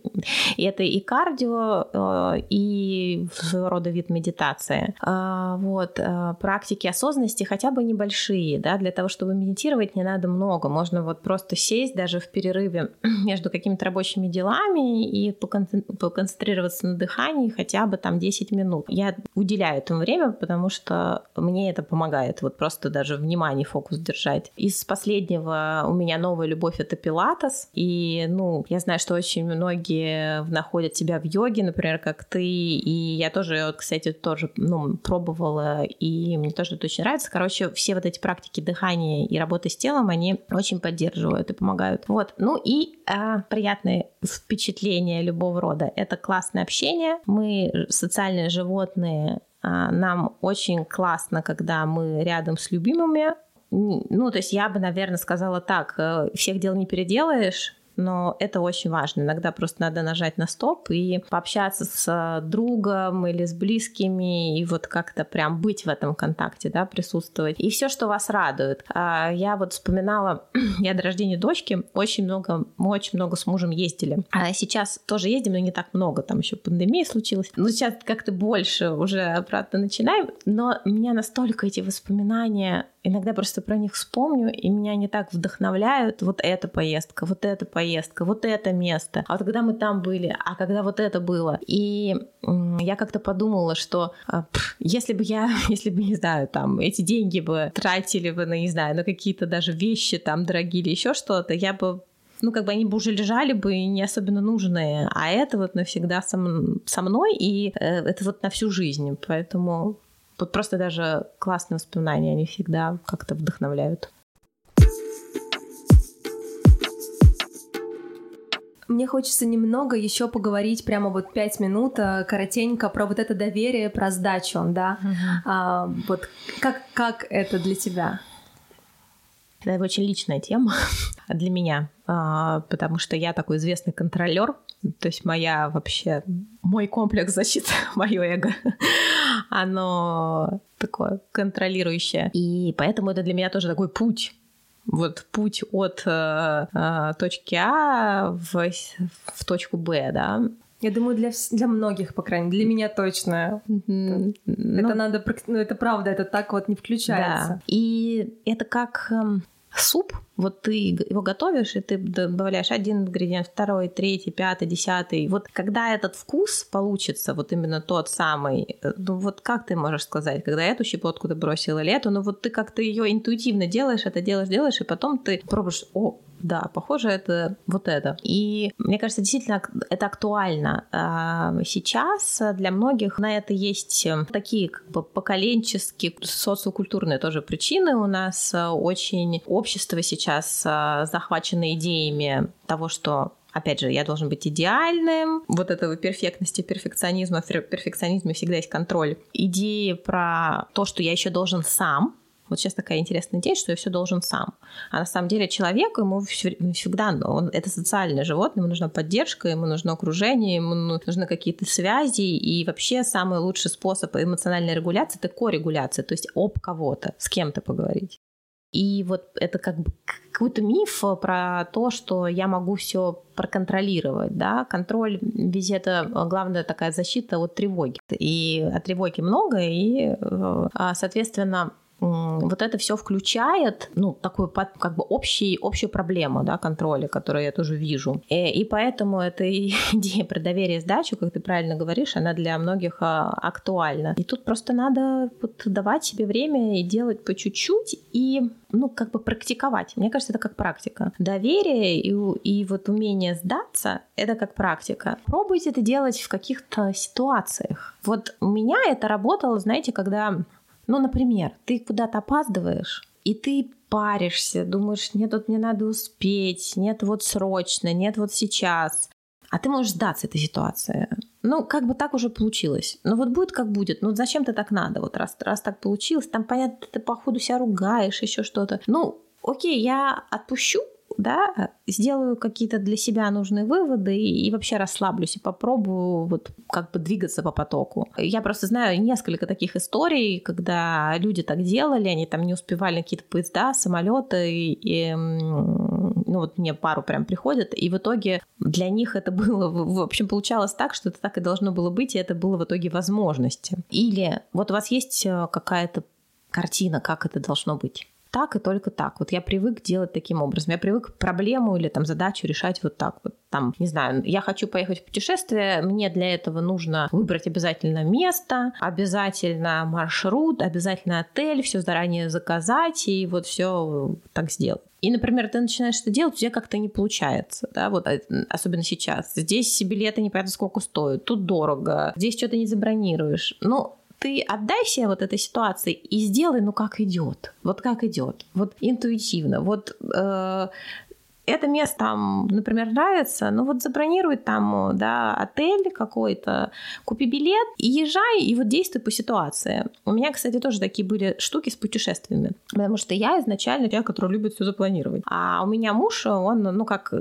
это 0.58 0.84
и 0.84 1.00
кардио, 1.00 1.88
э, 1.94 2.42
и 2.50 3.28
своего 3.34 3.70
рода 3.70 3.90
вид 3.90 4.10
медитации. 4.10 4.96
А, 5.02 5.58
вот, 5.58 6.00
э, 6.00 6.36
практики 6.40 6.88
осознанности 6.88 7.44
хотя 7.44 7.72
бы 7.72 7.84
небольшие, 7.84 8.60
да, 8.60 8.78
для 8.78 8.92
того, 8.92 9.08
чтобы 9.08 9.34
медитировать 9.34 9.96
не 9.96 10.04
надо 10.04 10.28
много, 10.28 10.70
можно 10.70 11.04
вот 11.04 11.22
просто 11.22 11.56
сесть 11.56 11.96
даже 11.96 12.20
в 12.20 12.30
перерыве 12.30 12.92
между 13.26 13.50
какими-то 13.50 13.86
рабочими 13.86 14.28
делами 14.28 15.08
и 15.08 15.32
поконцентрироваться 15.32 16.88
на 16.88 16.96
дыхании 16.96 17.50
хотя 17.50 17.86
бы 17.86 17.98
там 17.98 18.20
10 18.20 18.52
минут. 18.52 18.86
Я 18.88 19.16
уделяю 19.36 19.78
этому 19.78 20.02
время, 20.02 20.32
потому 20.32 20.70
что 20.70 21.24
мне 21.36 21.70
это 21.70 21.84
помогает, 21.84 22.42
вот 22.42 22.58
просто 22.58 22.90
даже 22.90 23.16
внимание, 23.16 23.66
фокус 23.66 23.98
держать. 24.00 24.52
Из 24.56 24.84
последнего 24.86 25.77
у 25.86 25.94
меня 25.94 26.18
новая 26.18 26.48
любовь— 26.48 26.76
это 26.80 26.96
пилатес. 26.96 27.70
И, 27.74 28.26
ну, 28.30 28.66
я 28.70 28.80
знаю, 28.80 29.00
что 29.00 29.14
очень 29.14 29.46
многие 29.46 30.44
находят 30.44 30.96
себя 30.96 31.20
в 31.20 31.26
йоге, 31.26 31.64
например, 31.64 32.00
как 32.00 32.24
ты. 32.24 32.44
И 32.44 33.16
я 33.16 33.30
тоже, 33.30 33.74
кстати, 33.78 34.12
тоже, 34.12 34.52
ну, 34.56 34.98
пробовала, 34.98 35.84
и 35.84 36.38
мне 36.38 36.52
тоже 36.52 36.76
это 36.76 36.86
очень 36.86 37.04
нравится. 37.04 37.30
Короче, 37.32 37.70
все 37.72 37.96
вот 37.96 38.06
эти 38.06 38.20
практики 38.20 38.62
дыхания 38.62 39.26
и 39.26 39.38
работы 39.38 39.70
с 39.70 39.78
телом, 39.78 40.10
они 40.10 40.42
очень 40.52 40.80
поддерживают 40.80 41.50
и 41.50 41.54
помогают. 41.54 42.06
Вот. 42.08 42.34
Ну 42.38 42.58
и 42.64 43.00
а, 43.06 43.42
приятные 43.50 44.08
впечатления 44.26 45.22
любого 45.22 45.62
рода. 45.62 45.92
Это 45.96 46.18
классное 46.18 46.64
общение. 46.64 47.18
Мы 47.26 47.72
социальные 47.90 48.50
животные, 48.50 49.42
а, 49.62 49.92
нам 49.92 50.38
очень 50.42 50.86
классно, 50.86 51.42
когда 51.42 51.86
мы 51.86 52.24
рядом 52.24 52.58
с 52.58 52.72
любимыми, 52.72 53.34
ну, 53.72 54.32
то 54.32 54.38
есть 54.38 54.54
я 54.54 54.70
бы, 54.70 54.80
наверное, 54.80 55.18
сказала 55.18 55.62
так, 55.62 55.96
э, 55.98 56.30
всех 56.34 56.60
дел 56.60 56.76
не 56.76 56.86
переделаешь, 56.86 57.78
но 57.98 58.38
это 58.40 58.62
очень 58.62 58.90
важно. 58.90 59.22
Иногда 59.22 59.52
просто 59.52 59.82
надо 59.82 60.04
нажать 60.04 60.38
на 60.38 60.48
стоп 60.48 60.90
и 60.92 61.20
пообщаться 61.30 61.84
с 61.84 62.42
другом 62.46 63.28
или 63.28 63.44
с 63.44 63.54
близкими, 63.54 64.60
и 64.60 64.66
вот 64.66 64.88
как-то 64.88 65.26
прям 65.26 65.60
быть 65.60 65.86
в 65.86 65.90
этом 65.90 66.16
контакте, 66.16 66.70
да, 66.70 66.86
присутствовать. 66.86 67.60
И 67.60 67.70
все, 67.70 67.90
что 67.90 68.08
вас 68.08 68.30
радует. 68.30 68.86
А, 68.94 69.32
я 69.32 69.58
вот 69.58 69.74
вспоминала, 69.74 70.46
я 70.80 70.94
до 70.94 71.02
рождения 71.02 71.38
дочки 71.38 71.84
очень 71.94 72.24
много, 72.24 72.66
мы 72.78 72.90
очень 72.90 73.18
много 73.18 73.36
с 73.36 73.48
мужем 73.48 73.72
ездили. 73.72 74.20
А 74.32 74.54
сейчас 74.54 75.00
тоже 75.06 75.30
ездим, 75.30 75.54
но 75.54 75.60
не 75.60 75.72
так 75.72 75.88
много, 75.94 76.22
там 76.22 76.40
еще 76.40 76.56
пандемия 76.56 77.04
случилась. 77.04 77.52
Ну, 77.56 77.68
сейчас 77.70 77.96
как-то 78.06 78.32
больше 78.32 78.92
уже 78.92 79.22
обратно 79.22 79.80
начинаем, 79.80 80.30
но 80.46 80.80
меня 80.86 81.14
настолько 81.14 81.66
эти 81.66 81.80
воспоминания 81.80 82.86
иногда 83.08 83.34
просто 83.34 83.62
про 83.62 83.78
них 83.78 83.94
вспомню, 83.94 84.52
и 84.52 84.70
меня 84.70 84.92
они 84.92 85.08
так 85.08 85.34
вдохновляют. 85.34 86.22
Вот 86.22 86.40
эта 86.44 86.68
поездка, 86.68 87.26
вот 87.26 87.46
эта 87.46 87.66
поездка, 87.66 88.26
вот 88.26 88.46
это 88.46 88.74
место. 88.74 89.24
А 89.28 89.34
вот 89.34 89.46
когда 89.46 89.62
мы 89.62 89.74
там 89.74 90.02
были, 90.02 90.36
а 90.44 90.56
когда 90.56 90.84
вот 90.84 91.00
это 91.00 91.20
было. 91.20 91.60
И 91.66 92.16
я 92.80 92.96
как-то 92.96 93.20
подумала, 93.20 93.76
что 93.76 94.14
а, 94.28 94.46
если 94.80 95.14
бы 95.14 95.24
я, 95.24 95.50
если 95.70 95.90
бы, 95.90 96.04
не 96.04 96.16
знаю, 96.16 96.48
там, 96.48 96.80
эти 96.80 97.02
деньги 97.02 97.40
бы 97.40 97.72
тратили 97.74 98.32
бы, 98.32 98.46
на, 98.46 98.60
не 98.60 98.70
знаю, 98.70 98.96
на 98.96 99.04
какие-то 99.04 99.46
даже 99.46 99.72
вещи 99.72 100.18
там 100.18 100.46
дорогие 100.46 100.84
или 100.84 100.90
еще 100.90 101.14
что-то, 101.14 101.54
я 101.54 101.74
бы 101.74 102.02
ну, 102.42 102.52
как 102.52 102.66
бы 102.66 102.72
они 102.72 102.86
бы 102.86 102.98
уже 102.98 103.12
лежали 103.12 103.54
бы 103.54 103.76
не 103.76 104.04
особенно 104.04 104.42
нужные, 104.42 105.10
а 105.12 105.30
это 105.32 105.58
вот 105.58 105.74
навсегда 105.74 106.22
со, 106.22 106.38
со 106.86 107.02
мной, 107.02 107.36
и 107.36 107.70
э, 107.70 108.02
это 108.06 108.24
вот 108.24 108.44
на 108.44 108.52
всю 108.52 108.70
жизнь. 108.70 109.18
Поэтому 109.28 109.98
вот 110.40 110.52
просто 110.52 110.78
даже 110.78 111.28
классные 111.40 111.76
воспоминания, 111.76 112.34
они 112.34 112.46
всегда 112.46 112.98
как-то 113.06 113.36
вдохновляют. 113.36 114.12
Мне 118.88 119.06
хочется 119.06 119.46
немного 119.46 119.98
еще 119.98 120.30
поговорить, 120.30 120.86
прямо 120.86 121.10
вот 121.10 121.34
пять 121.34 121.60
минут, 121.60 122.00
э, 122.00 122.24
коротенько, 122.24 122.88
про 122.88 123.06
вот 123.06 123.20
это 123.20 123.36
доверие, 123.36 123.90
про 123.90 124.12
сдачу, 124.12 124.64
да. 124.68 124.98
Uh-huh. 125.04 125.42
А, 125.44 125.94
вот 126.08 126.30
как, 126.62 126.82
как 126.94 127.26
это 127.30 127.60
для 127.60 127.76
тебя? 127.76 128.22
Это 129.66 129.84
очень 129.84 130.04
личная 130.04 130.40
тема 130.40 130.74
для 131.28 131.50
меня, 131.50 131.90
а, 132.06 132.62
потому 132.62 132.98
что 132.98 133.18
я 133.18 133.34
такой 133.34 133.58
известный 133.58 133.92
контролер, 133.92 134.56
то 135.00 135.08
есть 135.08 135.26
моя 135.26 135.70
вообще, 135.70 136.24
мой 136.62 136.88
комплекс 136.88 137.34
защиты, 137.34 137.72
мое 137.96 138.22
эго, 138.22 138.56
оно 139.62 140.62
такое 140.78 141.20
контролирующее. 141.32 142.30
И 142.34 142.74
поэтому 142.78 143.12
это 143.12 143.24
для 143.24 143.34
меня 143.34 143.50
тоже 143.50 143.68
такой 143.68 143.90
путь. 143.90 144.34
Вот 144.86 145.26
путь 145.32 145.64
от 145.72 146.04
э, 146.06 146.68
э, 146.74 147.14
точки 147.20 147.56
А 147.56 148.32
в, 148.32 148.72
в 149.26 149.46
точку 149.46 149.78
Б, 149.78 150.12
да. 150.14 150.44
Я 150.80 150.92
думаю, 150.92 151.18
для, 151.18 151.32
для 151.52 151.68
многих, 151.68 152.14
по 152.14 152.22
крайней 152.22 152.46
мере, 152.46 152.58
для 152.60 152.70
меня 152.70 152.90
точно. 152.90 153.62
Mm-hmm. 153.68 154.36
Это, 154.46 154.88
ну, 154.88 154.96
надо, 154.96 155.24
ну, 155.48 155.58
это 155.58 155.76
правда, 155.76 156.12
это 156.12 156.24
так 156.24 156.54
вот 156.54 156.68
не 156.68 156.76
включается. 156.76 157.50
Да. 157.50 157.62
И 157.68 158.40
это 158.46 158.64
как... 158.64 159.12
Суп, 159.80 160.14
вот 160.38 160.62
ты 160.62 160.72
его 160.72 161.22
готовишь, 161.22 161.76
и 161.76 161.82
ты 161.82 161.98
добавляешь 161.98 162.72
один 162.72 163.04
ингредиент, 163.04 163.48
второй, 163.48 163.90
третий, 163.90 164.32
пятый, 164.32 164.68
десятый. 164.68 165.28
Вот 165.28 165.48
когда 165.48 165.94
этот 165.94 166.16
вкус 166.16 166.64
получится, 166.64 167.34
вот 167.34 167.52
именно 167.52 167.80
тот 167.82 168.10
самый, 168.10 168.78
э, 168.82 168.94
ну 168.98 169.18
вот 169.18 169.42
как 169.42 169.66
ты 169.66 169.76
можешь 169.76 170.04
сказать, 170.04 170.44
когда 170.44 170.64
эту 170.64 170.84
щепотку 170.84 171.28
ты 171.28 171.36
бросила 171.36 171.80
или 171.80 171.92
эту, 171.92 172.10
ну 172.10 172.22
вот 172.22 172.42
ты 172.42 172.50
как-то 172.50 172.82
ее 172.82 173.12
интуитивно 173.12 173.68
делаешь, 173.68 174.06
это 174.06 174.22
делаешь, 174.22 174.50
делаешь, 174.50 174.82
и 174.82 174.84
потом 174.84 175.20
ты 175.20 175.42
пробуешь, 175.48 175.86
о, 175.94 176.20
да, 176.40 176.70
похоже, 176.74 177.10
это 177.10 177.58
вот 177.68 177.88
это. 177.88 178.18
И 178.24 178.72
мне 178.78 179.00
кажется, 179.00 179.22
действительно 179.22 179.62
это 179.90 180.06
актуально. 180.06 180.86
А, 180.92 181.54
сейчас 181.64 182.42
для 182.54 182.72
многих 182.72 183.20
на 183.20 183.38
это 183.38 183.54
есть 183.54 184.06
э, 184.06 184.26
такие 184.32 184.70
как 184.70 184.88
бы 184.90 185.04
поколенческие, 185.04 186.14
социокультурные 186.22 187.18
тоже 187.18 187.42
причины. 187.42 187.96
У 187.96 188.08
нас 188.08 188.54
э, 188.54 188.68
очень 188.68 189.42
общество 189.46 190.02
сейчас 190.02 190.64
э, 190.66 191.06
захвачено 191.12 191.74
идеями 191.74 192.48
того, 192.66 192.88
что 192.88 193.34
опять 193.52 193.80
же, 193.80 193.92
я 193.92 194.04
должен 194.04 194.30
быть 194.30 194.48
идеальным, 194.48 195.44
вот 195.48 195.72
этого 195.72 195.96
перфектности, 195.98 196.62
перфекционизма, 196.62 197.42
в 197.42 197.48
перфекционизме 197.48 198.34
всегда 198.34 198.58
есть 198.58 198.70
контроль. 198.70 199.18
Идеи 199.34 199.94
про 199.94 200.68
то, 200.74 200.86
что 200.86 201.02
я 201.02 201.12
еще 201.12 201.32
должен 201.32 201.64
сам, 201.64 202.16
вот 202.50 202.60
сейчас 202.60 202.74
такая 202.74 203.00
интересная 203.00 203.40
идея, 203.40 203.56
что 203.56 203.72
я 203.72 203.76
все 203.76 203.90
должен 203.90 204.22
сам. 204.22 204.56
А 204.92 205.00
на 205.00 205.06
самом 205.06 205.28
деле 205.28 205.48
человеку, 205.48 206.02
ему 206.02 206.22
всегда, 206.22 207.18
он, 207.24 207.50
это 207.50 207.70
социальное 207.70 208.24
животное, 208.24 208.62
ему 208.62 208.70
нужна 208.70 208.90
поддержка, 208.90 209.48
ему 209.50 209.66
нужно 209.66 209.94
окружение, 209.94 210.56
ему 210.56 210.74
нужны 210.74 211.26
какие-то 211.26 211.66
связи, 211.66 212.22
и 212.22 212.66
вообще 212.66 213.04
самый 213.04 213.40
лучший 213.40 213.72
способ 213.72 214.16
эмоциональной 214.16 214.74
регуляции– 214.74 215.20
это 215.22 215.34
коррегуляция, 215.34 216.04
то 216.04 216.14
есть 216.14 216.28
об 216.36 216.60
кого-то, 216.60 217.14
с 217.18 217.30
кем-то 217.30 217.62
поговорить. 217.62 218.20
И 218.74 219.04
вот 219.04 219.30
это 219.36 219.60
как 219.60 219.80
бы 219.80 219.92
какой-то 220.32 220.62
миф 220.62 221.04
про 221.22 221.66
то, 221.72 221.90
что 221.90 222.28
я 222.28 222.48
могу 222.48 222.76
все 222.76 223.24
проконтролировать, 223.36 224.38
да, 224.38 224.66
контроль 224.66 225.20
везде 225.22 225.78
это 225.78 226.08
главная 226.30 226.64
такая 226.64 226.92
защита 226.92 227.40
от 227.40 227.56
тревоги. 227.56 228.00
И 228.12 228.70
от 228.74 228.84
тревоги 228.84 229.22
много, 229.22 229.60
и, 229.62 230.16
э, 230.20 230.68
соответственно, 230.94 231.74
вот 232.00 232.62
это 232.62 232.78
все 232.78 232.96
включает, 232.96 233.90
ну, 233.96 234.14
такую 234.14 234.50
как 234.50 234.96
бы 234.96 235.04
общий, 235.04 235.58
общую 235.62 235.90
проблему, 235.90 236.44
да, 236.44 236.58
контроля, 236.58 237.08
которую 237.08 237.44
я 237.44 237.52
тоже 237.52 237.76
вижу. 237.76 238.22
И, 238.30 238.36
э, 238.36 238.52
и 238.52 238.66
поэтому 238.66 239.20
эта 239.20 239.50
идея 239.94 240.26
про 240.26 240.40
доверие 240.40 240.82
сдачу, 240.82 241.18
как 241.18 241.34
ты 241.34 241.40
правильно 241.40 241.76
говоришь, 241.76 242.16
она 242.16 242.34
для 242.34 242.58
многих 242.58 242.98
а, 243.02 243.30
актуальна. 243.30 244.14
И 244.18 244.24
тут 244.24 244.44
просто 244.44 244.74
надо 244.74 245.30
вот 245.42 245.62
давать 245.66 246.04
себе 246.04 246.26
время 246.26 246.80
и 246.80 246.84
делать 246.84 247.24
по 247.24 247.34
чуть-чуть 247.34 248.00
и 248.14 248.42
ну, 248.72 248.90
как 248.90 249.12
бы 249.12 249.20
практиковать. 249.20 249.94
Мне 249.96 250.10
кажется, 250.10 250.34
это 250.34 250.40
как 250.40 250.56
практика. 250.56 251.14
Доверие 251.20 252.00
и, 252.00 252.10
и 252.10 252.66
вот 252.66 252.90
умение 252.90 253.36
сдаться— 253.36 254.02
это 254.16 254.36
как 254.36 254.54
практика. 254.54 255.18
Пробуйте 255.26 255.70
это 255.70 255.82
делать 255.82 256.20
в 256.20 256.28
каких-то 256.28 256.94
ситуациях. 256.94 257.96
Вот 258.04 258.36
у 258.42 258.48
меня 258.48 258.78
это 258.88 259.08
работало, 259.08 259.60
знаете, 259.60 259.92
когда 259.92 260.38
ну, 260.88 261.00
например, 261.00 261.52
ты 261.66 261.80
куда-то 261.80 262.18
опаздываешь, 262.18 263.08
и 263.24 263.34
ты 263.34 263.70
паришься, 263.90 264.66
думаешь, 264.66 265.14
нет, 265.14 265.34
вот 265.34 265.48
мне 265.48 265.58
надо 265.58 265.86
успеть, 265.86 266.74
нет, 266.76 267.04
вот 267.04 267.24
срочно, 267.24 267.94
нет, 267.94 268.18
вот 268.18 268.34
сейчас. 268.34 269.10
А 269.50 269.60
ты 269.60 269.70
можешь 269.70 269.94
сдаться 269.94 270.28
этой 270.28 270.40
ситуации. 270.40 271.08
Ну, 271.42 271.64
как 271.64 271.88
бы 271.88 271.94
так 271.94 272.14
уже 272.14 272.30
получилось. 272.30 273.00
Ну, 273.04 273.16
вот 273.16 273.30
будет 273.30 273.52
как 273.52 273.72
будет. 273.72 274.02
Ну, 274.02 274.14
зачем 274.14 274.44
ты 274.44 274.52
так 274.52 274.72
надо? 274.72 275.00
Вот 275.00 275.16
раз, 275.16 275.38
раз 275.40 275.62
так 275.62 275.80
получилось, 275.80 276.28
там, 276.28 276.44
понятно, 276.44 276.88
ты 276.92 277.00
по 277.00 277.16
ходу 277.16 277.40
себя 277.40 277.60
ругаешь, 277.60 278.22
еще 278.22 278.44
что-то. 278.44 278.82
Ну, 278.88 279.22
окей, 279.42 279.80
я 279.80 280.24
отпущу, 280.30 280.82
да, 281.18 281.72
сделаю 281.88 282.36
какие-то 282.36 282.80
для 282.80 282.96
себя 282.96 283.30
нужные 283.32 283.66
выводы 283.66 284.16
и, 284.16 284.48
и 284.48 284.52
вообще 284.52 284.78
расслаблюсь 284.78 285.36
и 285.36 285.40
попробую 285.40 286.26
вот 286.26 286.52
как 286.70 286.92
бы 286.92 287.00
двигаться 287.00 287.44
по 287.44 287.52
потоку. 287.52 288.08
Я 288.18 288.42
просто 288.42 288.68
знаю 288.68 289.02
несколько 289.02 289.48
таких 289.48 289.76
историй, 289.76 290.40
когда 290.40 291.16
люди 291.18 291.44
так 291.44 291.64
делали, 291.64 292.08
они 292.08 292.26
там 292.26 292.44
не 292.44 292.54
успевали 292.54 293.02
какие-то 293.02 293.26
поезда, 293.26 293.74
самолеты, 293.74 294.52
и, 294.52 294.74
и 294.74 295.16
ну 295.16 296.40
вот 296.40 296.58
мне 296.58 296.74
пару 296.74 297.02
прям 297.02 297.26
приходят, 297.26 297.74
и 297.74 297.90
в 297.90 297.98
итоге 297.98 298.42
для 298.60 298.90
них 298.90 299.16
это 299.16 299.32
было, 299.48 299.70
в 299.70 300.02
общем, 300.02 300.28
получалось 300.28 300.74
так, 300.74 300.94
что 300.94 301.10
это 301.10 301.20
так 301.20 301.38
и 301.38 301.42
должно 301.42 301.72
было 301.72 301.90
быть, 301.90 302.16
и 302.16 302.20
это 302.20 302.36
было 302.36 302.58
в 302.58 302.64
итоге 302.64 302.90
возможности. 302.90 303.78
Или 303.90 304.42
вот 304.54 304.72
у 304.72 304.74
вас 304.74 304.92
есть 304.92 305.26
э, 305.26 305.48
какая-то 305.52 306.04
картина, 306.52 307.00
как 307.02 307.26
это 307.26 307.40
должно 307.40 307.76
быть 307.76 308.08
так 308.32 308.56
и 308.56 308.60
только 308.60 308.92
так. 308.92 309.20
Вот 309.20 309.32
я 309.32 309.42
привык 309.42 309.82
делать 309.82 310.14
таким 310.14 310.42
образом. 310.42 310.72
Я 310.72 310.78
привык 310.78 311.18
проблему 311.18 311.76
или 311.78 311.88
там 311.88 312.06
задачу 312.06 312.48
решать 312.48 312.82
вот 312.84 312.98
так 312.98 313.20
вот. 313.24 313.36
Там, 313.50 313.74
не 313.80 313.88
знаю, 313.88 314.24
я 314.26 314.42
хочу 314.42 314.68
поехать 314.68 315.02
в 315.02 315.06
путешествие, 315.06 315.82
мне 315.82 316.10
для 316.10 316.34
этого 316.34 316.60
нужно 316.60 317.08
выбрать 317.14 317.48
обязательно 317.48 318.04
место, 318.04 318.74
обязательно 318.82 319.86
маршрут, 319.86 320.62
обязательно 320.62 321.22
отель, 321.22 321.62
все 321.62 321.80
заранее 321.80 322.30
заказать 322.30 323.08
и 323.08 323.26
вот 323.26 323.46
все 323.46 324.18
так 324.34 324.52
сделать. 324.52 324.82
И, 325.02 325.12
например, 325.12 325.48
ты 325.48 325.62
начинаешь 325.62 326.02
это 326.02 326.10
делать, 326.10 326.34
у 326.34 326.38
тебя 326.38 326.50
как-то 326.50 326.78
не 326.78 326.90
получается, 326.90 327.70
да, 327.74 327.90
вот 327.90 328.08
э, 328.08 328.20
особенно 328.50 328.84
сейчас. 328.84 329.34
Здесь 329.36 329.82
билеты 329.84 330.22
непонятно 330.22 330.52
сколько 330.52 330.80
стоят, 330.80 331.24
тут 331.24 331.46
дорого, 331.46 332.14
здесь 332.16 332.36
что-то 332.36 332.58
не 332.58 332.66
забронируешь. 332.66 333.56
Ну, 333.62 333.97
ты 334.20 334.42
отдайся 334.42 335.08
вот 335.08 335.22
этой 335.22 335.38
ситуации 335.38 335.94
и 335.94 336.20
сделай, 336.26 336.62
ну 336.62 336.74
как 336.74 337.00
идет, 337.00 337.54
вот 337.64 337.82
как 337.82 338.04
идет, 338.04 338.46
вот 338.54 338.74
интуитивно, 338.82 339.62
вот 339.62 339.96
э, 340.02 340.68
это 341.48 341.68
место 341.68 341.98
там, 341.98 342.48
например, 342.48 342.92
нравится, 342.92 343.50
ну 343.52 343.64
вот 343.66 343.82
забронируй 343.82 344.38
там, 344.38 344.92
да, 344.94 345.34
отель 345.34 345.92
какой-то, 345.92 346.72
купи 347.06 347.26
билет 347.26 347.68
и 347.78 347.88
езжай, 347.88 348.42
и 348.42 348.54
вот 348.56 348.68
действуй 348.68 349.02
по 349.02 349.12
ситуации. 349.12 349.86
У 350.06 350.12
меня, 350.12 350.32
кстати, 350.32 350.60
тоже 350.60 350.80
такие 350.80 351.08
были 351.08 351.36
штуки 351.40 351.70
с 351.70 351.76
путешествиями, 351.76 352.52
потому 352.72 352.98
что 352.98 353.14
я 353.14 353.40
изначально 353.40 353.90
человек, 353.90 354.08
который 354.08 354.32
любит 354.32 354.54
все 354.54 354.66
запланировать. 354.66 355.24
А 355.26 355.64
у 355.64 355.68
меня 355.68 355.94
муж, 355.94 356.26
он, 356.26 356.64
ну 356.64 356.86
как 356.86 357.14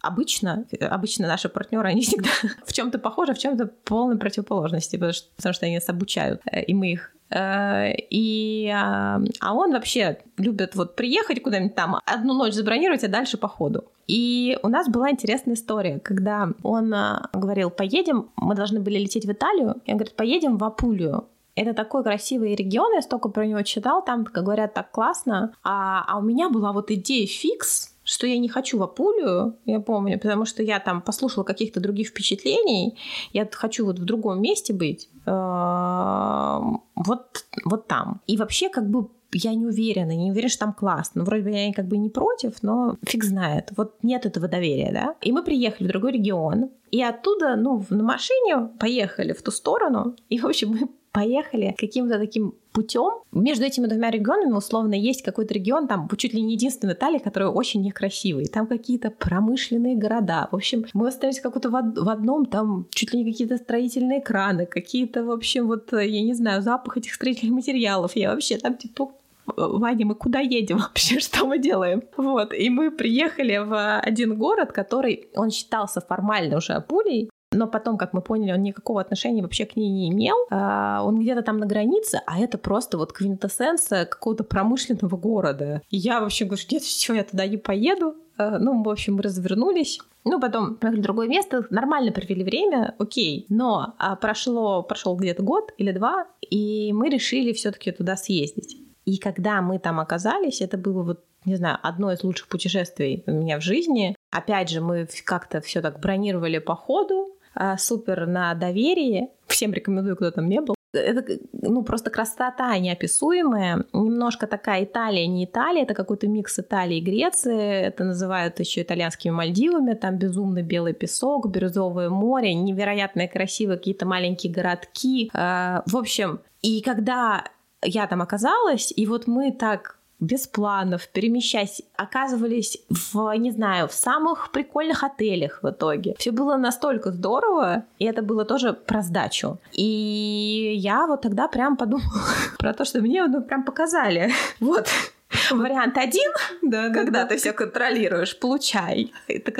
обычно, 0.00 0.66
обычно 0.80 1.26
наши 1.26 1.48
партнеры, 1.48 1.88
они 1.88 2.02
всегда 2.02 2.30
в 2.64 2.72
чем-то 2.72 2.98
похожи, 2.98 3.32
в 3.34 3.38
чем-то 3.38 3.70
полной 3.84 4.18
противоположности, 4.18 4.96
потому 4.96 5.12
что, 5.12 5.28
потому 5.36 5.52
что 5.54 5.66
они 5.66 5.76
нас 5.76 5.88
обучают, 5.88 6.42
э, 6.52 6.62
и 6.62 6.74
мы 6.74 6.92
их 6.92 7.14
Э, 7.19 7.19
и, 7.32 8.72
а, 8.74 9.20
а 9.40 9.54
он 9.54 9.72
вообще 9.72 10.18
любит 10.36 10.74
вот 10.74 10.96
приехать 10.96 11.42
куда-нибудь 11.42 11.74
там, 11.74 12.00
одну 12.04 12.34
ночь 12.34 12.54
забронировать, 12.54 13.04
а 13.04 13.08
дальше 13.08 13.36
по 13.36 13.48
ходу. 13.48 13.84
И 14.08 14.58
у 14.64 14.68
нас 14.68 14.88
была 14.88 15.10
интересная 15.10 15.54
история, 15.54 16.00
когда 16.00 16.48
он 16.64 16.92
а, 16.92 17.28
говорил, 17.32 17.70
поедем, 17.70 18.30
мы 18.34 18.56
должны 18.56 18.80
были 18.80 18.98
лететь 18.98 19.24
в 19.24 19.30
Италию, 19.30 19.76
и 19.84 19.92
он 19.92 19.98
говорит, 19.98 20.16
поедем 20.16 20.56
в 20.56 20.64
Апулию. 20.64 21.28
Это 21.54 21.74
такой 21.74 22.02
красивый 22.02 22.54
регион, 22.56 22.94
я 22.94 23.02
столько 23.02 23.28
про 23.28 23.46
него 23.46 23.62
читал, 23.62 24.04
там, 24.04 24.24
как 24.24 24.42
говорят, 24.42 24.74
так 24.74 24.90
классно. 24.90 25.52
А, 25.62 26.04
а 26.08 26.18
у 26.18 26.22
меня 26.22 26.48
была 26.48 26.72
вот 26.72 26.90
идея 26.90 27.26
фикс, 27.26 27.94
что 28.10 28.26
я 28.26 28.38
не 28.38 28.48
хочу 28.48 28.76
в 28.76 28.82
Апулию, 28.82 29.56
я 29.66 29.78
помню, 29.78 30.18
потому 30.18 30.44
что 30.44 30.64
я 30.64 30.80
там 30.80 31.00
послушала 31.00 31.44
каких-то 31.44 31.78
других 31.78 32.08
впечатлений, 32.08 32.98
я 33.32 33.48
хочу 33.52 33.86
вот 33.86 34.00
в 34.00 34.04
другом 34.04 34.42
месте 34.42 34.72
быть, 34.72 35.08
эм, 35.26 36.82
вот, 36.96 37.44
вот 37.64 37.86
там. 37.86 38.20
И 38.26 38.36
вообще 38.36 38.68
как 38.68 38.90
бы 38.90 39.08
я 39.32 39.54
не 39.54 39.64
уверена, 39.64 40.10
не 40.10 40.32
уверена, 40.32 40.48
что 40.48 40.64
там 40.64 40.72
классно. 40.72 41.20
Ну, 41.20 41.24
вроде 41.24 41.44
бы 41.44 41.50
я 41.50 41.72
как 41.72 41.86
бы 41.86 41.98
не 41.98 42.10
против, 42.10 42.62
но 42.62 42.96
фиг 43.06 43.22
знает. 43.22 43.70
Вот 43.76 44.02
нет 44.02 44.26
этого 44.26 44.48
доверия, 44.48 44.90
да? 44.92 45.14
И 45.20 45.30
мы 45.30 45.44
приехали 45.44 45.86
в 45.86 45.90
другой 45.90 46.12
регион, 46.12 46.70
и 46.90 47.00
оттуда, 47.00 47.54
ну, 47.54 47.84
на 47.90 48.02
машине 48.02 48.70
поехали 48.80 49.32
в 49.32 49.42
ту 49.42 49.52
сторону, 49.52 50.16
и, 50.28 50.40
в 50.40 50.46
общем, 50.46 50.70
мы 50.70 50.88
поехали 51.12 51.74
каким-то 51.78 52.18
таким 52.18 52.54
путем. 52.72 53.22
Между 53.32 53.64
этими 53.64 53.86
двумя 53.86 54.10
регионами 54.10 54.52
условно 54.52 54.94
есть 54.94 55.22
какой-то 55.22 55.54
регион, 55.54 55.88
там 55.88 56.08
чуть 56.16 56.34
ли 56.34 56.40
не 56.40 56.54
единственный 56.54 56.94
Италия, 56.94 57.18
который 57.18 57.48
очень 57.48 57.82
некрасивый. 57.82 58.46
Там 58.46 58.66
какие-то 58.66 59.10
промышленные 59.10 59.96
города. 59.96 60.48
В 60.50 60.56
общем, 60.56 60.84
мы 60.94 61.08
остались 61.08 61.40
какой-то 61.40 61.68
в, 61.68 61.72
в 61.72 62.08
одном, 62.08 62.46
там 62.46 62.86
чуть 62.90 63.12
ли 63.12 63.22
не 63.22 63.30
какие-то 63.30 63.56
строительные 63.56 64.20
краны, 64.20 64.66
какие-то, 64.66 65.24
в 65.24 65.30
общем, 65.30 65.66
вот, 65.66 65.92
я 65.92 66.22
не 66.22 66.34
знаю, 66.34 66.62
запах 66.62 66.96
этих 66.96 67.14
строительных 67.14 67.54
материалов. 67.54 68.12
Я 68.14 68.30
вообще 68.30 68.58
там 68.58 68.76
типа 68.76 69.10
Ваня, 69.56 70.06
мы 70.06 70.14
куда 70.14 70.40
едем 70.40 70.78
вообще, 70.78 71.20
что 71.20 71.46
мы 71.46 71.58
делаем? 71.58 72.02
Вот, 72.16 72.52
и 72.52 72.70
мы 72.70 72.90
приехали 72.90 73.56
в 73.58 73.98
один 73.98 74.36
город, 74.36 74.72
который, 74.72 75.28
он 75.34 75.50
считался 75.50 76.00
формально 76.00 76.58
уже 76.58 76.74
Апулией, 76.74 77.29
но 77.52 77.66
потом, 77.66 77.98
как 77.98 78.12
мы 78.12 78.22
поняли, 78.22 78.52
он 78.52 78.62
никакого 78.62 79.00
отношения 79.00 79.42
вообще 79.42 79.66
к 79.66 79.74
ней 79.74 79.90
не 79.90 80.10
имел. 80.10 80.36
А, 80.50 81.02
он 81.04 81.20
где-то 81.20 81.42
там 81.42 81.58
на 81.58 81.66
границе, 81.66 82.20
а 82.26 82.38
это 82.38 82.58
просто 82.58 82.96
вот 82.96 83.12
квинтэссенция 83.12 84.04
какого-то 84.04 84.44
промышленного 84.44 85.16
города. 85.16 85.82
И 85.90 85.96
я 85.96 86.20
вообще 86.20 86.44
говорю, 86.44 86.62
нет, 86.70 86.82
все, 86.82 87.14
я 87.14 87.24
туда 87.24 87.46
не 87.46 87.56
поеду. 87.56 88.14
А, 88.36 88.58
ну, 88.58 88.82
в 88.82 88.88
общем, 88.88 89.16
мы 89.16 89.22
развернулись. 89.22 89.98
Ну, 90.24 90.38
потом 90.38 90.76
поехали 90.76 91.00
в 91.00 91.02
другое 91.02 91.28
место, 91.28 91.66
нормально 91.70 92.12
провели 92.12 92.44
время, 92.44 92.94
окей. 92.98 93.46
Но 93.48 93.94
а, 93.98 94.14
прошло, 94.14 94.82
прошел 94.82 95.16
где-то 95.16 95.42
год 95.42 95.72
или 95.76 95.90
два, 95.90 96.26
и 96.40 96.92
мы 96.92 97.08
решили 97.08 97.52
все-таки 97.52 97.90
туда 97.90 98.16
съездить. 98.16 98.76
И 99.06 99.18
когда 99.18 99.60
мы 99.60 99.80
там 99.80 99.98
оказались, 99.98 100.60
это 100.60 100.78
было 100.78 101.02
вот 101.02 101.24
не 101.46 101.56
знаю, 101.56 101.78
одно 101.82 102.12
из 102.12 102.22
лучших 102.22 102.48
путешествий 102.48 103.24
у 103.26 103.32
меня 103.32 103.58
в 103.58 103.62
жизни. 103.62 104.14
Опять 104.30 104.68
же, 104.68 104.82
мы 104.82 105.08
как-то 105.24 105.62
все 105.62 105.80
так 105.80 105.98
бронировали 105.98 106.58
по 106.58 106.74
ходу, 106.74 107.34
супер 107.78 108.26
на 108.26 108.54
доверие. 108.54 109.28
Всем 109.46 109.72
рекомендую, 109.72 110.16
кто 110.16 110.30
там 110.30 110.48
не 110.48 110.60
был. 110.60 110.74
Это, 110.92 111.38
ну, 111.52 111.82
просто 111.84 112.10
красота 112.10 112.76
неописуемая. 112.78 113.84
Немножко 113.92 114.46
такая 114.46 114.84
Италия, 114.84 115.26
не 115.26 115.44
Италия, 115.44 115.84
это 115.84 115.94
какой-то 115.94 116.26
микс 116.26 116.58
Италии 116.58 116.98
и 116.98 117.00
Греции. 117.00 117.86
Это 117.86 118.04
называют 118.04 118.58
еще 118.58 118.82
итальянскими 118.82 119.32
Мальдивами. 119.32 119.94
Там 119.94 120.18
безумно 120.18 120.62
белый 120.62 120.92
песок, 120.92 121.48
бирюзовое 121.48 122.10
море, 122.10 122.54
невероятно 122.54 123.28
красивые 123.28 123.78
какие-то 123.78 124.04
маленькие 124.06 124.52
городки. 124.52 125.30
А, 125.32 125.84
в 125.86 125.96
общем, 125.96 126.40
и 126.60 126.80
когда 126.82 127.44
я 127.82 128.06
там 128.06 128.20
оказалась, 128.20 128.92
и 128.94 129.06
вот 129.06 129.26
мы 129.26 129.52
так 129.52 129.99
без 130.20 130.46
планов, 130.46 131.08
перемещаясь, 131.08 131.82
оказывались 131.96 132.78
в, 132.88 133.32
не 133.36 133.50
знаю, 133.50 133.88
в 133.88 133.92
самых 133.92 134.50
прикольных 134.52 135.02
отелях 135.02 135.62
в 135.62 135.70
итоге. 135.70 136.14
Все 136.18 136.30
было 136.30 136.56
настолько 136.56 137.10
здорово, 137.10 137.84
и 137.98 138.04
это 138.04 138.22
было 138.22 138.44
тоже 138.44 138.72
про 138.72 139.02
сдачу. 139.02 139.58
И 139.72 140.74
я 140.76 141.06
вот 141.06 141.22
тогда 141.22 141.48
прям 141.48 141.76
подумала 141.76 142.20
про 142.58 142.72
то, 142.72 142.84
что 142.84 143.00
мне 143.00 143.26
ну, 143.26 143.42
прям 143.42 143.64
показали. 143.64 144.30
Вот, 144.60 144.88
Вариант 145.50 145.96
один, 145.96 146.32
да, 146.62 146.90
когда 146.90 147.22
да, 147.22 147.26
ты 147.26 147.36
все 147.36 147.52
контролируешь, 147.52 148.38
получай. 148.38 149.12
Это 149.28 149.52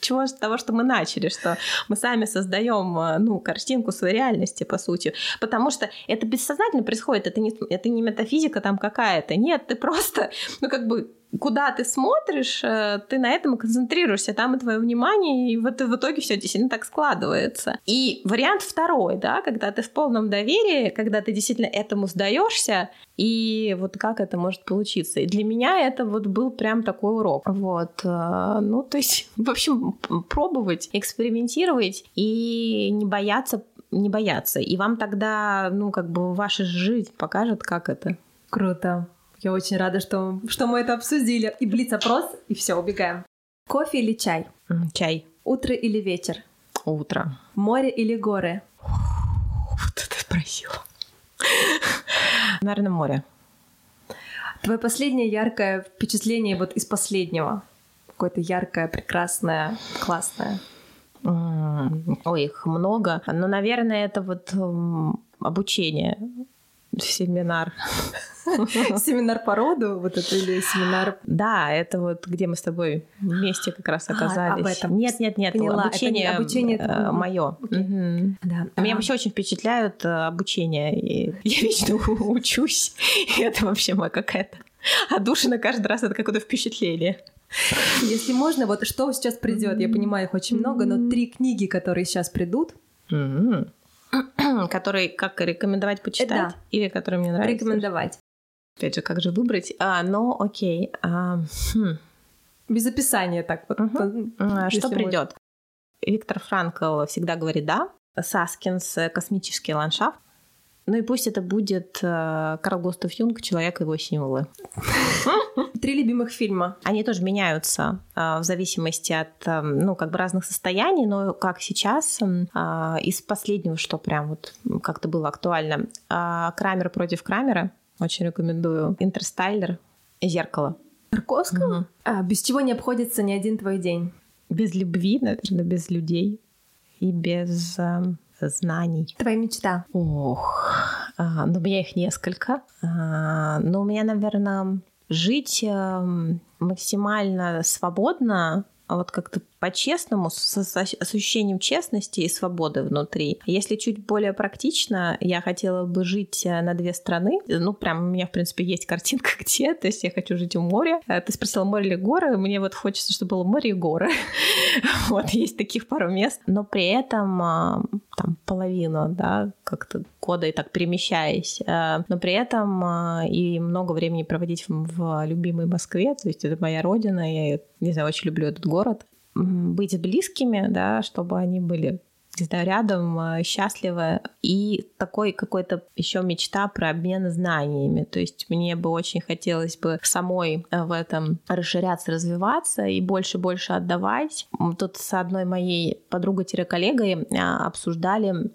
чего 0.00 0.26
с 0.26 0.32
того, 0.32 0.56
что 0.56 0.72
мы 0.72 0.82
начали, 0.82 1.28
что 1.28 1.58
мы 1.88 1.96
сами 1.96 2.24
создаем 2.24 2.98
э, 2.98 3.18
ну, 3.18 3.38
картинку 3.38 3.92
своей 3.92 4.14
реальности, 4.14 4.64
по 4.64 4.78
сути. 4.78 5.12
Потому 5.40 5.70
что 5.70 5.90
это 6.08 6.26
бессознательно 6.26 6.82
происходит, 6.82 7.26
это 7.26 7.40
не, 7.40 7.52
это 7.68 7.88
не 7.88 8.02
метафизика 8.02 8.60
там 8.60 8.78
какая-то. 8.78 9.36
Нет, 9.36 9.66
ты 9.66 9.74
просто, 9.74 10.30
ну, 10.60 10.68
как 10.68 10.86
бы 10.86 11.10
куда 11.38 11.70
ты 11.72 11.84
смотришь, 11.84 12.62
э, 12.64 13.00
ты 13.08 13.18
на 13.18 13.30
этом 13.30 13.54
и 13.54 13.58
концентрируешься, 13.58 14.34
там 14.34 14.56
и 14.56 14.58
твое 14.58 14.78
внимание, 14.78 15.52
и 15.52 15.56
вот 15.56 15.80
в 15.80 15.94
итоге 15.94 16.20
все 16.20 16.34
действительно 16.34 16.70
так 16.70 16.84
складывается. 16.84 17.78
И 17.86 18.20
вариант 18.24 18.62
второй, 18.62 19.16
да, 19.16 19.42
когда 19.42 19.70
ты 19.70 19.82
в 19.82 19.90
полном 19.90 20.30
доверии, 20.30 20.90
когда 20.90 21.20
ты 21.20 21.32
действительно 21.32 21.66
этому 21.66 22.06
сдаешься, 22.06 22.90
и 23.16 23.76
вот 23.78 23.96
как 23.98 24.20
это 24.20 24.38
может 24.38 24.64
получиться. 24.64 25.20
И 25.20 25.26
для 25.26 25.44
меня 25.44 25.86
это 25.86 26.04
вот 26.04 26.26
был 26.26 26.50
прям 26.50 26.82
такой 26.82 27.14
урок. 27.14 27.42
Вот. 27.46 28.00
Э, 28.04 28.58
ну, 28.60 28.82
то 28.82 28.96
есть, 28.96 29.30
в 29.36 29.50
общем, 29.50 29.92
пробовать, 30.28 30.88
экспериментировать 30.92 32.04
и 32.14 32.90
не 32.90 33.06
бояться 33.06 33.62
не 33.92 34.08
бояться. 34.08 34.60
И 34.60 34.76
вам 34.76 34.96
тогда, 34.96 35.68
ну, 35.72 35.90
как 35.90 36.08
бы 36.08 36.32
ваша 36.32 36.64
жизнь 36.64 37.10
покажет, 37.16 37.62
как 37.62 37.88
это. 37.88 38.16
Круто. 38.48 39.08
Я 39.42 39.52
очень 39.52 39.78
рада, 39.78 40.00
что, 40.00 40.38
что 40.48 40.66
мы 40.66 40.80
это 40.80 40.92
обсудили. 40.92 41.54
И 41.60 41.66
блиц-опрос, 41.66 42.26
и 42.48 42.54
все, 42.54 42.74
убегаем. 42.74 43.24
Кофе 43.66 44.00
или 44.00 44.12
чай? 44.12 44.46
Чай. 44.92 45.24
Утро 45.44 45.74
или 45.74 45.98
вечер? 45.98 46.44
Утро. 46.84 47.38
Море 47.54 47.88
или 47.88 48.16
горы? 48.16 48.60
Вот 48.82 49.92
это 49.96 50.20
спросила. 50.20 50.74
Наверное, 52.60 52.90
море. 52.90 53.24
Твое 54.62 54.78
последнее 54.78 55.28
яркое 55.28 55.80
впечатление 55.80 56.56
вот 56.56 56.72
из 56.72 56.84
последнего? 56.84 57.62
Какое-то 58.08 58.40
яркое, 58.42 58.88
прекрасное, 58.88 59.78
классное? 60.00 60.58
Ой, 61.22 62.44
их 62.44 62.66
много. 62.66 63.22
Но, 63.26 63.46
наверное, 63.46 64.04
это 64.04 64.20
вот 64.20 64.52
обучение 65.40 66.18
семинар. 66.98 67.72
Семинар 68.98 69.42
по 69.44 69.54
роду, 69.54 69.98
вот 69.98 70.16
это 70.16 70.36
или 70.36 70.60
семинар? 70.60 71.18
Да, 71.24 71.72
это 71.72 72.00
вот 72.00 72.26
где 72.26 72.46
мы 72.46 72.56
с 72.56 72.62
тобой 72.62 73.04
вместе 73.20 73.72
как 73.72 73.88
раз 73.88 74.08
оказались. 74.08 74.36
А, 74.36 74.54
об 74.54 74.66
этом. 74.66 74.98
Нет, 74.98 75.20
нет, 75.20 75.38
нет, 75.38 75.52
Поняла. 75.52 75.84
обучение, 75.84 76.24
это 76.26 76.36
обучение 76.36 76.78
э, 76.78 77.10
мое. 77.12 77.56
Okay. 77.62 78.34
Да. 78.42 78.82
Меня 78.82 78.94
вообще 78.94 79.14
очень 79.14 79.30
впечатляют 79.30 80.04
э, 80.04 80.08
обучение. 80.08 80.98
И 80.98 81.34
я 81.44 81.60
вечно 81.60 81.94
учусь. 82.20 82.94
И 83.38 83.42
это 83.42 83.64
вообще 83.66 83.94
моя 83.94 84.10
какая-то 84.10 84.58
отдушина 85.10 85.58
каждый 85.58 85.86
раз, 85.86 86.02
это 86.02 86.14
какое-то 86.14 86.40
впечатление. 86.40 87.20
Если 88.02 88.32
можно, 88.32 88.66
вот 88.66 88.86
что 88.86 89.12
сейчас 89.12 89.34
придет, 89.34 89.80
я 89.80 89.88
понимаю, 89.88 90.26
их 90.26 90.34
очень 90.34 90.58
много, 90.58 90.84
но 90.86 91.10
три 91.10 91.26
книги, 91.26 91.66
которые 91.66 92.04
сейчас 92.04 92.28
придут, 92.28 92.74
который 94.70 95.08
как 95.08 95.40
рекомендовать 95.40 96.02
почитать 96.02 96.28
да. 96.28 96.54
или 96.70 96.88
который 96.88 97.18
мне 97.18 97.32
нравится? 97.32 97.54
Рекомендовать. 97.54 98.18
Опять 98.80 98.94
же, 98.94 99.02
как 99.02 99.20
же 99.20 99.30
выбрать? 99.30 99.74
А, 99.78 100.02
ну, 100.02 100.34
окей. 100.40 100.90
А, 101.02 101.40
хм. 101.74 101.98
Без 102.66 102.86
описания 102.86 103.42
так 103.42 103.66
вот. 103.68 103.78
Угу. 103.78 104.30
А, 104.38 104.70
что 104.70 104.88
придет? 104.88 105.34
Виктор 106.00 106.40
Франкл 106.40 107.04
всегда 107.04 107.36
говорит 107.36 107.66
да. 107.66 107.90
Саскинс 108.18 108.96
«Космический 109.12 109.74
ландшафт». 109.74 110.18
Ну 110.86 110.96
и 110.96 111.02
пусть 111.02 111.26
это 111.26 111.42
будет 111.42 111.98
э, 112.02 112.58
Карл 112.62 112.80
Густав 112.80 113.12
Юнг 113.12 113.42
«Человек 113.42 113.80
и 113.80 113.84
его 113.84 113.98
символы». 113.98 114.46
Три 115.82 116.02
любимых 116.02 116.30
фильма. 116.30 116.78
Они 116.82 117.04
тоже 117.04 117.22
меняются 117.22 118.00
э, 118.16 118.38
в 118.38 118.44
зависимости 118.44 119.12
от, 119.12 119.46
ну, 119.62 119.94
как 119.94 120.10
бы 120.10 120.16
разных 120.16 120.46
состояний, 120.46 121.06
но 121.06 121.34
как 121.34 121.60
сейчас, 121.60 122.18
э, 122.22 123.00
из 123.02 123.20
последнего, 123.20 123.76
что 123.76 123.98
прям 123.98 124.30
вот 124.30 124.54
как-то 124.82 125.06
было 125.06 125.28
актуально, 125.28 125.86
э, 126.08 126.50
«Крамер 126.56 126.88
против 126.88 127.22
Крамера», 127.22 127.72
очень 128.00 128.26
рекомендую, 128.26 128.96
«Интерстайлер», 128.98 129.78
«Зеркало». 130.22 130.76
Тарковского? 131.10 131.78
Угу. 131.78 131.86
А, 132.04 132.22
без 132.22 132.42
чего 132.42 132.60
не 132.60 132.72
обходится 132.72 133.22
ни 133.22 133.32
один 133.32 133.58
твой 133.58 133.78
день? 133.78 134.12
Без 134.48 134.74
любви, 134.74 135.18
наверное, 135.20 135.64
без 135.64 135.90
людей 135.90 136.40
и 137.00 137.12
без... 137.12 137.78
Э, 137.78 138.02
знаний. 138.40 139.14
Твоя 139.18 139.36
мечта? 139.36 139.84
Ох, 139.92 140.64
а, 141.18 141.44
ну 141.44 141.58
у 141.58 141.62
меня 141.62 141.80
их 141.80 141.94
несколько. 141.94 142.62
А, 142.82 143.58
но 143.60 143.82
у 143.82 143.84
меня, 143.84 144.02
наверное, 144.02 144.80
жить 145.10 145.62
эм, 145.62 146.40
максимально 146.58 147.62
свободно 147.62 148.64
а 148.90 148.96
вот 148.96 149.12
как-то 149.12 149.40
по-честному, 149.60 150.30
с, 150.30 150.76
ощущением 150.76 151.58
честности 151.58 152.20
и 152.20 152.28
свободы 152.28 152.82
внутри. 152.82 153.40
Если 153.44 153.76
чуть 153.76 154.04
более 154.04 154.32
практично, 154.32 155.18
я 155.20 155.42
хотела 155.42 155.84
бы 155.84 156.02
жить 156.02 156.46
э, 156.46 156.62
на 156.62 156.72
две 156.72 156.94
страны. 156.94 157.40
Ну, 157.46 157.74
прям 157.74 157.98
у 157.98 158.08
меня, 158.08 158.26
в 158.26 158.30
принципе, 158.30 158.64
есть 158.64 158.86
картинка 158.86 159.30
где. 159.38 159.74
То 159.74 159.86
есть 159.86 160.02
я 160.02 160.10
хочу 160.10 160.38
жить 160.38 160.56
у 160.56 160.62
моря. 160.62 161.00
Э, 161.06 161.20
ты 161.20 161.32
спросила, 161.32 161.64
море 161.64 161.88
или 161.88 161.94
горы? 161.94 162.38
Мне 162.38 162.58
вот 162.58 162.74
хочется, 162.74 163.12
чтобы 163.12 163.36
было 163.36 163.44
море 163.44 163.70
и 163.70 163.74
горы. 163.74 164.08
вот, 165.10 165.28
есть 165.30 165.58
таких 165.58 165.88
пару 165.88 166.10
мест. 166.10 166.40
Но 166.46 166.64
при 166.64 166.86
этом 166.86 167.42
а, 167.42 167.82
там 168.16 168.38
половину, 168.46 169.10
да, 169.10 169.52
как-то 169.64 170.02
года 170.22 170.46
и 170.46 170.52
так 170.52 170.70
перемещаясь. 170.72 171.60
Э, 171.66 172.02
но 172.08 172.18
при 172.18 172.32
этом 172.32 172.82
и 173.26 173.60
много 173.60 173.92
времени 173.92 174.22
проводить 174.22 174.64
в 174.68 175.26
любимой 175.26 175.66
Москве. 175.66 176.14
То 176.14 176.28
есть 176.28 176.46
это 176.46 176.56
моя 176.62 176.80
родина. 176.80 177.30
Я, 177.30 177.58
не 177.80 177.92
знаю, 177.92 178.08
очень 178.08 178.28
люблю 178.28 178.46
этот 178.46 178.64
город, 178.64 179.04
быть 179.34 180.00
близкими, 180.00 180.66
да, 180.68 181.02
чтобы 181.02 181.38
они 181.38 181.60
были 181.60 182.00
не 182.38 182.46
знаю, 182.46 182.66
рядом, 182.66 183.18
э, 183.18 183.42
счастливы. 183.42 184.20
И 184.42 184.88
такой 184.96 185.32
какой-то 185.32 185.82
еще 185.96 186.22
мечта 186.22 186.68
про 186.68 186.90
обмен 186.90 187.30
знаниями. 187.30 188.04
То 188.04 188.20
есть 188.20 188.46
мне 188.48 188.76
бы 188.76 188.90
очень 188.90 189.20
хотелось 189.20 189.76
бы 189.76 189.98
самой 190.02 190.64
э, 190.70 190.84
в 190.84 190.92
этом 190.92 191.38
расширяться, 191.48 192.12
развиваться 192.12 192.86
и 192.86 193.00
больше-больше 193.00 193.74
отдавать. 193.74 194.48
Тут 194.78 194.96
с 194.96 195.12
одной 195.12 195.44
моей 195.44 196.02
подругой-коллегой 196.08 197.12
э, 197.12 197.36
обсуждали 197.36 198.50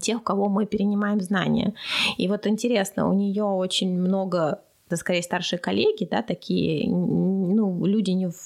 тех, 0.00 0.18
у 0.18 0.22
кого 0.22 0.48
мы 0.48 0.66
перенимаем 0.66 1.20
знания. 1.20 1.74
И 2.16 2.28
вот 2.28 2.46
интересно, 2.46 3.08
у 3.08 3.12
нее 3.12 3.44
очень 3.44 3.98
много 3.98 4.60
это 4.86 4.98
скорее 4.98 5.22
старшие 5.22 5.58
коллеги, 5.58 6.06
да, 6.08 6.22
такие, 6.22 6.86
ну, 6.86 7.84
люди 7.86 8.10
не 8.10 8.26
в 8.28 8.36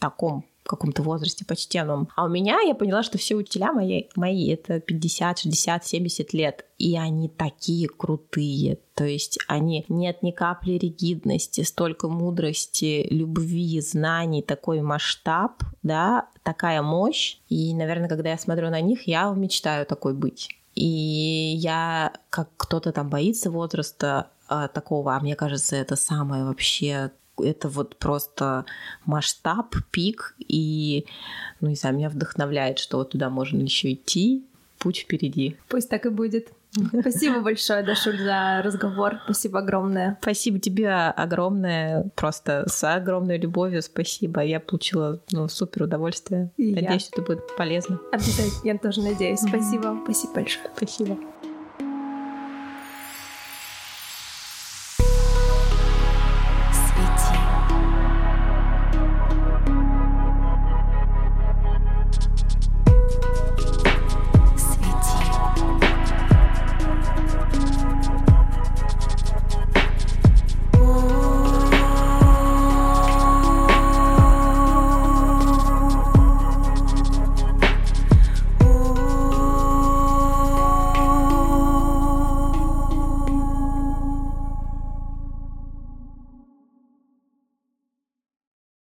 таком 0.00 0.44
каком-то 0.68 1.02
возрасте 1.02 1.44
почтенном. 1.44 2.08
А 2.14 2.24
у 2.24 2.28
меня 2.28 2.60
я 2.60 2.74
поняла, 2.74 3.02
что 3.02 3.18
все 3.18 3.34
учителя 3.34 3.72
мои, 3.72 4.04
мои 4.14 4.50
это 4.50 4.78
50, 4.78 5.38
60, 5.38 5.84
70 5.84 6.32
лет. 6.34 6.66
И 6.78 6.96
они 6.96 7.28
такие 7.28 7.88
крутые. 7.88 8.78
То 8.94 9.04
есть 9.04 9.38
они 9.48 9.84
нет 9.88 10.22
ни 10.22 10.30
капли 10.30 10.72
ригидности, 10.72 11.62
столько 11.62 12.08
мудрости, 12.08 13.06
любви, 13.10 13.80
знаний, 13.80 14.42
такой 14.42 14.82
масштаб, 14.82 15.62
да, 15.82 16.28
такая 16.42 16.82
мощь. 16.82 17.38
И, 17.48 17.74
наверное, 17.74 18.08
когда 18.08 18.30
я 18.30 18.38
смотрю 18.38 18.70
на 18.70 18.80
них, 18.80 19.08
я 19.08 19.30
мечтаю 19.30 19.86
такой 19.86 20.14
быть. 20.14 20.48
И 20.74 21.54
я, 21.56 22.12
как 22.30 22.50
кто-то 22.56 22.92
там 22.92 23.08
боится 23.08 23.50
возраста, 23.50 24.30
а, 24.48 24.68
такого, 24.68 25.14
а 25.14 25.20
мне 25.20 25.34
кажется, 25.34 25.76
это 25.76 25.96
самое 25.96 26.44
вообще 26.44 27.10
это 27.40 27.68
вот 27.68 27.96
просто 27.96 28.64
масштаб, 29.04 29.74
пик, 29.90 30.34
и, 30.38 31.06
ну, 31.60 31.68
не 31.68 31.74
знаю, 31.74 31.96
меня 31.96 32.08
вдохновляет, 32.08 32.78
что 32.78 32.98
вот 32.98 33.10
туда 33.10 33.30
можно 33.30 33.60
еще 33.60 33.92
идти, 33.92 34.44
путь 34.78 34.98
впереди. 34.98 35.56
Пусть 35.68 35.88
так 35.88 36.06
и 36.06 36.10
будет. 36.10 36.48
Спасибо 37.00 37.40
большое, 37.40 37.82
Дашуль, 37.82 38.18
за 38.18 38.60
разговор. 38.62 39.20
Спасибо 39.24 39.60
огромное. 39.60 40.18
Спасибо 40.20 40.58
тебе 40.58 40.90
огромное, 40.90 42.10
просто 42.14 42.64
с 42.68 42.84
огромной 42.84 43.38
любовью 43.38 43.82
спасибо. 43.82 44.42
Я 44.42 44.60
получила 44.60 45.20
ну, 45.30 45.48
супер 45.48 45.84
удовольствие. 45.84 46.50
И 46.56 46.74
Надеюсь, 46.74 47.10
я. 47.12 47.22
это 47.22 47.22
будет 47.22 47.56
полезно. 47.56 47.98
Обязательно, 48.12 48.60
я 48.64 48.78
тоже 48.78 49.02
надеюсь. 49.02 49.40
Спасибо. 49.40 49.98
Спасибо 50.04 50.34
большое. 50.34 50.70
Спасибо. 50.76 51.18